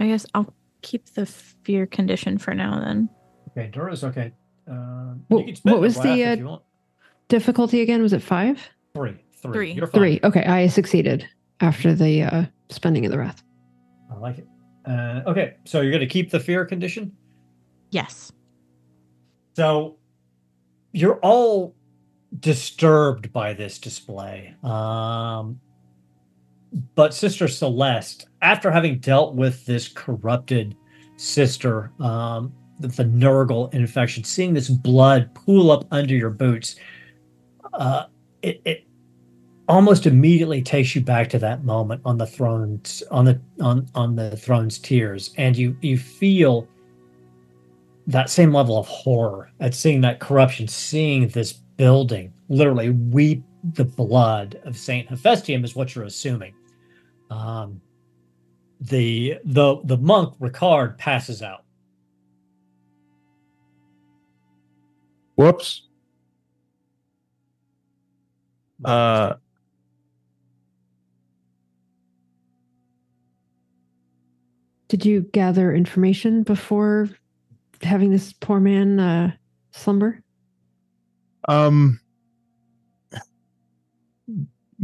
[0.00, 0.52] I guess I'll
[0.82, 2.80] keep the fear condition for now.
[2.80, 3.08] Then
[3.50, 4.32] Okay, Nura's okay.
[4.68, 6.58] Uh, What- you can what was the, uh.
[7.28, 8.58] Difficulty again, was it five?
[8.94, 9.72] Three, three, Three.
[9.72, 10.00] You're fine.
[10.00, 10.20] Three.
[10.24, 11.26] Okay, I succeeded
[11.60, 13.42] after the uh, spending of the wrath.
[14.12, 14.46] I like it.
[14.86, 17.12] Uh, okay, so you're going to keep the fear condition.
[17.90, 18.30] yes.
[19.56, 19.96] So
[20.92, 21.74] you're all
[22.40, 24.54] disturbed by this display.
[24.64, 25.60] Um,
[26.94, 30.76] but Sister Celeste, after having dealt with this corrupted
[31.16, 36.76] sister, um, the, the Nurgle infection, seeing this blood pool up under your boots,
[37.74, 38.04] uh,
[38.42, 38.86] it, it
[39.68, 44.16] almost immediately takes you back to that moment on the thrones on the on on
[44.16, 46.68] the throne's tears, and you you feel
[48.06, 53.42] that same level of horror at seeing that corruption, seeing this building literally weep
[53.72, 56.52] the blood of Saint Hephaestium is what you're assuming.
[57.30, 57.80] Um,
[58.80, 61.64] the the the monk Ricard passes out.
[65.36, 65.88] Whoops.
[68.84, 69.34] Uh,
[74.88, 77.08] Did you gather information before
[77.82, 79.32] having this poor man uh,
[79.72, 80.20] slumber?
[81.48, 81.98] um,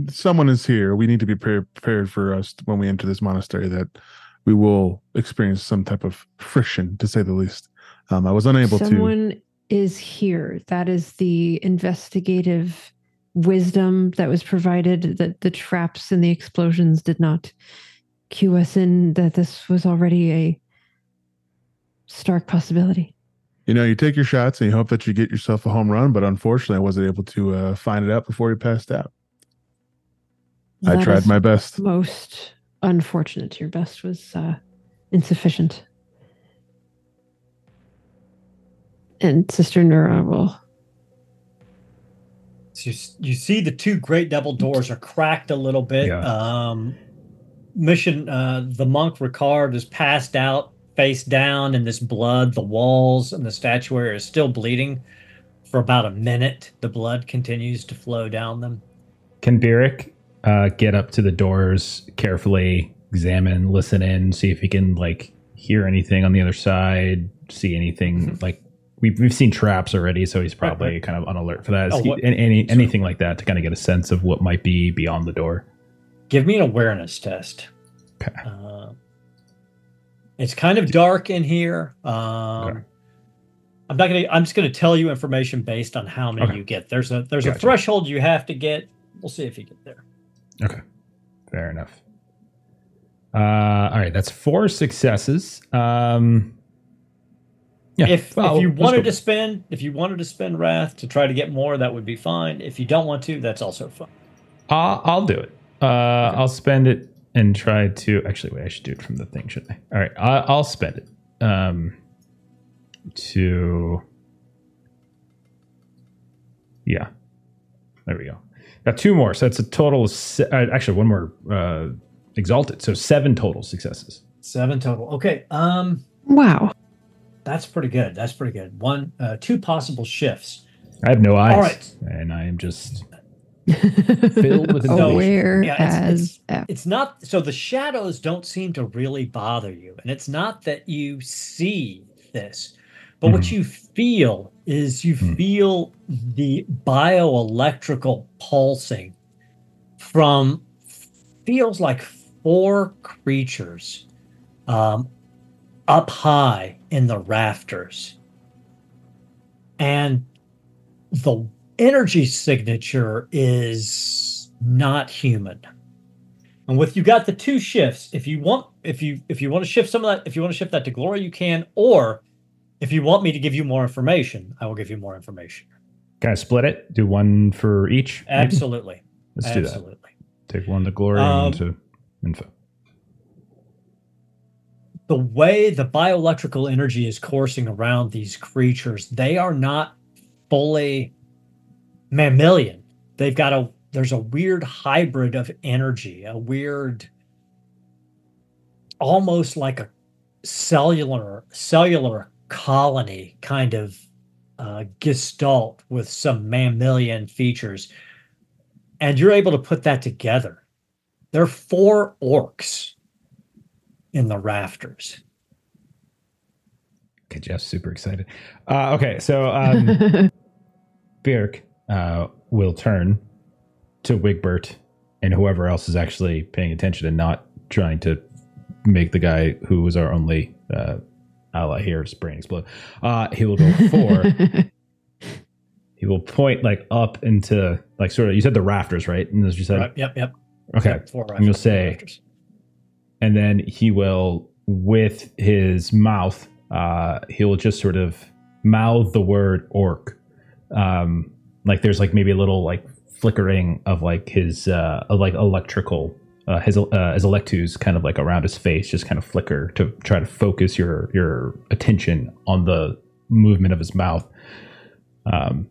[0.09, 0.95] someone is here.
[0.95, 3.89] We need to be prepared for us when we enter this monastery that
[4.45, 7.69] we will experience some type of friction, to say the least.
[8.11, 8.85] Um, I was unable to.
[8.85, 10.61] Someone is here.
[10.67, 12.93] That is the investigative
[13.35, 17.53] wisdom that was provided that the traps and the explosions did not
[18.31, 20.61] cue us in that this was already a
[22.07, 23.15] stark possibility.
[23.67, 25.91] You know, you take your shots and you hope that you get yourself a home
[25.91, 29.13] run, but unfortunately, I wasn't able to uh, find it out before he passed out.
[30.87, 31.79] I tried my best.
[31.79, 33.61] Most unfortunate.
[33.61, 34.57] Your best was uh,
[35.13, 35.85] insufficient.
[39.21, 40.59] And Sister Nura will
[42.73, 46.07] So you, you see the two great double doors are cracked a little bit.
[46.07, 46.21] Yeah.
[46.21, 46.97] Um,
[47.75, 52.55] mission uh, the monk Ricard is passed out face down in this blood.
[52.55, 55.03] The walls and the statuary are still bleeding
[55.65, 56.73] for about a minute.
[56.81, 58.83] The blood continues to flow down them.
[59.43, 60.13] Can Byrrc
[60.45, 65.33] uh, get up to the doors carefully, examine, listen in, see if he can like
[65.55, 68.63] hear anything on the other side, see anything like
[69.01, 71.03] we've we've seen traps already, so he's probably right.
[71.03, 71.93] kind of on alert for that.
[71.93, 74.41] Oh, he- any, any anything like that to kind of get a sense of what
[74.41, 75.67] might be beyond the door.
[76.29, 77.69] Give me an awareness test.
[78.23, 78.33] Okay.
[78.47, 78.91] Uh,
[80.39, 81.95] it's kind of dark in here.
[82.05, 82.15] Um,
[82.69, 82.81] Okay.
[83.91, 84.29] I'm not gonna.
[84.31, 86.57] I'm just gonna tell you information based on how many Okay.
[86.59, 86.89] you get.
[86.89, 88.89] There's a there's a threshold you have to get.
[89.21, 90.05] We'll see if you get there.
[90.63, 90.81] Okay,
[91.51, 92.03] fair enough.
[93.33, 93.39] Uh,
[93.93, 95.63] all right, that's four successes.
[95.73, 96.59] Um,
[97.97, 101.07] yeah, if well, if you wanted to spend if you wanted to spend wrath to
[101.07, 102.61] try to get more, that would be fine.
[102.61, 104.09] If you don't want to, that's also fine.
[104.69, 105.53] I'll, I'll do it.
[105.83, 108.23] Uh, I'll spend it and try to.
[108.27, 109.79] Actually, wait, I should do it from the thing, shouldn't I?
[109.95, 111.09] All right, I, I'll spend it.
[111.45, 111.97] Um,
[113.15, 114.03] to
[116.85, 117.09] yeah,
[118.07, 118.39] there we go.
[118.85, 120.05] Got two more, so that's a total.
[120.05, 121.89] Of se- uh, actually, one more uh,
[122.37, 124.23] exalted, so seven total successes.
[124.41, 125.09] Seven total.
[125.15, 125.45] Okay.
[125.51, 126.73] Um, Wow.
[127.45, 128.15] that's pretty good.
[128.15, 128.81] That's pretty good.
[128.81, 130.65] One, uh, two possible shifts.
[131.05, 131.95] I have no eyes, All right.
[132.03, 133.05] and I am just
[133.71, 136.65] Filled with No, aware yeah, it's- as it's- F.
[136.69, 140.89] It's not so the shadows don't seem to really bother you, and it's not that
[140.89, 142.77] you see this,
[143.21, 145.37] but what you feel is you Mhm.
[145.37, 149.17] feel the bioelectrical pulsing
[149.99, 150.63] from
[151.45, 152.03] feels like
[152.45, 154.07] four creatures
[154.69, 155.09] um,
[155.89, 158.21] up high in the rafters,
[159.81, 160.25] and
[161.11, 161.49] the
[161.81, 165.61] energy signature is not human.
[166.69, 169.65] And with you got the two shifts, if you want if you if you want
[169.65, 171.67] to shift some of that, if you want to shift that to glory, you can,
[171.75, 172.23] or
[172.81, 175.67] if you want me to give you more information, I will give you more information.
[176.21, 176.93] Can I split it?
[176.93, 178.25] Do one for each?
[178.29, 178.41] maybe?
[178.43, 179.03] Absolutely.
[179.37, 179.69] Let's do that.
[179.69, 180.11] Absolutely.
[180.49, 181.77] Take one to glory Um, and one to
[182.25, 182.51] info.
[185.07, 189.95] the way the bioelectrical energy is coursing around these creatures, they are not
[190.49, 191.13] fully
[192.11, 192.83] mammalian.
[193.17, 197.09] They've got a there's a weird hybrid of energy, a weird
[199.01, 199.89] almost like a
[200.45, 203.97] cellular cellular colony kind of
[204.59, 207.91] uh, gestalt with some mammalian features.
[209.01, 210.63] And you're able to put that together.
[211.33, 212.93] There are four orcs
[214.13, 215.21] in the rafters.
[217.27, 218.27] Okay, Jeff's super excited.
[218.69, 220.31] Uh, okay, so um,
[221.23, 223.19] Byrrc uh, will turn
[224.03, 224.75] to Wigbert
[225.23, 228.21] and whoever else is actually paying attention and not trying to
[228.85, 230.55] make the guy who was our only
[231.55, 232.65] uh, ally here's brain explode.
[233.03, 234.23] Uh, he will go four.
[235.95, 239.31] he will point like up into like sort of you said the rafters, right?
[239.31, 240.33] And as you said, Right, Yep, yep.
[240.77, 240.91] okay.
[240.91, 242.21] Yep, four And you'll say- rafters.
[243.21, 248.25] and then he will with his mouth uh he will just sort of
[248.63, 250.17] mouth the word orc
[250.77, 251.29] um
[251.65, 252.87] like there's like maybe a little like
[253.19, 256.15] flickering of like his uh of like electrical
[256.51, 259.71] uh his uh his electoos kind of like around his face just kind of flicker
[259.77, 262.17] to try to focus your your attention
[262.47, 262.99] on the
[263.29, 264.27] movement of his mouth
[265.33, 265.67] um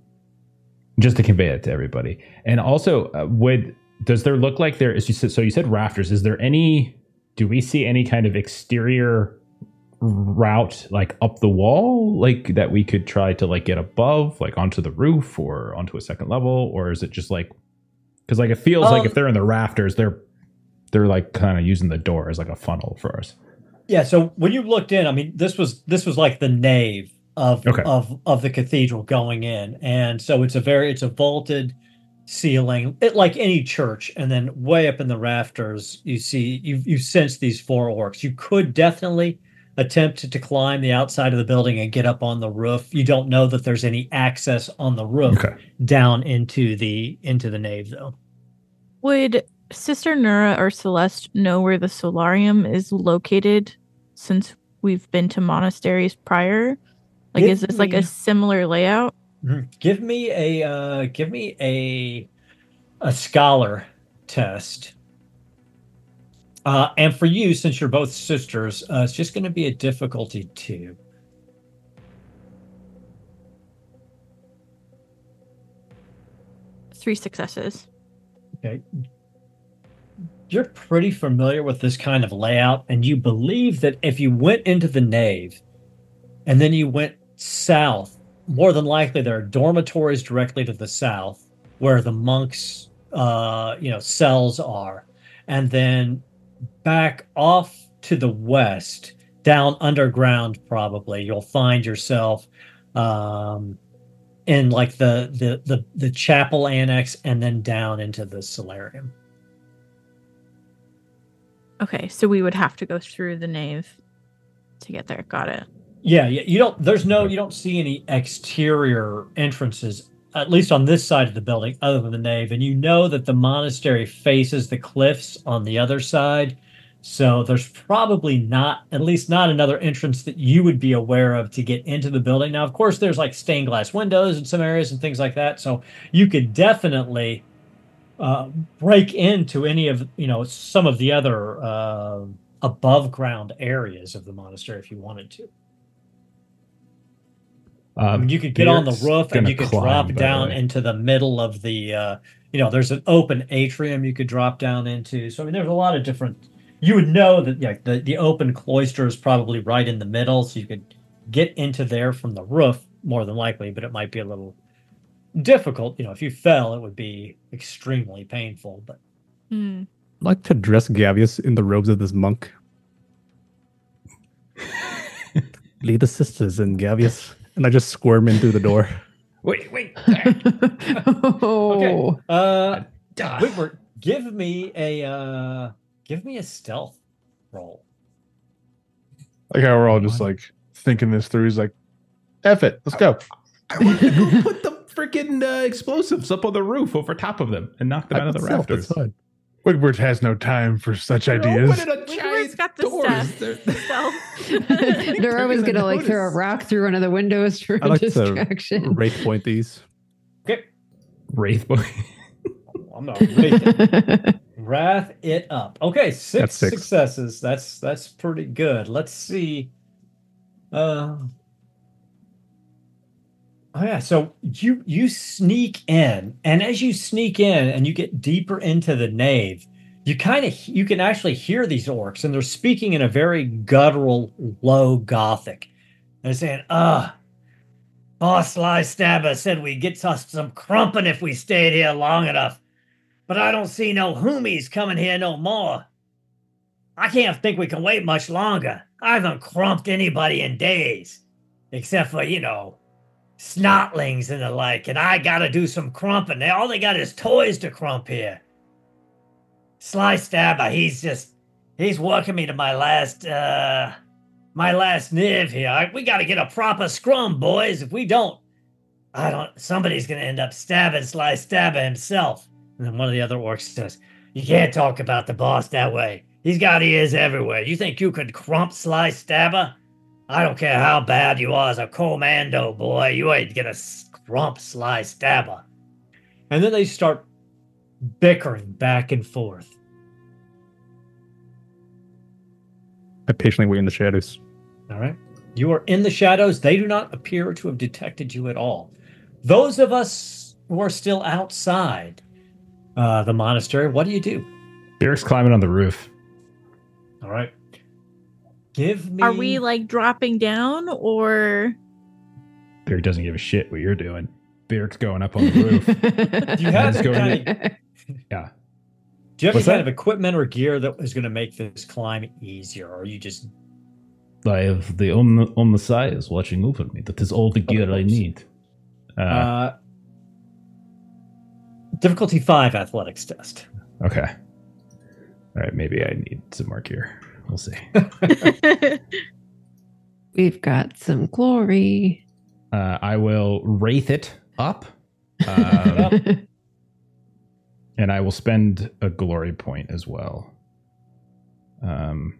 [0.99, 2.19] just to convey it to everybody.
[2.45, 5.68] And also uh, would does there look like there is you said so you said
[5.68, 6.95] rafters is there any
[7.35, 9.35] do we see any kind of exterior
[10.01, 14.57] route like up the wall like that we could try to like get above like
[14.57, 16.72] onto the roof or onto a second level?
[16.73, 17.49] Or is it just like
[18.26, 20.18] because like it feels like Um, if they're in the rafters they're
[20.91, 23.36] they're like kind of using the door as like a funnel for us
[23.88, 27.11] Yeah, so when you looked in, I mean, this was this was like the nave
[27.38, 27.84] of Okay.
[27.86, 31.76] of of the cathedral going in, and so it's a very it's a vaulted
[32.26, 36.82] ceiling, it, like any church, and then way up in the rafters, you see you
[36.86, 38.22] you sense these four orcs.
[38.24, 39.40] You could definitely
[39.78, 42.94] attempt to, to climb the outside of the building and get up on the roof.
[42.94, 45.56] You don't know that there's any access on the roof okay
[45.86, 48.16] down into the into the nave, though.
[49.02, 53.75] Would Sister Nura or Celeste know where the solarium is located
[54.15, 56.77] since we've been to monasteries prior?
[57.33, 59.13] Like, Give is this like a similar layout?
[59.45, 59.67] Mhm.
[59.79, 62.27] Give me a uh, give me a
[63.01, 63.85] a scholar
[64.27, 64.93] test.
[66.65, 69.73] Uh, and for you, since you're both sisters, uh, it's just going to be a
[69.73, 70.95] difficulty two.
[76.93, 77.87] Three successes.
[78.57, 78.81] Okay.
[80.49, 84.63] You're pretty familiar with this kind of layout, and you believe that if you went
[84.65, 85.61] into the nave
[86.47, 88.17] and then you went south,
[88.47, 91.45] more than likely there are dormitories directly to the south
[91.77, 95.05] where the monks, uh, you know, cells are.
[95.47, 96.23] And then
[96.84, 99.13] back off to the west,
[99.43, 100.59] down underground.
[100.67, 102.47] Probably you'll find yourself
[102.95, 103.77] um,
[104.47, 109.13] in like the, the the the chapel annex, and then down into the solarium.
[111.81, 113.97] Okay, so we would have to go through the nave
[114.81, 115.23] to get there.
[115.27, 115.64] Got it.
[116.01, 116.43] Yeah, yeah.
[116.45, 116.81] You don't.
[116.81, 117.26] There's no.
[117.26, 122.01] You don't see any exterior entrances, at least on this side of the building, other
[122.01, 122.51] than the nave.
[122.51, 126.57] And you know that the monastery faces the cliffs on the other side.
[127.01, 131.49] So there's probably not, at least not another entrance that you would be aware of
[131.51, 132.51] to get into the building.
[132.51, 135.61] Now, of course, there's like stained glass windows in some areas and things like that.
[135.61, 135.81] So
[136.11, 137.43] you could definitely
[138.19, 142.25] uh, break into any of you know some of the other uh,
[142.63, 145.49] above ground areas of the monastery if you wanted to.
[148.13, 150.15] I Um, mean, you could get on the roof and you could climb, drop the
[150.15, 152.17] down into the middle of the uh
[152.53, 155.67] you know there's an open atrium you could drop down into so i mean there's
[155.67, 156.49] a lot of different
[156.81, 160.43] you would know that yeah, the, the open cloister is probably right in the middle
[160.43, 160.95] so you could
[161.31, 164.55] get into there from the roof more than likely but it might be a little
[165.43, 168.99] difficult you know if you fell it would be extremely painful but
[169.49, 169.84] Hmm.
[170.22, 172.51] I'd like to dress Gavious in the robes of this monk.
[175.81, 177.34] Lead the sisters and Gavious.
[177.56, 178.88] And I just squirm in through the door.
[179.43, 179.93] Wait, wait.
[181.07, 182.84] oh, uh
[183.15, 183.39] Duh.
[183.39, 185.72] Whitworth, give me a uh
[186.03, 186.97] give me a stealth
[187.53, 187.85] roll
[189.56, 190.41] Like how we're all just like
[190.73, 191.45] thinking this through.
[191.45, 191.72] He's like,
[192.43, 193.18] F it, let's go.
[193.69, 194.59] I want to go put the
[194.99, 198.27] freaking uh, explosives up on the roof over top of them and knock them out
[198.27, 198.88] of the Myself, rafters.
[198.88, 199.13] That's fine.
[199.65, 201.69] Wigbert has no time for such They're ideas.
[201.80, 203.05] opening a Whitworth's giant got the doors.
[203.05, 203.35] stuff.
[203.39, 207.61] They're- So Dora was gonna gonna like throw a rock through one of the windows
[207.61, 208.93] for I like to distraction.
[208.95, 209.81] Wraith point these.
[210.49, 210.63] okay
[211.34, 211.84] Wraith boy.
[212.95, 216.73] i'm not wraith, wrath it up okay six, That's six.
[216.77, 219.71] successes that's that's pretty good let's see
[220.71, 221.17] uh
[223.80, 223.99] oh yeah.
[223.99, 228.95] So you you sneak in and as you sneak in and you get deeper into
[228.95, 229.65] the nave
[230.06, 233.45] you kind of you can actually hear these orcs and they're speaking in a very
[233.45, 235.68] guttural low gothic.
[236.23, 237.11] They're saying uh
[238.18, 242.60] boss sly said we'd get us some crumpin if we stayed here long enough
[243.27, 245.85] but i don't see no humies coming here no more.
[246.97, 248.81] I can't think we can wait much longer.
[249.01, 251.22] I haven't crumped anybody in days
[251.72, 252.78] except for you know
[253.40, 257.14] snotlings and the like and i gotta do some crumping they all they got is
[257.16, 258.41] toys to crump here
[259.80, 261.30] Sly Stabber, he's just
[261.78, 263.94] he's working me to my last uh
[264.53, 265.70] my last niv here.
[265.70, 267.82] I, we gotta get a proper scrum, boys.
[267.82, 268.40] If we don't,
[269.14, 272.48] I don't somebody's gonna end up stabbing Sly Stabber himself.
[272.78, 273.99] And then one of the other orcs says,
[274.34, 276.26] You can't talk about the boss that way.
[276.44, 277.64] He's got ears everywhere.
[277.64, 279.76] You think you could crump Sly Stabber?
[280.30, 283.07] I don't care how bad you are as a commando, boy.
[283.07, 285.65] You ain't gonna scrump Sly Stabber.
[286.51, 287.26] And then they start
[288.19, 289.76] bickering back and forth.
[293.27, 294.39] I patiently wait in the shadows.
[294.91, 295.15] All right.
[295.56, 296.61] You are in the shadows.
[296.61, 298.91] They do not appear to have detected you at all.
[299.43, 302.22] Those of us who are still outside
[302.97, 304.45] uh, the monastery, what do you do?
[305.01, 306.10] Eric's climbing on the roof.
[307.23, 307.51] All right.
[308.80, 309.22] Give me.
[309.22, 311.76] are we like dropping down or
[312.88, 314.30] Eric doesn't give a shit what you're doing.
[314.72, 315.85] Eric's going up on the roof.
[315.85, 317.72] Do you have Let's any kind of,
[318.31, 318.49] yeah.
[319.35, 321.57] do you have What's any kind of equipment or gear that is going to make
[321.57, 323.47] this climb easier, or are you just
[324.45, 327.01] I have the on on the side is watching over me.
[327.01, 328.43] That is all the gear I need.
[329.18, 329.76] Uh, uh,
[331.99, 333.68] difficulty five athletics test?
[334.06, 334.35] okay.
[335.56, 337.19] All right, maybe I need some more gear.
[337.49, 337.73] We'll see.
[340.35, 342.26] We've got some glory.
[342.71, 344.85] Uh, I will wraith it up,
[345.47, 346.47] um,
[347.97, 350.53] and I will spend a glory point as well.
[351.81, 352.39] Um,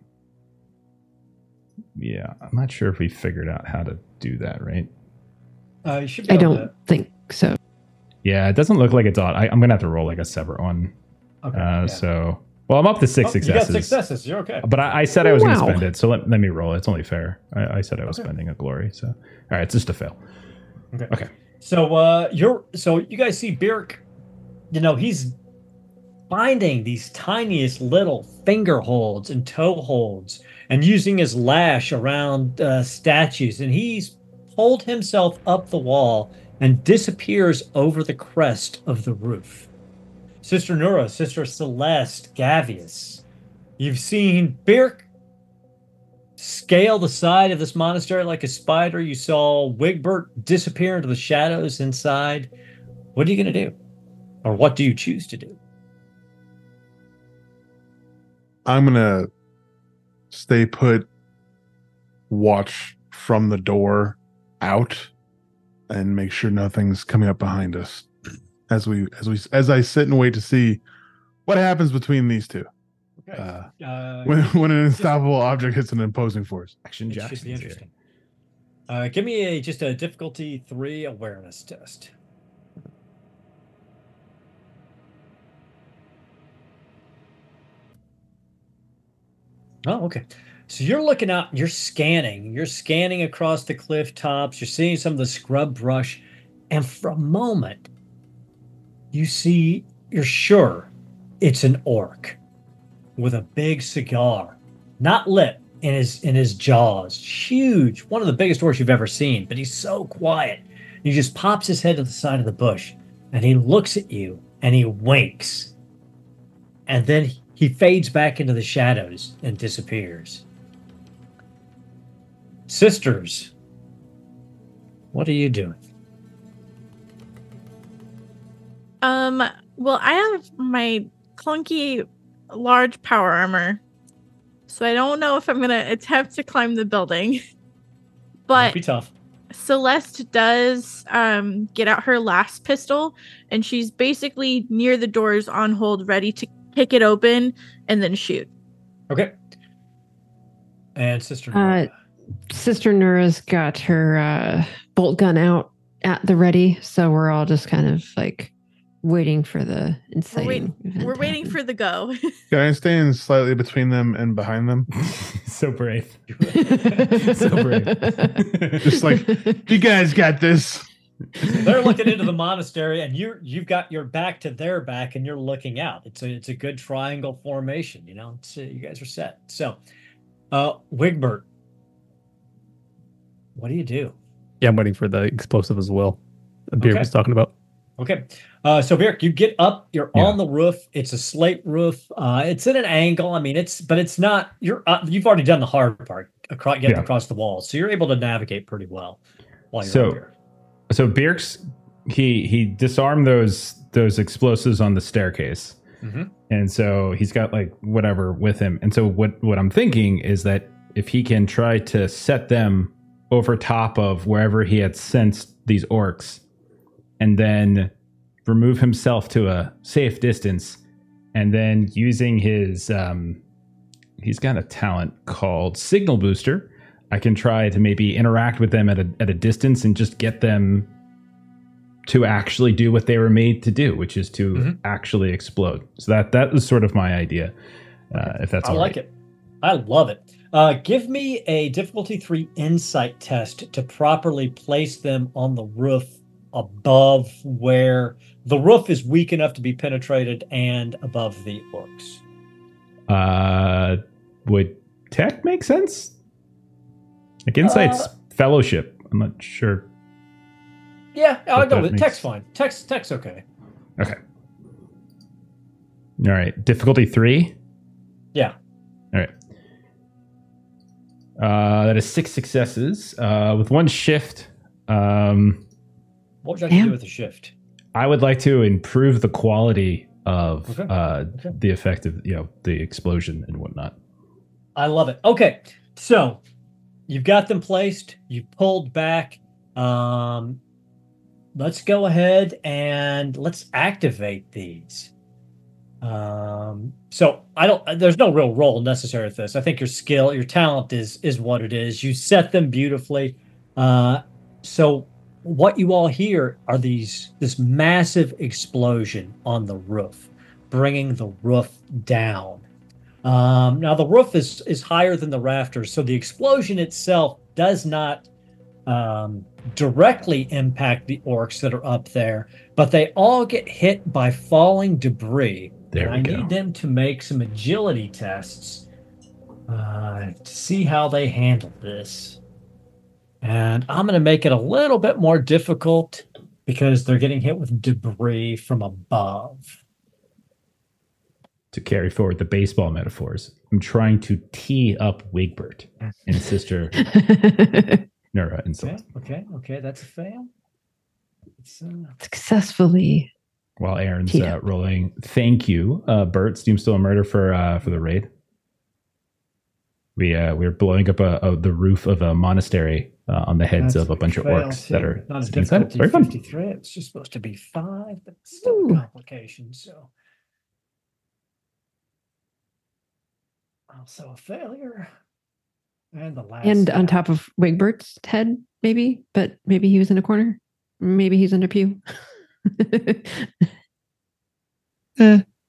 [1.98, 4.88] yeah, I'm not sure if we figured out how to do that, right?
[5.86, 7.56] Uh, you should be I don't think so.
[8.24, 9.36] Yeah, it doesn't look like it's on.
[9.36, 10.94] I, I'm gonna have to roll like a separate one.
[11.44, 11.58] Okay.
[11.58, 11.86] Uh, yeah.
[11.88, 13.68] So, well, I'm up to six Oh, you successes.
[13.76, 14.26] got successes.
[14.28, 14.62] You're okay.
[14.66, 16.74] But I, I said I was going to spend it, so let, let me roll.
[16.74, 17.42] It's only fair.
[17.54, 18.28] I, I said I was Okay.
[18.28, 19.14] spending a glory, so all
[19.52, 20.16] right, it's just a fail.
[20.96, 21.08] Okay.
[21.14, 21.28] Okay.
[21.60, 23.96] So uh you're so you guys see Byrrc,
[24.72, 25.34] you know, he's
[26.30, 32.84] finding these tiniest little finger holds and toe holds and using his lash around uh,
[32.84, 34.18] statues and he's
[34.56, 36.32] pulled himself up the wall
[36.62, 39.69] and disappears over the crest of the roof.
[40.50, 43.24] Sister Nura, Sister Celeste, Gavious,
[43.78, 45.02] you've seen Byrrc
[46.38, 49.00] scale the side of this monastery like a spider.
[49.00, 52.50] You saw Wigbert disappear into the shadows inside.
[53.14, 53.76] What are you going to do?
[54.44, 55.56] Or what do you choose to do?
[58.66, 59.28] I'm gonna
[60.32, 61.08] stay put,
[62.32, 64.18] watch from the door
[64.62, 65.10] out,
[65.92, 68.09] and make sure nothing's coming up behind us
[68.70, 70.80] as we as we as I sit and wait to see
[71.46, 72.66] what happens between these two.
[73.28, 73.42] Okay.
[73.42, 76.76] Uh, Uh, when when an unstoppable object hits an imposing force.
[76.86, 77.90] Action it should be interesting.
[78.88, 82.12] Uh, give me a just a difficulty three awareness test.
[89.88, 90.26] Oh, okay.
[90.68, 95.14] So you're looking out, you're scanning, you're scanning across the cliff tops, you're seeing some
[95.14, 96.22] of the scrub brush,
[96.70, 97.90] and for a moment,
[99.12, 100.90] you see, you're sure
[101.42, 102.38] it's an orc
[103.18, 104.58] with a big cigar,
[105.00, 109.08] not lit in his in his jaws, huge, one of the biggest orcs you've ever
[109.08, 109.46] seen.
[109.46, 110.62] But he's so quiet.
[111.04, 112.94] He just pops his head to the side of the bush,
[113.32, 115.76] and he looks at you, and he winks,
[116.88, 120.46] and then he fades back into the shadows and disappears.
[122.68, 123.56] Sisters,
[125.12, 125.89] what are you doing?
[129.02, 129.44] Um,
[129.78, 131.06] well, I have my
[131.36, 132.08] clunky
[132.54, 133.82] large power armor.
[134.68, 137.34] So I don't know if I'm going to attempt to climb the building.
[137.34, 137.42] Might
[138.48, 139.12] But be tough.
[139.52, 143.14] Celeste does um get out her laspistol
[143.50, 147.54] and she's basically near the doors on hold ready to kick it open
[147.88, 148.48] and then shoot.
[149.12, 149.32] Okay.
[150.96, 151.52] And sister.
[151.56, 151.88] Uh,
[152.52, 154.64] Sister Nura's got her uh,
[154.94, 155.72] bolt gun out
[156.04, 158.54] at the ready, so we're all just kind of like
[159.02, 160.76] waiting for the inciting.
[160.84, 161.52] event We're waiting happen.
[161.60, 162.14] for the go.
[162.50, 164.88] Can I stand slightly between them and behind them?
[165.48, 166.18] so brave.
[167.36, 167.86] so brave.
[168.82, 169.26] Just like,
[169.70, 170.84] You guys got this.
[171.42, 175.26] they're looking into the monastery and you you've got your back to their back and
[175.26, 178.80] you're looking out it's a it's a good triangle formation you know it's, uh, you
[178.80, 179.76] guys are set so
[180.54, 181.44] uh wigbert
[183.56, 184.14] what do you do
[184.62, 186.18] Yeah, I'm waiting for the explosive as well.
[186.80, 187.00] Beer Okay.
[187.00, 187.54] was talking about.
[188.00, 188.24] okay
[188.66, 190.24] uh so Byrrc, you get up you're Yeah.
[190.26, 193.80] on the roof it's a slate roof uh it's at an angle i mean it's
[193.82, 197.04] but it's not you're uh, you've already done the hard part across getting Yeah.
[197.04, 199.20] across the wall, so you're able to navigate pretty well
[199.70, 200.34] while you're So- here
[200.92, 201.66] So Birks,
[202.10, 206.30] he he disarmed those those explosives on the staircase, Mhm.
[206.50, 208.80] and so he's got like whatever with him.
[208.82, 212.92] And so what what I'm thinking is that if he can try to set them
[213.32, 216.40] over top of wherever he had sensed these orcs,
[217.20, 217.92] and then
[218.50, 220.78] remove himself to a safe distance,
[221.36, 223.42] and then using his um,
[224.22, 226.70] he's got a talent called Signal Booster.
[227.12, 230.18] I can try to maybe interact with them at a at a distance and just
[230.18, 230.88] get them
[232.08, 234.78] to actually do what they were made to do, which is to Mhm.
[234.84, 235.82] actually explode.
[236.00, 237.54] So that that was sort of my idea.
[238.14, 239.12] Uh, if that's I like it.
[239.62, 240.24] I love it.
[240.52, 246.06] Uh, give me a difficulty three insight test to properly place them on the roof
[246.54, 248.16] above where
[248.50, 252.20] the roof is weak enough to be penetrated and above the orcs.
[253.08, 253.98] Uh,
[254.48, 254.76] would
[255.12, 256.12] tech make sense?
[257.46, 259.00] Like insights, Uh, fellowship.
[259.12, 259.86] I'm not sure.
[261.14, 262.44] Yeah, I'll But go with makes- tech's fine.
[262.54, 263.44] Tech's tech's okay.
[264.00, 264.16] Okay.
[266.28, 266.54] All right.
[266.66, 267.56] Difficulty three.
[268.34, 268.54] Yeah.
[269.14, 269.30] All right.
[271.42, 273.16] Uh, that is six successes.
[273.18, 274.50] Uh, with one shift,
[274.88, 275.66] um,
[276.44, 277.54] What would you like to do with the shift?
[278.00, 280.86] I would like to improve the quality of Okay.
[280.90, 281.50] uh, Okay.
[281.60, 283.98] the effect of you know the explosion and whatnot.
[284.76, 285.20] I love it.
[285.26, 285.60] Okay,
[285.96, 286.40] so
[287.08, 288.16] you've got them placed.
[288.30, 289.40] You pulled back.
[289.76, 290.62] Um,
[291.56, 295.12] let's go ahead and let's activate these.
[296.02, 298.00] Um, so I don't.
[298.00, 299.58] There's no real role necessary with this.
[299.58, 302.02] I think your skill, your talent is is what it is.
[302.02, 303.36] You set them beautifully.
[303.76, 304.22] Uh,
[304.62, 305.06] so
[305.44, 310.30] what you all hear are these this massive explosion on the roof,
[310.70, 311.70] bringing the roof
[312.04, 312.62] down.
[313.24, 317.86] Um, now the roof is is higher than the rafters, so the explosion itself does
[317.86, 318.28] not
[318.88, 319.46] um,
[319.76, 324.98] directly impact the orcs that are up there, but they all get hit by falling
[324.98, 325.72] debris.
[325.92, 326.38] There we I go.
[326.38, 328.88] need them to make some agility tests
[329.68, 332.39] uh, to see how they handle this.
[333.42, 336.24] And I'm going to make it a little bit more difficult
[336.66, 339.84] because they're getting hit with debris from above.
[341.72, 345.86] to carry forward the baseball metaphors, I'm trying to tee up Wigbert
[346.28, 346.90] and Sister
[348.36, 349.06] Nura and Okay, Celeste.
[349.18, 349.80] okay, okay.
[349.80, 350.46] That's a fail.
[351.60, 351.88] It's, uh,
[352.22, 353.32] Successfully.
[353.78, 356.58] While Aaron's uh, rolling, thank you, uh, Bert.
[356.58, 358.30] Steam still a murder for uh, for the raid.
[360.18, 363.68] We uh, we're blowing up a, a, the roof of a monastery uh, on the
[363.68, 364.94] heads that's of a bunch of orcs too.
[364.94, 365.90] that are not a sitting inside.
[365.90, 366.24] difficulty Very fun.
[366.26, 366.66] 53.
[366.68, 368.90] It's just supposed to be five, but still Ooh.
[368.96, 369.74] a complication.
[369.74, 370.10] So,
[373.98, 375.10] also a failure.
[376.12, 376.66] And the last.
[376.66, 380.60] and on top of Wigbert's head, maybe, but maybe he was in a corner.
[381.00, 382.02] Maybe he's in a pew.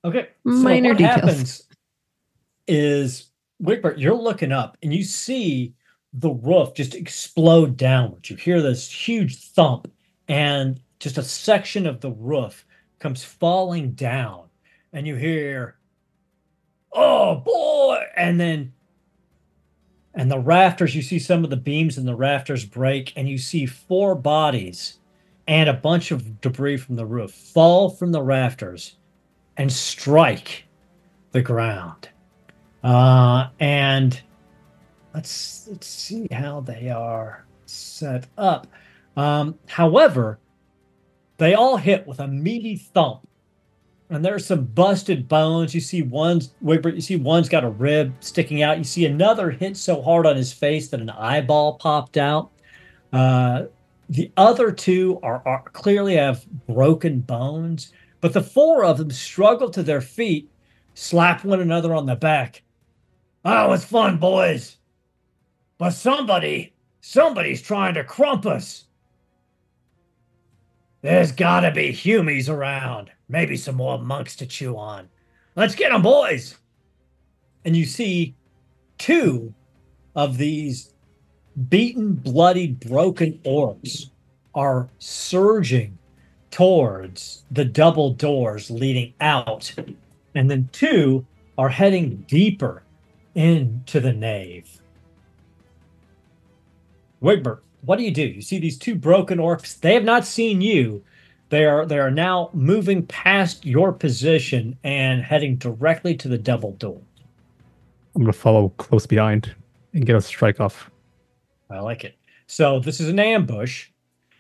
[0.05, 0.29] Okay.
[0.45, 1.15] Minor so what details.
[1.15, 1.69] happens
[2.67, 3.31] is
[3.63, 5.75] Wigbert, you're looking up and you see
[6.13, 8.31] the roof just explode downwards.
[8.31, 9.91] You hear this huge thump,
[10.29, 12.65] and just a section of the roof
[12.99, 14.45] comes falling down,
[14.93, 15.77] and you hear,
[16.93, 18.73] "Oh boy!" and then.
[20.13, 23.39] And the rafters, you see some of the beams in the rafters break, and you
[23.39, 24.99] see four bodies
[25.47, 28.97] and a bunch of debris from the roof fall from the rafters
[29.57, 30.65] and strike
[31.33, 32.09] the ground.
[32.83, 34.21] Uh, and
[35.15, 38.67] let's let's see how they are set up.
[39.17, 40.39] Um, however,
[41.39, 43.27] they all hit with a meaty thump,
[44.09, 45.75] and there's some busted bones.
[45.75, 48.79] You see one's you see one's got a rib sticking out.
[48.79, 52.51] You see another hit so hard on his face that an eyeball popped out.
[53.13, 53.65] Uh,
[54.09, 59.71] the other two are, are clearly have broken bones, but the four of them struggle
[59.71, 60.51] to their feet,
[60.95, 62.63] slap one another on the back.
[63.45, 64.77] Oh, it's fun, boys.
[65.81, 68.85] But somebody, somebody's trying to crump us.
[71.01, 73.11] There's gotta be humies around.
[73.31, 75.09] Maybe some more monks to chew on.
[75.57, 76.59] Let's get them, boys.
[77.65, 78.35] And you see
[78.99, 79.55] two
[80.15, 80.93] of these
[81.71, 84.11] beaten, bloodied, broken orbs
[84.55, 85.97] are surging
[86.51, 89.73] towards the double doors leading out.
[90.35, 91.27] And then two
[91.57, 92.83] are heading deeper
[93.35, 94.80] into the nave.
[97.23, 98.23] Wigbert, what do you do?
[98.23, 99.79] You see these two broken orcs.
[99.79, 101.03] They have not seen you.
[101.49, 106.73] They are they are now moving past your position and heading directly to the double
[106.73, 107.01] door.
[108.15, 109.55] I'm gonna follow close behind
[109.93, 110.91] and get a strike off.
[111.69, 112.17] I like it.
[112.47, 113.89] So this is an ambush.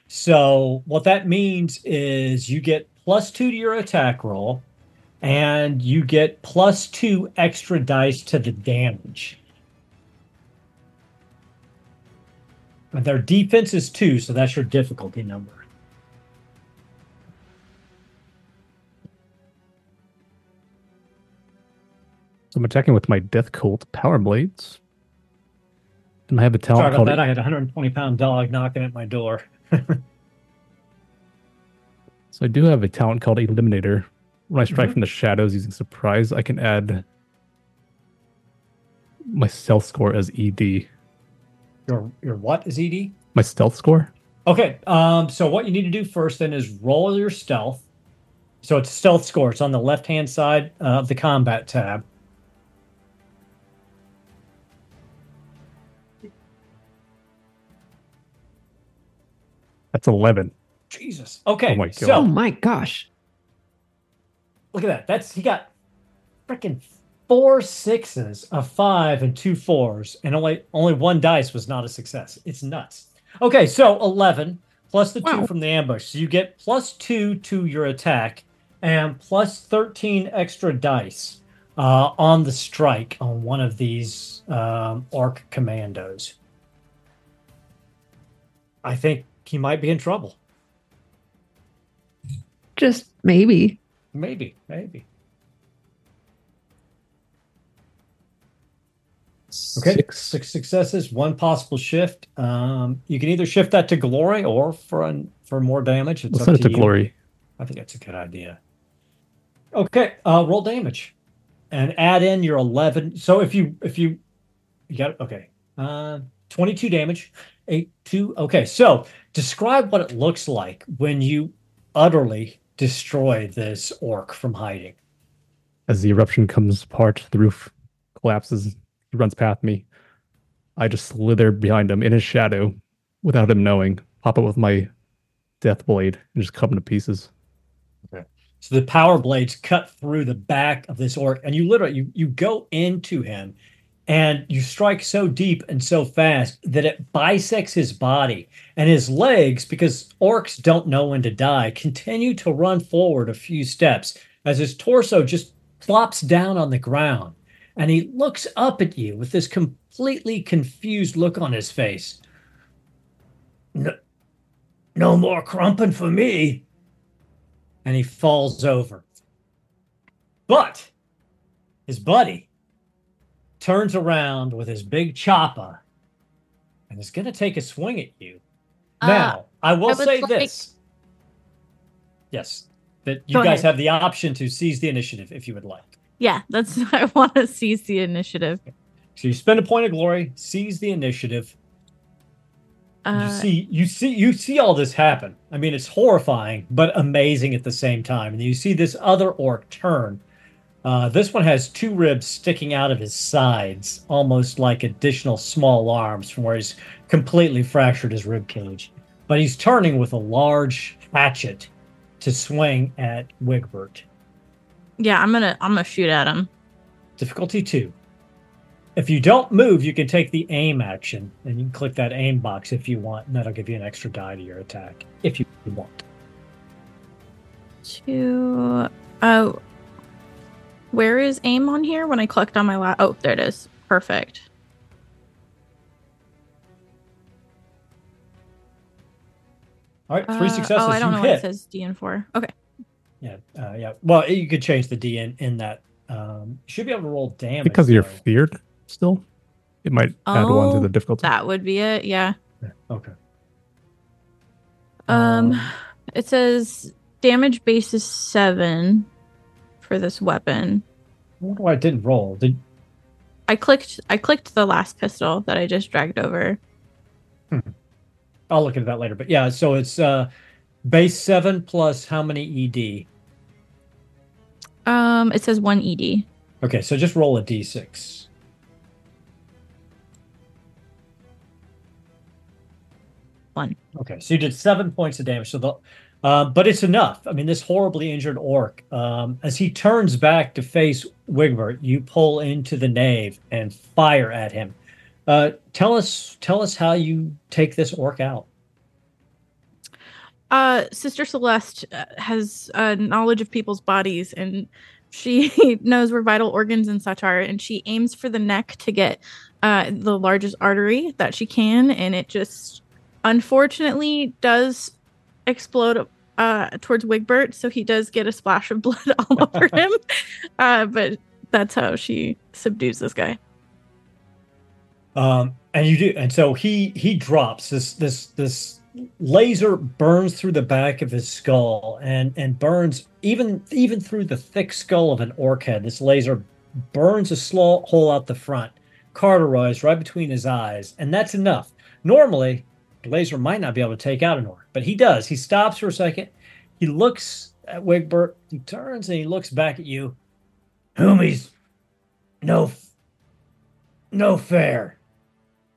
[0.08, 4.62] So what that means is you get plus two to your attack roll,
[5.22, 9.39] and you get plus two extra dice to the damage.
[12.92, 15.52] And their defense is two, so that's your difficulty number.
[22.50, 24.80] So I'm attacking with my Death Cult Power Blades.
[26.28, 27.18] And I have a talent Sorry about called that.
[27.20, 29.42] I had a 120 pound dog knocking at my door.
[32.32, 34.04] So I do have a talent called Eliminator.
[34.48, 34.92] When I strike Mhm.
[34.92, 37.04] from the shadows using surprise, I can add
[39.26, 40.88] my stealth score as ED.
[41.90, 43.10] Your your what is ED?
[43.34, 44.12] My stealth score?
[44.46, 47.82] Okay, um, so what you need to do first then is roll your stealth.
[48.62, 49.50] So it's stealth score.
[49.50, 52.04] It's on the left hand side uh, of the combat tab.
[59.92, 60.52] That's 11.
[60.90, 61.40] Jesus.
[61.46, 61.72] Okay.
[61.72, 62.16] Oh my So God.
[62.18, 63.10] Oh my gosh.
[64.72, 65.06] look at that.
[65.08, 65.72] That's he got
[66.48, 66.80] freaking
[67.30, 71.88] four sixes, a five, and two fours, and only only one dice was not a
[71.88, 72.40] success.
[72.44, 73.06] It's nuts.
[73.40, 74.58] Okay, so eleven
[74.90, 76.06] plus the two from the ambush.
[76.06, 78.42] So you get plus two to your attack
[78.82, 81.40] and plus thirteen extra dice
[81.78, 86.34] uh, on the strike on one of these um, orc commandos.
[88.82, 90.34] I think he might be in trouble.
[92.74, 93.78] Just maybe.
[94.14, 95.04] Maybe, maybe.
[99.78, 100.18] Okay, Six.
[100.18, 102.26] six successes, one possible shift.
[102.36, 106.24] Um, you can either shift that to glory or for an, for more damage.
[106.24, 107.14] It's Let's up send it to to glory.
[107.58, 108.58] I think that's a good idea.
[109.72, 111.14] Okay, uh, roll damage,
[111.70, 113.16] and add in your eleven.
[113.16, 114.18] So if you if you
[114.88, 117.32] you got it, okay, uh, twenty two damage,
[117.68, 118.34] eight two.
[118.36, 121.52] Okay, so describe what it looks like when you
[121.94, 124.94] utterly destroy this orc from hiding.
[125.86, 127.70] As the eruption comes apart, the roof
[128.20, 128.74] collapses.
[129.10, 129.86] He runs past me.
[130.76, 132.74] I just slither behind him in his shadow
[133.22, 133.98] without him knowing.
[134.22, 134.88] Pop it with my
[135.60, 137.30] death blade and just cut him to pieces.
[138.12, 138.24] Okay.
[138.60, 142.10] So the power blades cut through the back of this orc, and you literally you
[142.14, 143.54] you go into him,
[144.06, 149.08] and you strike so deep and so fast that it bisects his body and his
[149.08, 149.64] legs.
[149.64, 154.58] Because orcs don't know when to die, continue to run forward a few steps as
[154.58, 157.34] his torso just flops down on the ground,
[157.80, 162.20] and he looks up at you with this completely confused look on his face.
[163.72, 163.96] No,
[164.94, 166.66] no more crumping for me.
[167.86, 169.02] And he falls over.
[170.46, 170.90] But
[171.86, 172.50] his buddy
[173.60, 175.82] turns around with his big chopper
[176.90, 178.40] and is going to take a swing at you.
[179.00, 180.74] Uh, now, I will I say like- this.
[182.30, 182.68] Yes,
[183.04, 183.64] that you Go guys ahead.
[183.64, 185.96] have the option to seize the initiative if you would like.
[186.20, 188.60] Yeah, that's I want to seize the initiative.
[189.16, 191.56] So you spend a point of glory, seize the initiative.
[193.04, 195.34] you Uh, see you see you see all this happen.
[195.50, 198.34] I mean it's horrifying but amazing at the same time.
[198.34, 200.20] And you see this other orc turn.
[200.84, 205.90] Uh, this one has two ribs sticking out of his sides almost like additional small
[205.90, 206.76] arms from where he's
[207.08, 208.92] completely fractured his rib cage.
[209.26, 211.68] But he's turning with a large hatchet
[212.20, 214.02] to swing at wigbert
[215.00, 216.48] yeah, I'm gonna I'm gonna shoot at him.
[217.16, 217.92] difficulty two
[218.96, 222.12] if you don't move you can take the aim action and you can click that
[222.12, 225.04] aim box if you want and that'll give you an extra die to your attack
[225.22, 226.02] if you want
[227.82, 228.88] To
[229.22, 229.52] uh,
[230.90, 232.06] where is aim on here?
[232.06, 233.68] When I clicked on my la oh, there it is.
[233.88, 234.42] Perfect.
[240.08, 240.84] All right, Uh, three successes.
[240.86, 241.66] Oh, I don't you know what it says.
[241.72, 242.26] DN four.
[242.34, 242.48] Okay.
[243.20, 243.92] Yeah, uh, yeah.
[244.02, 245.82] Well, you could change the D in, in that.
[246.08, 249.22] Um, you should be able to roll damage because you're feared still.
[249.84, 251.22] It might add one to Oh, the difficulty.
[251.22, 252.04] That would be it.
[252.04, 252.34] Yeah.
[252.62, 253.12] Yeah, Okay.
[255.08, 255.60] Um,
[256.14, 259.06] it says damage base is seven
[259.80, 260.82] for this weapon.
[261.42, 262.36] I wonder why it didn't roll.
[262.36, 262.56] Did
[263.48, 263.98] I clicked.
[264.08, 266.58] I clicked the laspistol that I just dragged over.
[268.50, 269.14] I'll look into that later.
[269.16, 270.30] But yeah, so it's uh,
[270.88, 273.06] base seven plus how many ED?
[274.86, 276.24] Um, it says one ED.
[276.62, 278.26] Okay, so just roll a D6.
[283.54, 283.76] One.
[283.98, 285.50] Okay, so you did seven points of damage.
[285.50, 285.74] So the,
[286.22, 287.26] uh, but it's enough.
[287.26, 292.00] I mean, this horribly injured orc, um, as he turns back to face Wigbert, you
[292.00, 294.74] pull into the nave and fire at him.
[295.26, 298.46] Uh, tell us, tell us how you take this orc out.
[300.50, 304.66] Uh, Sister Celeste uh, has uh, knowledge of people's bodies, and
[305.10, 307.40] she knows where vital organs and such are.
[307.40, 309.20] And she aims for the neck to get
[309.62, 312.82] uh, the largest artery that she can, and it just
[313.24, 314.92] unfortunately does
[315.46, 316.06] explode
[316.38, 319.92] uh, towards Wigbert, so he does get a splash of blood all over him.
[320.58, 321.18] Uh, but
[321.50, 323.38] that's how she subdues this guy.
[325.16, 328.79] Um, and you do, and so he he drops this this this
[329.18, 334.36] laser burns through the back of his skull and and burns even even through the
[334.36, 335.82] thick skull of an orc head.
[335.82, 336.44] This laser
[336.92, 338.72] burns a slow hole out the front,
[339.14, 341.72] cauterized right between his eyes, and that's enough.
[342.04, 342.64] Normally,
[343.02, 345.26] the laser might not be able to take out an orc, but he does.
[345.26, 346.28] He stops for a second.
[346.78, 348.36] He looks at Wigbert.
[348.50, 350.16] He turns and he looks back at you.
[350.96, 351.50] Homies,
[352.42, 352.72] no,
[354.12, 355.00] no fair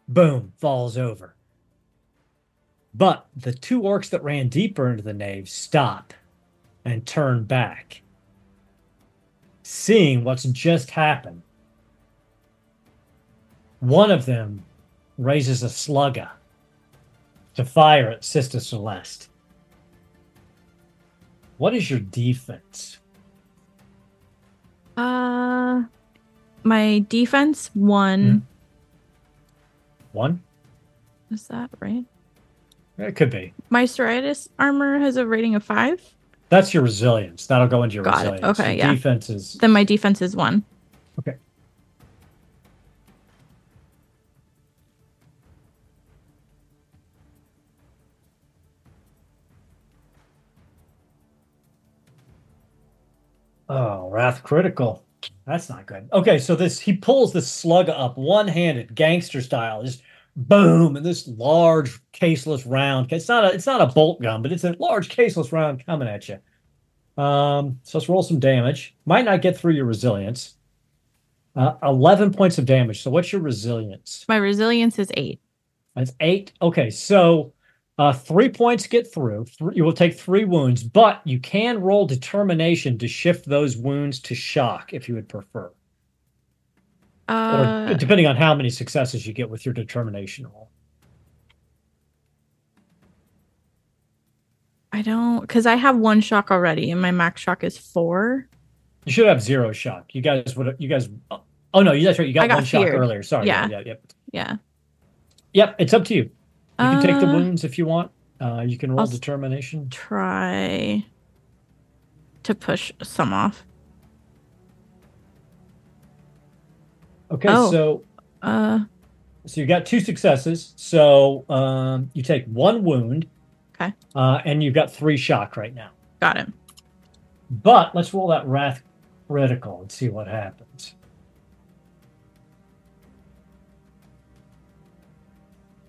[0.07, 1.32] boom, falls over.
[2.93, 6.13] But the two orcs that ran deeper into the nave stop
[6.85, 8.01] and turn back.
[9.63, 11.41] Seeing what's just happened,
[13.79, 14.63] one of them
[15.17, 16.29] raises a slugger
[17.55, 19.29] to fire at Sister Celeste.
[21.57, 22.99] What is your defense?
[24.97, 25.83] Uh,
[26.63, 28.45] my defense one.
[30.11, 30.43] One?
[31.31, 32.05] Is that right?
[32.97, 33.53] It could be.
[33.69, 36.01] My Striatus armor has a rating of five.
[36.49, 37.47] That's your resilience.
[37.47, 38.43] That'll go into your Got it.
[38.43, 38.93] Okay, Your yeah.
[38.93, 40.63] Defense is Then my defense is one.
[41.19, 41.35] Okay.
[53.69, 55.03] Oh, wrath critical.
[55.47, 56.07] That's not good.
[56.13, 60.03] Okay, so this he pulls this slug up one-handed, gangster style, just
[60.35, 63.11] boom, and this large caseless round.
[63.11, 66.07] It's not a it's not a bolt gun, but it's a large caseless round coming
[66.07, 66.39] at you.
[67.21, 68.95] Um, so let's roll some damage.
[69.05, 70.55] Might not get through your resilience.
[71.55, 73.03] Uh, 11 points of damage.
[73.03, 74.25] So what's your resilience?
[74.27, 75.39] My resilience is eight.
[75.95, 76.51] That's eight.
[76.61, 77.53] Okay, so
[77.99, 79.45] Uh, three points get through.
[79.59, 84.19] Th- you will take three wounds, but you can roll determination to shift those wounds
[84.21, 85.71] to shock if you would prefer,
[87.29, 90.69] or Uh, depending on how many successes you get with your determination roll.
[94.91, 98.47] I don't because I have one shock already, and my max shock is four.
[99.05, 100.13] You should have zero shock.
[100.13, 100.75] You guys would.
[100.79, 101.09] You guys.
[101.73, 102.27] Oh no, you that's right.
[102.27, 103.23] You got, got one shock earlier.
[103.23, 103.47] Sorry.
[103.47, 103.67] Yeah.
[103.69, 103.81] Yeah.
[103.85, 104.13] Yep.
[104.31, 104.55] Yeah.
[105.53, 105.75] Yep.
[105.79, 106.23] It's up to you.
[106.23, 106.29] You
[106.89, 108.11] can take the Uh, wounds if you want.
[108.39, 109.89] Uh, you can roll I'll determination.
[109.89, 111.05] Try
[112.43, 113.63] to push some off.
[117.33, 117.49] Okay.
[117.49, 117.71] Oh.
[117.71, 118.03] So
[118.41, 118.79] Uh,
[119.45, 120.73] So you got two successes.
[120.75, 123.25] So um, you take one wound.
[123.75, 123.93] Okay.
[124.15, 125.89] Uh, and you've got three shock right now.
[126.19, 126.47] got it.
[127.49, 128.81] But let's roll that wrath
[129.27, 130.95] critical and see what happens.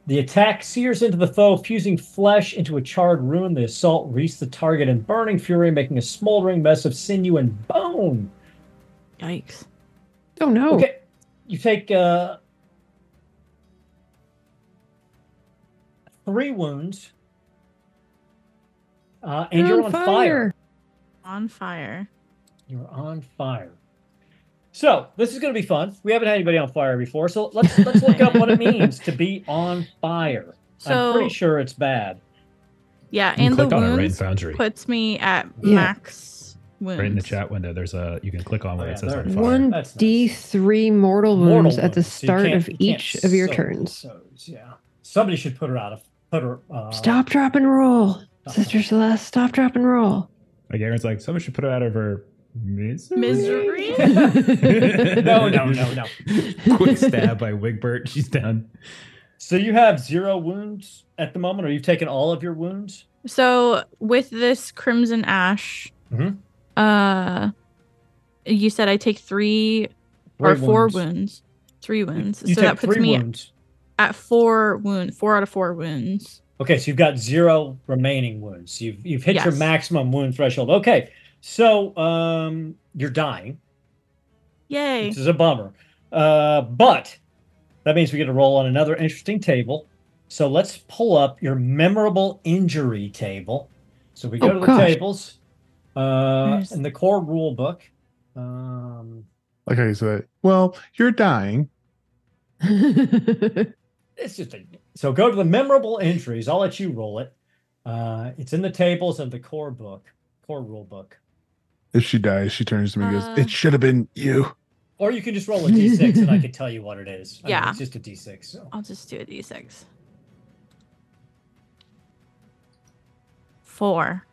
[0.07, 3.55] The attack sears into the foe, fusing flesh into a charred ruin.
[3.55, 7.67] The assault wreaths the target in burning fury, making a smoldering mess of sinew and
[7.69, 8.31] bone.
[9.21, 9.65] Yikes.
[10.43, 10.75] Oh no.
[10.75, 10.97] Okay,
[11.47, 12.39] you take uh,
[16.25, 17.13] three wounds,
[19.23, 20.55] uh, and you're, on fire.
[21.25, 22.09] On fire.
[22.69, 23.73] You're on fire.
[24.73, 25.95] So this is going to be fun.
[26.03, 28.99] We haven't had anybody on fire before, so let's let's look up what it means
[29.01, 30.55] to be on fire.
[30.87, 32.21] I'm pretty sure it's bad.
[33.11, 35.75] yeah, and the click it wounds puts me at Yeah.
[35.77, 36.34] max
[36.81, 36.99] wounds.
[36.99, 38.99] Right in the chat window, there's a you can click on Oh, where yeah, it
[38.99, 39.43] says on fire.
[39.43, 43.49] One D three mortal Mortal wounds at the wounds, so start of each of your
[43.49, 44.03] soak turns.
[44.03, 44.73] those, yeah,
[45.03, 46.61] somebody should put her out of put her.
[46.71, 48.19] Uh, Stop, drop, and roll.
[48.49, 50.29] Sister Celeste, stop, drop, and roll.
[50.71, 52.25] Like Aaron's like, someone should put her out of her
[52.63, 53.19] misery.
[53.19, 53.95] Misery?
[55.23, 56.77] No, no, no, no.
[56.77, 58.09] Quick stab by Wigbert.
[58.09, 58.69] She's done.
[59.39, 63.05] So you have zero wounds at the moment, or you've taken all of your wounds.
[63.27, 66.37] So with this crimson ash, Mhm.
[66.77, 67.51] Uh,
[68.47, 69.89] you said I take three
[70.39, 70.95] or four wounds.
[70.95, 71.43] wounds.
[71.83, 72.43] Three wounds.
[72.47, 73.53] You so take that puts three me wounds.
[73.99, 76.41] at four wound, four out of four wounds.
[76.61, 78.81] Okay, so you've got zero remaining wounds.
[78.81, 79.59] You've you've hit your Yes.
[79.59, 80.71] maximum wound threshold.
[80.71, 81.11] Okay,
[81.41, 83.59] so um, you're dying.
[84.69, 85.09] Yay!
[85.09, 85.73] This is a bummer,
[86.13, 87.17] uh, but
[87.85, 89.87] that means we get to roll on another interesting table.
[90.29, 93.69] So let's pull up your memorable injury table.
[94.15, 94.81] So we go Oh, to the gosh.
[94.81, 95.39] tables
[95.97, 97.83] uh, in the core rule book.
[98.37, 99.25] Um,
[99.67, 101.69] Like I said, well, you're dying.
[102.61, 104.65] it's just a,
[104.95, 106.49] so go to the memorable injuries.
[106.49, 107.33] I'll let you roll it.
[107.87, 110.11] Uh, it's in the tables of the core book,
[110.47, 111.19] core rule book.
[111.93, 114.55] If she dies, she turns to me and Uh, goes, It should have been you.
[114.99, 117.41] Or you can just roll a d6 and I can tell you what it is.
[117.45, 117.69] I mean, Yeah.
[117.71, 118.45] it's just a d6.
[118.45, 118.69] So.
[118.73, 119.85] I'll just do a d6.
[123.63, 124.27] Four.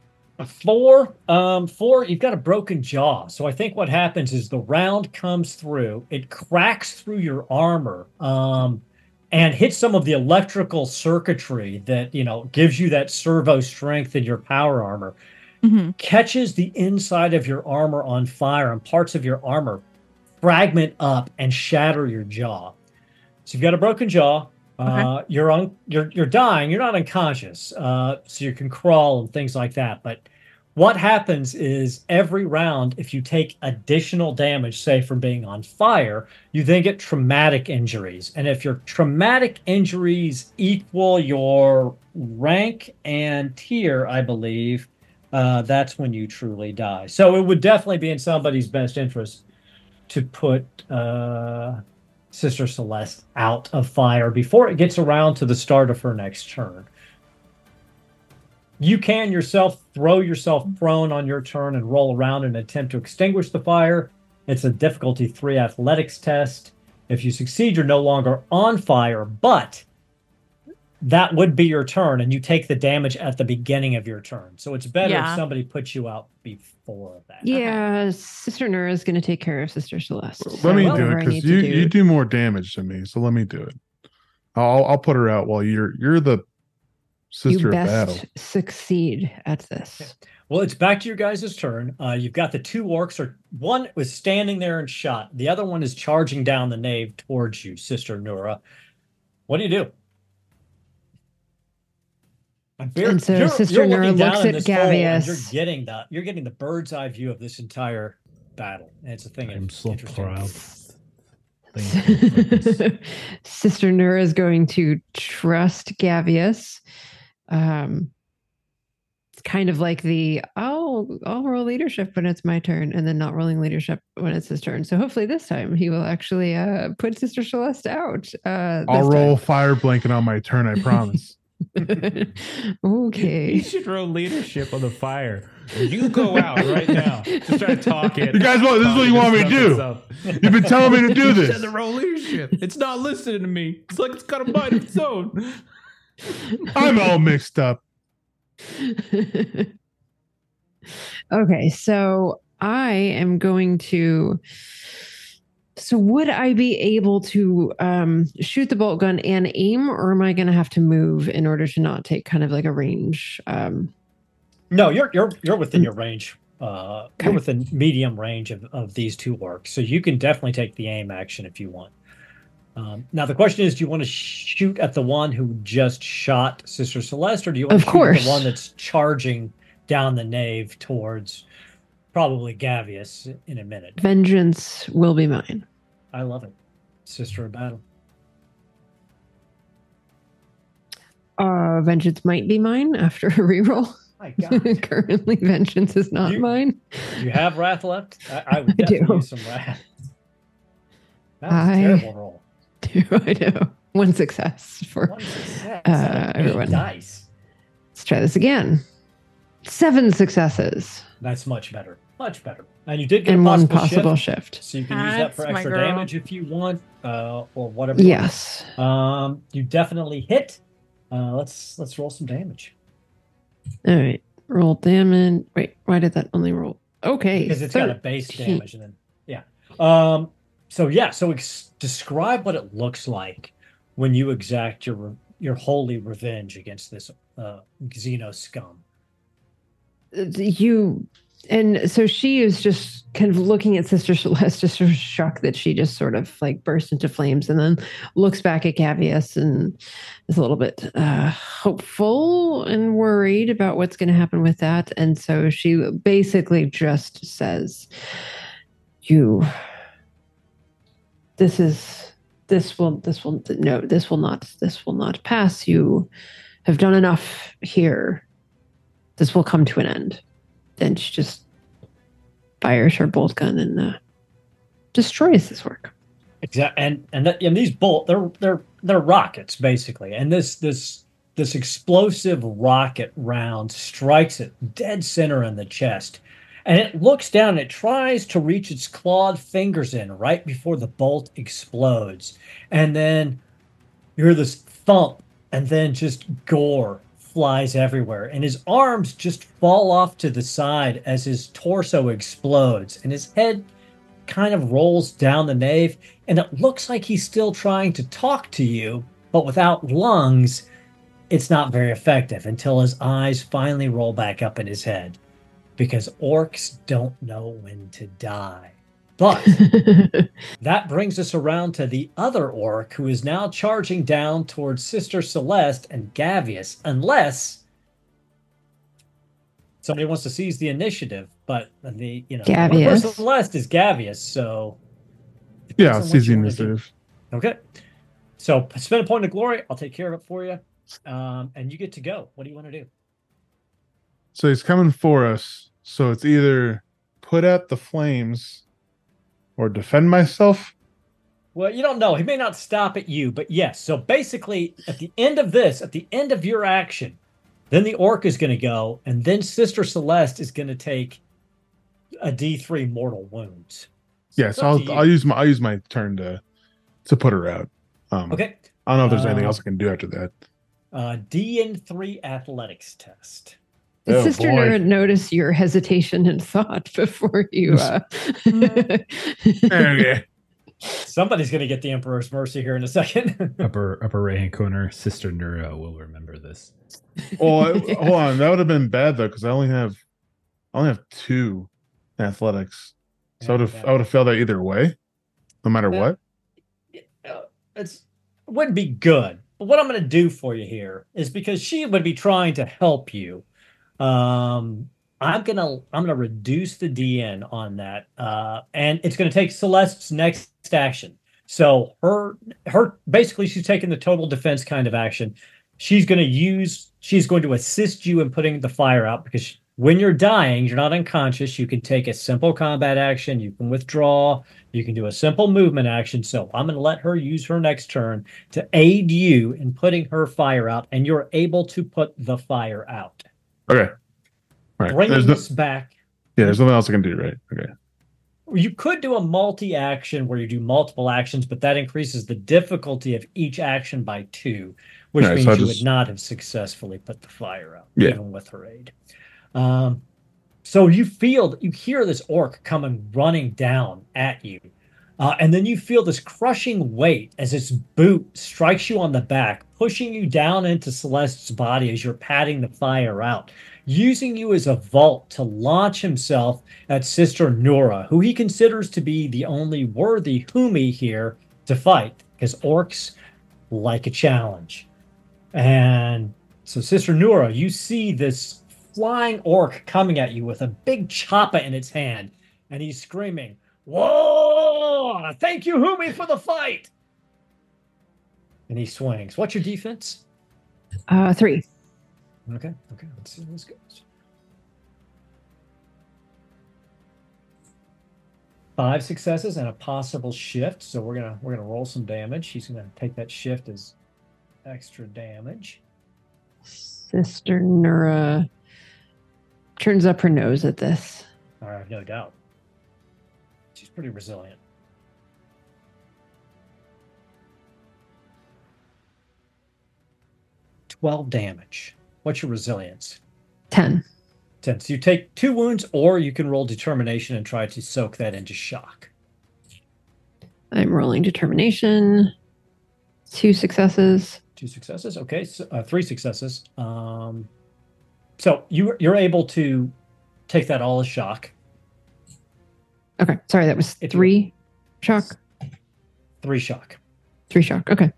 [0.46, 2.06] Four, um, four.
[2.06, 6.06] You've got a broken jaw, so I think what happens is the round comes through,
[6.10, 8.82] it cracks through your armor, um,
[9.32, 14.16] and hits some of the electrical circuitry that you know gives you that servo strength
[14.16, 15.14] in your power armor.
[15.62, 19.82] hmm Catches the inside of your armor on fire, and parts of your armor
[20.42, 22.74] fragment up and shatter your jaw.
[23.46, 24.48] So you've got a broken jaw.
[24.80, 25.76] Uh, you're on.
[25.88, 26.72] You're you're dying.
[26.72, 27.72] You're not unconscious.
[27.74, 30.02] Uh, so you can crawl and things like that.
[30.02, 30.28] But
[30.74, 36.28] what happens is every round, if you take additional damage, say from being on fire,
[36.54, 38.32] you then get traumatic injuries.
[38.36, 44.88] And if your traumatic injuries equal your rank and tier, I believe,
[45.34, 47.08] uh, that's when you truly die.
[47.08, 49.44] So it would definitely be in somebody's best interest
[50.10, 51.82] to put uh,
[52.32, 56.50] Sister Celeste out of fire before it gets around to the start of her next
[56.50, 56.86] turn.
[58.82, 62.98] You can yourself throw yourself prone on your turn and roll around and attempt to
[62.98, 64.10] extinguish the fire.
[64.48, 66.72] It's a difficulty three athletics test.
[67.08, 69.84] If you succeed, you're no longer on fire, but
[71.04, 74.20] that would be your turn, and you take the damage at the beginning of your
[74.20, 74.54] turn.
[74.58, 75.32] So it's better Yeah.
[75.32, 77.46] if somebody puts you out before that.
[77.46, 80.48] yeah, Sister Nura is going to take care of Sister Celeste.
[80.48, 83.06] Let so me do it because you to you do more damage than me.
[83.06, 83.76] So let me do it.
[84.56, 86.40] I'll I'll put her out while you're you're the
[87.32, 88.30] sister you best battle.
[88.38, 90.16] succeed at this.
[90.50, 91.96] Well, it's back to your guys' turn.
[92.00, 93.20] Uh, you've got the two orcs.
[93.20, 95.30] Or one was standing there and shot.
[95.36, 98.60] The other one is charging down the nave towards you, Sister Nura.
[99.48, 99.92] What do you do?
[102.80, 105.28] And you're- And so you're- Sister you're Nura looks at this hole and Gavious.
[105.28, 108.18] You're getting the you're getting the bird's eye view of this entire
[108.56, 108.90] battle.
[109.04, 109.50] And it's a thing.
[109.52, 110.50] I'm so proud.
[111.74, 112.98] Thank you for this.
[113.44, 116.82] Sister Nura is going to trust Gavious
[117.52, 118.10] um,
[119.34, 123.18] it's kind of like the oh, I'll roll leadership when it's my turn, and then
[123.18, 124.84] not rolling leadership when it's his turn.
[124.84, 128.28] So hopefully this time he will actually uh, put Sister Celeste out.
[128.46, 130.68] Uh, I'll this roll fire blanket on my turn.
[130.68, 131.38] I promise.
[132.84, 133.54] okay.
[133.54, 135.50] You should roll leadership on the fire.
[135.78, 137.22] You go out right now.
[137.22, 138.26] Just start talking.
[138.34, 139.98] You guys want- this is what you want me to do.
[140.44, 141.50] You've been telling me to do You this.
[141.52, 142.50] said to roll leadership.
[142.62, 143.82] It's not listening to me.
[143.90, 145.54] It's like it's got a mind of its own.
[146.76, 147.84] I'm all mixed up.
[151.32, 154.40] okay, so I am going to.
[155.78, 160.22] So would I be able to um, shoot the bolt gun and aim, or am
[160.22, 162.72] I going to have to move in order to not take kind of like a
[162.72, 163.42] range?
[163.48, 163.94] Um,
[164.70, 166.38] No, you're you're you're within your range.
[166.60, 167.26] Uh, Okay.
[167.28, 170.88] You're within medium range of, of these two orcs, so you can definitely take the
[170.88, 171.92] aim action if you want.
[172.76, 176.02] Um, now the question is, do you want to shoot at the one who just
[176.02, 179.52] shot Sister Celeste, or do you want Of to shoot at the one that's charging
[179.88, 181.46] down the nave towards
[182.14, 184.00] probably Gavious in a minute?
[184.00, 185.66] vengeance will be mine.
[186.14, 186.54] I love it,
[187.04, 187.82] Sister of Battle.
[191.38, 193.94] Uh, vengeance might be mine after a reroll.
[194.20, 196.80] My God, Currently, vengeance is not You- mine.
[197.20, 198.20] you have wrath left?
[198.32, 199.06] I, I would I do.
[199.10, 199.82] use some wrath.
[201.40, 202.42] That was I- a terrible roll.
[202.94, 205.08] Do I know one success for?
[205.08, 205.82] One success.
[205.86, 206.72] Uh, everyone.
[206.72, 207.28] Nice.
[207.92, 208.82] Let's try this again.
[209.64, 211.98] Seven successes That's much better.
[212.18, 212.66] Much better.
[212.88, 214.64] And you did get and a one possible, possible shift, shift.
[214.64, 218.02] so you can use that for extra damage if you want, uh, or whatever.
[218.02, 218.08] you.
[218.08, 218.64] Yes.
[218.78, 220.60] Um, you definitely hit.
[221.12, 222.74] Uh, let's let's roll some damage
[223.88, 224.24] All right.
[224.48, 225.46] Roll damage.
[225.56, 226.80] Wait, why did that only roll?
[227.04, 227.44] Okay.
[227.44, 228.96] because it's got a base damage and then
[229.28, 229.42] yeah.
[229.80, 230.30] Um,
[230.72, 233.52] so yeah, so ex- describe what it looks like
[233.96, 238.82] when you exact your your holy revenge against this uh, Xeno scum.
[240.14, 241.06] you
[241.50, 245.42] and so she is just kind of looking at sister celeste just sort of shocked
[245.42, 247.78] that she just sort of like burst into flames and then
[248.16, 249.76] looks back at gavious and
[250.30, 254.94] is a little bit uh, hopeful and worried about what's going to happen with that
[254.96, 257.90] and so she basically just says
[259.02, 259.44] you
[261.42, 262.12] this is
[262.48, 266.08] this will this will no this will not this will not pass you
[266.64, 268.28] have done enough here
[269.22, 270.20] this will come to an end.
[270.78, 271.44] Then she just
[272.60, 273.94] fires her bolt gun and uh,
[274.94, 275.94] destroys this work.
[276.42, 281.06] Exactly, and and and these bolt they're they're they're rockets basically, and this this
[281.36, 286.20] this explosive rocket round strikes it dead center in the chest,
[286.66, 290.78] and it looks down and it tries to reach its clawed fingers in right before
[290.78, 292.38] the bolt explodes,
[292.70, 293.40] and then
[294.16, 299.92] you hear this thump, and then just gore flies everywhere, and his arms just fall
[299.92, 303.64] off to the side as his torso explodes, and his head
[304.28, 305.98] kind of rolls down the nave
[306.28, 310.70] and it looks like he's still trying to talk to you, but without lungs,
[311.30, 315.18] it's not very effective until his eyes finally roll back up in his head
[315.82, 318.72] because orcs don't know when to die.
[319.18, 319.44] But
[320.62, 325.24] that brings us around to the other orc who is now charging down towards Sister
[325.24, 327.64] Celeste and Gavious, unless
[329.82, 331.30] somebody wants to seize the initiative.
[331.48, 333.16] But the you know one Gavious.
[333.16, 334.78] Celeste is Gavious, so
[335.80, 336.64] Yeah, Depends on what seizing you wanna do.
[336.64, 336.92] initiative.
[337.34, 337.58] Okay.
[338.38, 339.64] So spend a point of glory.
[339.68, 340.60] I'll take care of it for you.
[341.08, 342.30] Um, and you get to go.
[342.36, 342.86] What do you want to do?
[344.34, 345.71] So he's coming for us.
[345.92, 346.84] So it's either
[347.20, 348.64] put out the flames
[349.58, 350.74] or defend myself.
[351.54, 352.16] Well, you don't know.
[352.16, 353.82] He may not stop at you, but yes.
[353.82, 357.18] So basically, at the end of this, at the end of your action,
[357.72, 361.20] then the orc is going to go, and then Sister Celeste is going to take
[362.22, 363.88] a D3 mortal wounds.
[364.30, 364.90] So Yes, I'll.
[364.94, 366.42] I'll use my I'll use my turn to
[367.04, 367.70] to put her out.
[368.12, 368.56] Um, Okay.
[368.88, 370.32] I don't know if there's anything Uh, else I can do after that.
[370.94, 373.58] Uh, DN3 athletics test.
[374.06, 374.56] Did Oh, Sister boy.
[374.56, 377.74] Nura notice your hesitation and thought before you?
[377.76, 378.00] Uh...
[379.72, 380.26] okay.
[380.80, 383.56] Somebody's going to get the Emperor's Mercy here in a second.
[383.60, 386.74] upper upper right hand corner, sister Nura will remember this.
[387.40, 388.38] Oh, I- hold on.
[388.40, 389.96] That would have been bad though, because I only have
[390.74, 391.70] I only have two
[392.20, 392.94] athletics.
[393.44, 393.84] So I would have Yeah.
[393.88, 394.96] I would have failed that either way,
[395.64, 396.00] no matter Yeah.
[396.00, 396.20] what.
[397.30, 397.42] uh,
[397.76, 398.06] it's
[398.48, 399.40] wouldn't be good.
[399.60, 402.56] But what I'm going to do for you here is because she would be trying
[402.56, 403.44] to help you.
[404.02, 404.90] Um,
[405.22, 410.12] I'm gonna I'm gonna reduce the DN on that, uh, and it's gonna take Celeste's
[410.12, 411.18] next action.
[411.46, 415.36] So her her basically she's taking the total defense kind of action.
[415.78, 420.00] she's to use, she's going to assist you in putting the fire out because when
[420.00, 421.58] you're dying, you're not unconscious.
[421.60, 425.50] You can take a simple combat action, you can withdraw, you can do a simple
[425.50, 426.24] movement action.
[426.24, 430.06] So I'm going to let her use her next turn to aid you in putting
[430.06, 433.24] her fire out, and you're able to put the fire out.
[433.72, 433.92] Okay.
[433.92, 433.98] All
[434.80, 434.94] right.
[434.94, 435.94] Bringing There's no, this back.
[436.38, 437.36] yeah, there's nothing else I can do, right?
[437.54, 437.72] Okay.
[438.54, 442.36] You could do a multi action where you do multiple actions, but that increases the
[442.36, 444.76] difficulty of each action by two,
[445.14, 448.10] which Alright, means so you just- would not have successfully put the fire out, Yeah.
[448.10, 448.92] even with her aid.
[449.56, 450.02] Um,
[450.64, 454.60] so you feel, you hear this orc coming running down at you.
[455.22, 459.22] Uh, and then you feel this crushing weight as its boot strikes you on the
[459.22, 463.52] back, pushing you down into Celeste's body as you're patting the fire out,
[463.86, 469.00] using you as a vault to launch himself at Sister Nura, who he considers to
[469.00, 471.38] be the only worthy Humie here
[471.68, 473.12] to fight, because orcs
[473.70, 474.88] like a challenge.
[475.54, 476.34] And
[476.64, 478.64] so, Sister Nura, you see this
[478.96, 482.32] flying orc coming at you with a big choppa in its hand,
[482.72, 485.34] and he's screaming, Whoa!
[485.40, 486.90] Thank you, Humie, for the fight!
[488.70, 489.38] And he swings.
[489.38, 490.26] What's your defense?
[491.08, 491.64] Uh, three.
[492.54, 494.04] Okay, okay, let's see how this goes.
[498.76, 500.82] Five successes and a possible shift.
[500.82, 502.48] So we're gonna we're gonna roll some damage.
[502.48, 503.94] He's gonna take that shift as
[504.66, 505.82] extra damage.
[506.64, 508.50] Sister Nura
[509.80, 511.26] turns up her nose at this.
[511.62, 512.34] I have no doubt.
[513.96, 514.60] Pretty resilient.
[520.90, 521.96] Twelve damage.
[522.24, 523.20] What's your resilience?
[523.72, 524.04] 10.
[524.62, 524.80] 10.
[524.80, 528.36] So you take two wounds, or you can roll determination and try to soak that
[528.36, 529.10] into shock.
[530.72, 532.34] I'm rolling determination.
[533.32, 534.42] Two successes.
[534.56, 535.18] Two successes.
[535.18, 536.64] Okay, so, uh, three successes.
[536.78, 537.48] Um,
[538.38, 539.92] so you you're able to
[540.48, 541.52] take that all as shock.
[543.22, 543.38] Okay.
[543.50, 544.54] Sorry, that was three
[545.02, 545.24] shock.
[546.42, 546.98] Three shock.
[547.50, 547.90] Three shock.
[547.90, 548.12] Okay.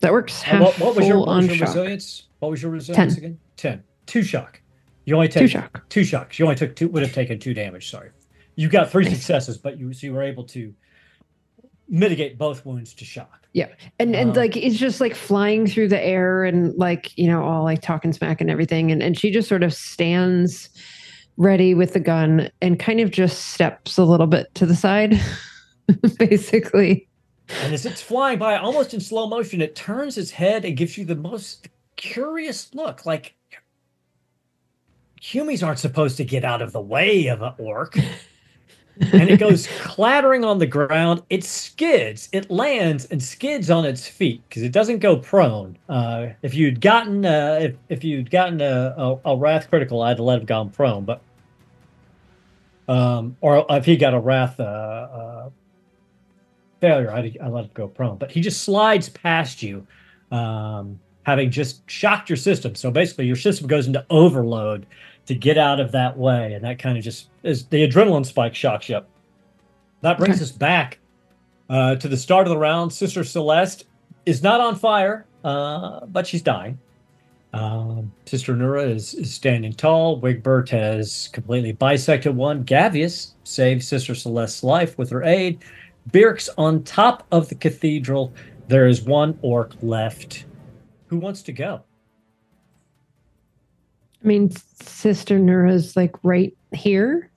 [0.00, 0.42] That works.
[0.42, 2.24] Half what, what was your, what was your resilience?
[2.40, 3.24] What was your resilience Ten.
[3.24, 3.38] again?
[3.56, 3.82] Ten.
[4.06, 4.60] Two shock.
[5.06, 5.88] You only take Two shock.
[5.88, 6.38] two shocks.
[6.38, 6.88] You only took two.
[6.88, 7.90] Would have taken two damage.
[7.90, 8.10] Sorry.
[8.56, 9.14] You got three Nice.
[9.14, 10.74] successes, but you so you were able to
[11.88, 13.46] mitigate both wounds to shock.
[13.52, 13.68] Yeah.
[13.98, 14.42] And and Wow.
[14.42, 18.12] like it's just like flying through the air and like, you know, all like talking
[18.12, 18.90] smack and everything.
[18.90, 20.68] And and she just sort of stands
[21.36, 25.20] ready with the gun and kind of just steps a little bit to the side,
[26.18, 27.08] basically.
[27.62, 30.96] And as it's flying by, almost in slow motion, it turns its head and gives
[30.96, 33.04] you the most curious look.
[33.04, 33.34] Like
[35.20, 37.98] humies aren't supposed to get out of the way of an orc.
[39.00, 41.22] and it goes clattering on the ground.
[41.30, 45.76] It skids, it lands and skids on its feet because it doesn't go prone.
[45.88, 50.20] Uh, if you'd gotten uh, if, if you'd gotten a, a, a wrath critical, I'd
[50.20, 51.20] let have gone prone, but
[52.88, 55.50] um, or if he got a wrath uh, uh,
[56.80, 58.18] failure, I'd, I let him go prone.
[58.18, 59.86] But he just slides past you,
[60.30, 62.74] um, having just shocked your system.
[62.74, 64.86] So basically, your system goes into overload
[65.26, 68.54] to get out of that way, and that kind of just is the adrenaline spike
[68.54, 69.08] shocks you up.
[70.02, 70.98] That brings us back
[71.70, 72.92] uh, to the start of the round.
[72.92, 73.86] Sister Celeste
[74.26, 76.78] is not on fire, uh, but she's dying.
[77.54, 80.20] Um, Sister Nura is, is standing tall.
[80.20, 82.64] Wigbert has completely bisected one.
[82.64, 85.64] Gavious saves Sister Celeste's life with her aid.
[86.10, 88.32] Byrrc's on top of the cathedral.
[88.68, 90.46] There is one orc left.
[91.06, 91.82] Who wants to go?
[94.24, 97.30] I mean, Sister Nura's like right here.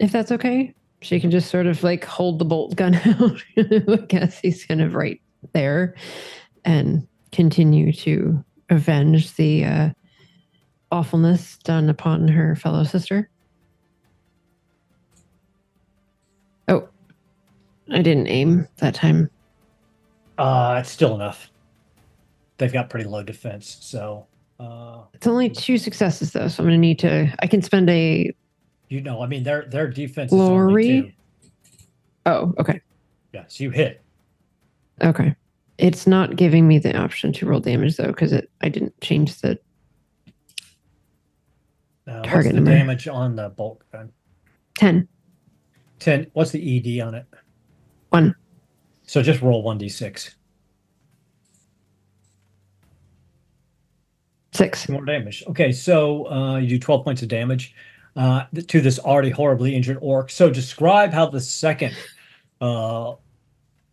[0.00, 0.74] If that's okay.
[1.00, 3.44] She can just sort of like hold the bolt gun out.
[3.56, 5.20] I guess he's kind of right
[5.52, 5.94] there
[6.64, 9.90] and continue to avenge the uh,
[10.90, 13.28] awfulness done upon her fellow sister.
[16.68, 16.88] Oh,
[17.90, 19.30] I didn't aim that time.
[20.38, 21.50] Uh, it's still enough.
[22.58, 24.26] They've got pretty low defense, so
[24.62, 27.34] uh, It's only two successes though, so I'm going to need to.
[27.40, 28.32] I can spend a.
[28.88, 31.16] you know, I mean, their their defense Glory?
[32.26, 32.80] Oh, okay.
[33.32, 34.02] Yeah, so you hit.
[35.02, 35.34] Okay.
[35.78, 39.40] It's not giving me the option to roll damage though, because it I didn't change
[39.40, 39.58] the
[42.06, 42.70] Uh, Target the number.
[42.72, 44.12] damage on the bolt gun?
[44.76, 45.08] ten.
[45.98, 46.26] Ten.
[46.34, 46.60] What's the
[46.98, 47.26] ED on it?
[48.10, 48.34] One.
[49.06, 50.36] So just roll one d six.
[54.52, 54.88] Six.
[54.88, 55.42] More damage.
[55.48, 57.74] Okay, so uh, you do 12 points of damage
[58.16, 60.30] uh, to this already horribly injured orc.
[60.30, 61.96] So describe how the second
[62.60, 63.14] uh,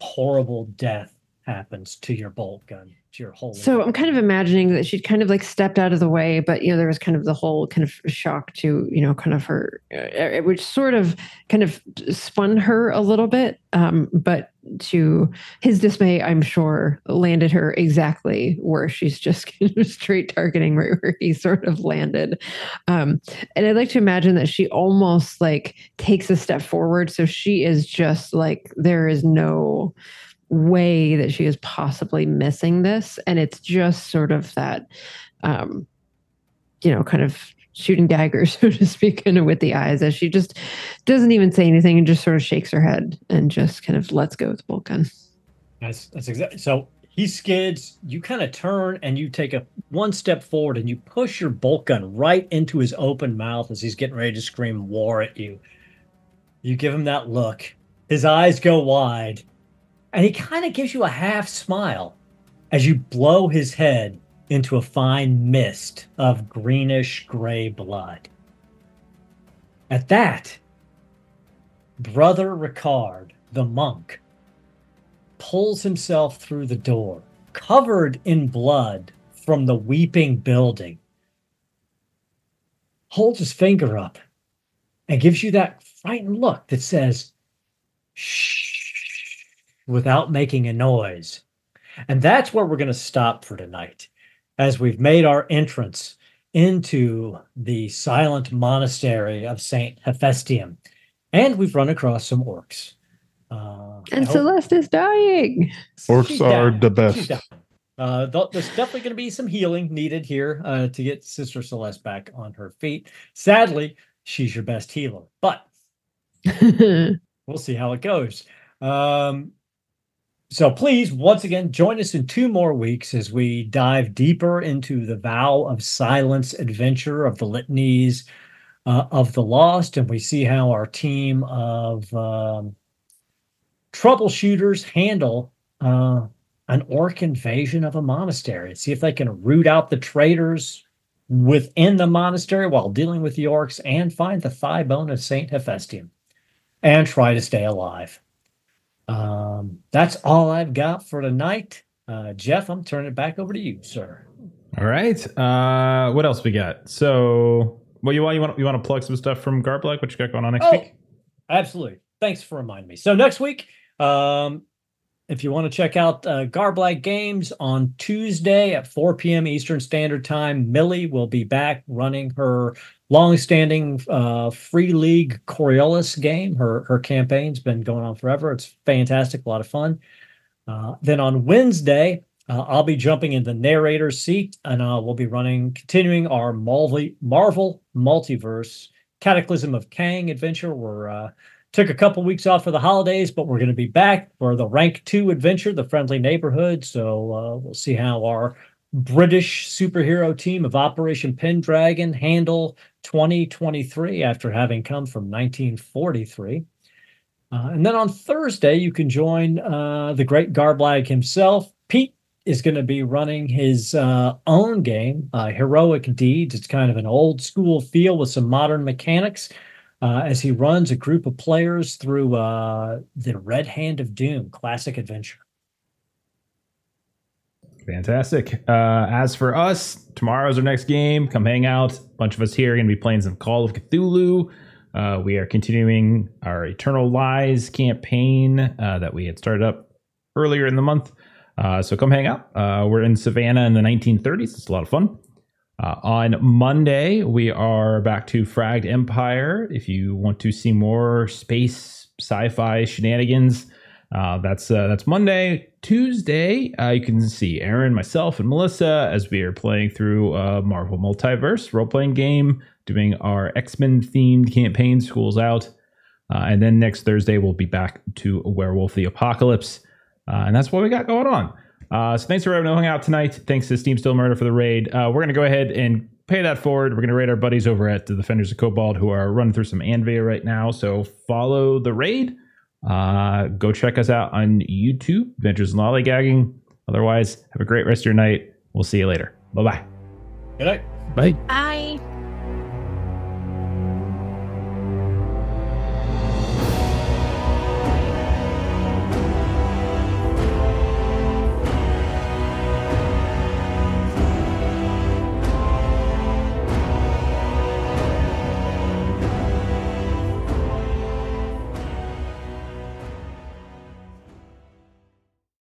[0.02, 1.16] horrible death
[1.46, 3.54] happens to your bolt gun, to your whole.
[3.54, 6.40] So I'm kind of imagining that she'd kind of like stepped out of the way,
[6.40, 9.14] but you know there was kind of the whole kind of shock to you know
[9.14, 11.16] kind of her, uh, which sort of
[11.50, 13.60] kind of spun her a little bit.
[13.74, 15.32] Um, but to
[15.62, 20.94] his dismay, I'm sure landed her exactly where she's just kind of straight targeting right
[21.02, 22.42] where he sort of landed.
[22.88, 23.22] Um,
[23.56, 27.64] and I'd like to imagine that she almost like takes a step forward, so she
[27.64, 29.94] is just like there is no
[30.50, 34.88] way that she is possibly missing this and it's just sort of that
[35.44, 35.86] um
[36.82, 40.14] you know kind of shooting daggers so to speak kind of with the eyes as
[40.14, 40.58] she just
[41.06, 44.12] doesn't even say anything and just sort of shakes her head and just kind of
[44.12, 45.06] lets go with gun
[45.82, 46.88] That's that's exactly so.
[47.10, 47.98] He skids.
[48.06, 51.50] You kind of turn and you take a one step forward and you push your
[51.50, 55.36] bolt gun right into his open mouth as he's getting ready to scream war at
[55.36, 55.60] you.
[56.62, 57.76] You give him that look.
[58.08, 59.44] His eyes go wide,
[60.14, 62.16] and he kind of gives you a half smile
[62.72, 64.20] as you blow his head
[64.50, 68.28] into a fine mist of greenish gray blood.
[69.92, 70.58] At that,
[72.00, 74.22] Brother Ricard, the monk,
[75.38, 77.22] pulls himself through the door,
[77.54, 81.00] covered in blood from the weeping building,
[83.10, 84.18] holds his finger up,
[85.08, 87.34] and gives you that frightened look that says,
[88.14, 88.79] shh,
[89.90, 91.42] without making a noise.
[92.08, 94.08] And that's where we're going to stop for tonight,
[94.58, 96.16] as we've made our entrance
[96.54, 100.00] into the silent monastery of St.
[100.06, 100.78] Hephaestium.
[101.34, 102.94] And we've run across some orcs.
[103.52, 105.72] Uh, and celeste is dying
[106.08, 106.80] Orcs She's are down.
[106.80, 107.32] the best.
[107.98, 111.64] Uh, th- there's definitely going to be some healing needed here uh, to get Sister
[111.64, 113.10] Celeste back on her feet.
[113.34, 115.66] Sadly, she's your best healer, but
[116.62, 118.46] we'll see how it goes.
[118.82, 119.52] Um,
[120.52, 125.06] so please, once again, join us in two more weeks as we dive deeper into
[125.06, 128.26] the Vow of Silence adventure of the litanies
[128.88, 132.76] uh, of the lost, and we see how our team of um,
[133.94, 136.26] troubleshooters handle uh,
[136.68, 138.74] an orc invasion of a monastery.
[138.76, 140.84] See if they can root out the traitors
[141.28, 145.52] within the monastery while dealing with the orcs and find the thigh bone of Saint
[145.52, 146.10] Hephaestium
[146.82, 148.20] and try to stay alive.
[149.10, 151.84] Um, that's all I've got for tonight.
[152.08, 154.26] Uh, Jeff, I'm turning it back over to you, sir.
[154.78, 155.20] All right.
[155.38, 156.90] Uh, what else we got?
[156.90, 160.02] So, well, you want you want you want to plug some stuff from Garblag?
[160.02, 160.94] What you got going on next Oh, week?
[161.50, 162.00] absolutely.
[162.22, 162.96] Thanks for reminding me.
[162.96, 163.68] So next week,
[164.00, 164.64] um,
[165.30, 169.46] if you want to check out uh, Garblag Games on Tuesday at 4 p.m.
[169.46, 172.76] Eastern Standard Time, Millie will be back running her
[173.10, 176.56] long-standing uh, free league Coriolis game.
[176.56, 178.52] Her her campaign's been going on forever.
[178.52, 180.00] It's fantastic, a lot of fun.
[180.68, 185.14] Uh, then on Wednesday, uh, I'll be jumping in the narrator's seat, and uh, we'll
[185.14, 188.88] be running, continuing our Marvel Marvel multiverse
[189.22, 190.74] Cataclysm of Kang adventure.
[190.74, 191.30] We're uh,
[191.72, 194.56] took a couple weeks off for the holidays, but we're going to be back for
[194.56, 196.84] the rank two adventure, the friendly neighborhood.
[196.84, 198.56] So uh, we'll see how our
[198.92, 206.66] British superhero team of Operation Pendragon handle 2023 after having come from 1943.
[207.52, 211.72] Uh, and then on Thursday, you can join uh, the great Garblag himself.
[211.88, 212.16] Pete
[212.46, 216.56] is going to be running his uh, own game, uh, Heroic Deeds.
[216.56, 219.50] It's kind of an old school feel with some modern mechanics
[220.02, 224.50] uh, as he runs a group of players through uh, the Red Hand of Doom
[224.50, 225.40] classic adventure.
[227.86, 228.64] Fantastic.
[228.68, 231.28] Uh, as for us, tomorrow's our next game.
[231.28, 231.98] Come hang out.
[231.98, 234.52] A bunch of us here are going to be playing some Call of Cthulhu.
[234.94, 239.92] Uh, we are continuing our Eternal Lies campaign uh, that we had started up
[240.36, 241.12] earlier in the month.
[241.58, 242.50] Uh, so come hang out.
[242.56, 244.54] Uh, we're in Savannah in the 1930s.
[244.54, 245.18] It's a lot of fun.
[245.82, 249.70] Uh, on Monday, we are back to Fragged Empire.
[249.72, 253.66] If you want to see more space sci-fi shenanigans,
[254.14, 255.70] uh, that's uh, that's Monday.
[255.82, 260.62] Tuesday, uh, you can see Aaron, myself, and Melissa as we are playing through a
[260.62, 265.00] Marvel Multiverse role playing game, doing our X Men themed campaign.
[265.00, 265.70] School's out,
[266.30, 269.80] uh, and then next Thursday we'll be back to Werewolf the Apocalypse,
[270.28, 271.54] uh, and that's what we got going on.
[271.92, 273.40] Uh, so thanks for everyone hanging out tonight.
[273.48, 274.94] Thanks to Steam Still Murder for the raid.
[274.94, 276.94] Uh, we're gonna go ahead and pay that forward.
[276.96, 279.64] We're gonna raid our buddies over at the Defenders of Cobalt who are running through
[279.66, 280.72] some Anvia right now.
[280.72, 282.36] So follow the raid.
[282.88, 286.54] Uh, go check us out on YouTube, Adventures in Lollygagging.
[286.88, 288.54] Otherwise, have a great rest of your night.
[288.74, 289.36] We'll see you later.
[289.54, 289.84] Bye bye.
[290.58, 291.16] Good night.
[291.16, 291.32] Bye.
[291.48, 292.09] Bye.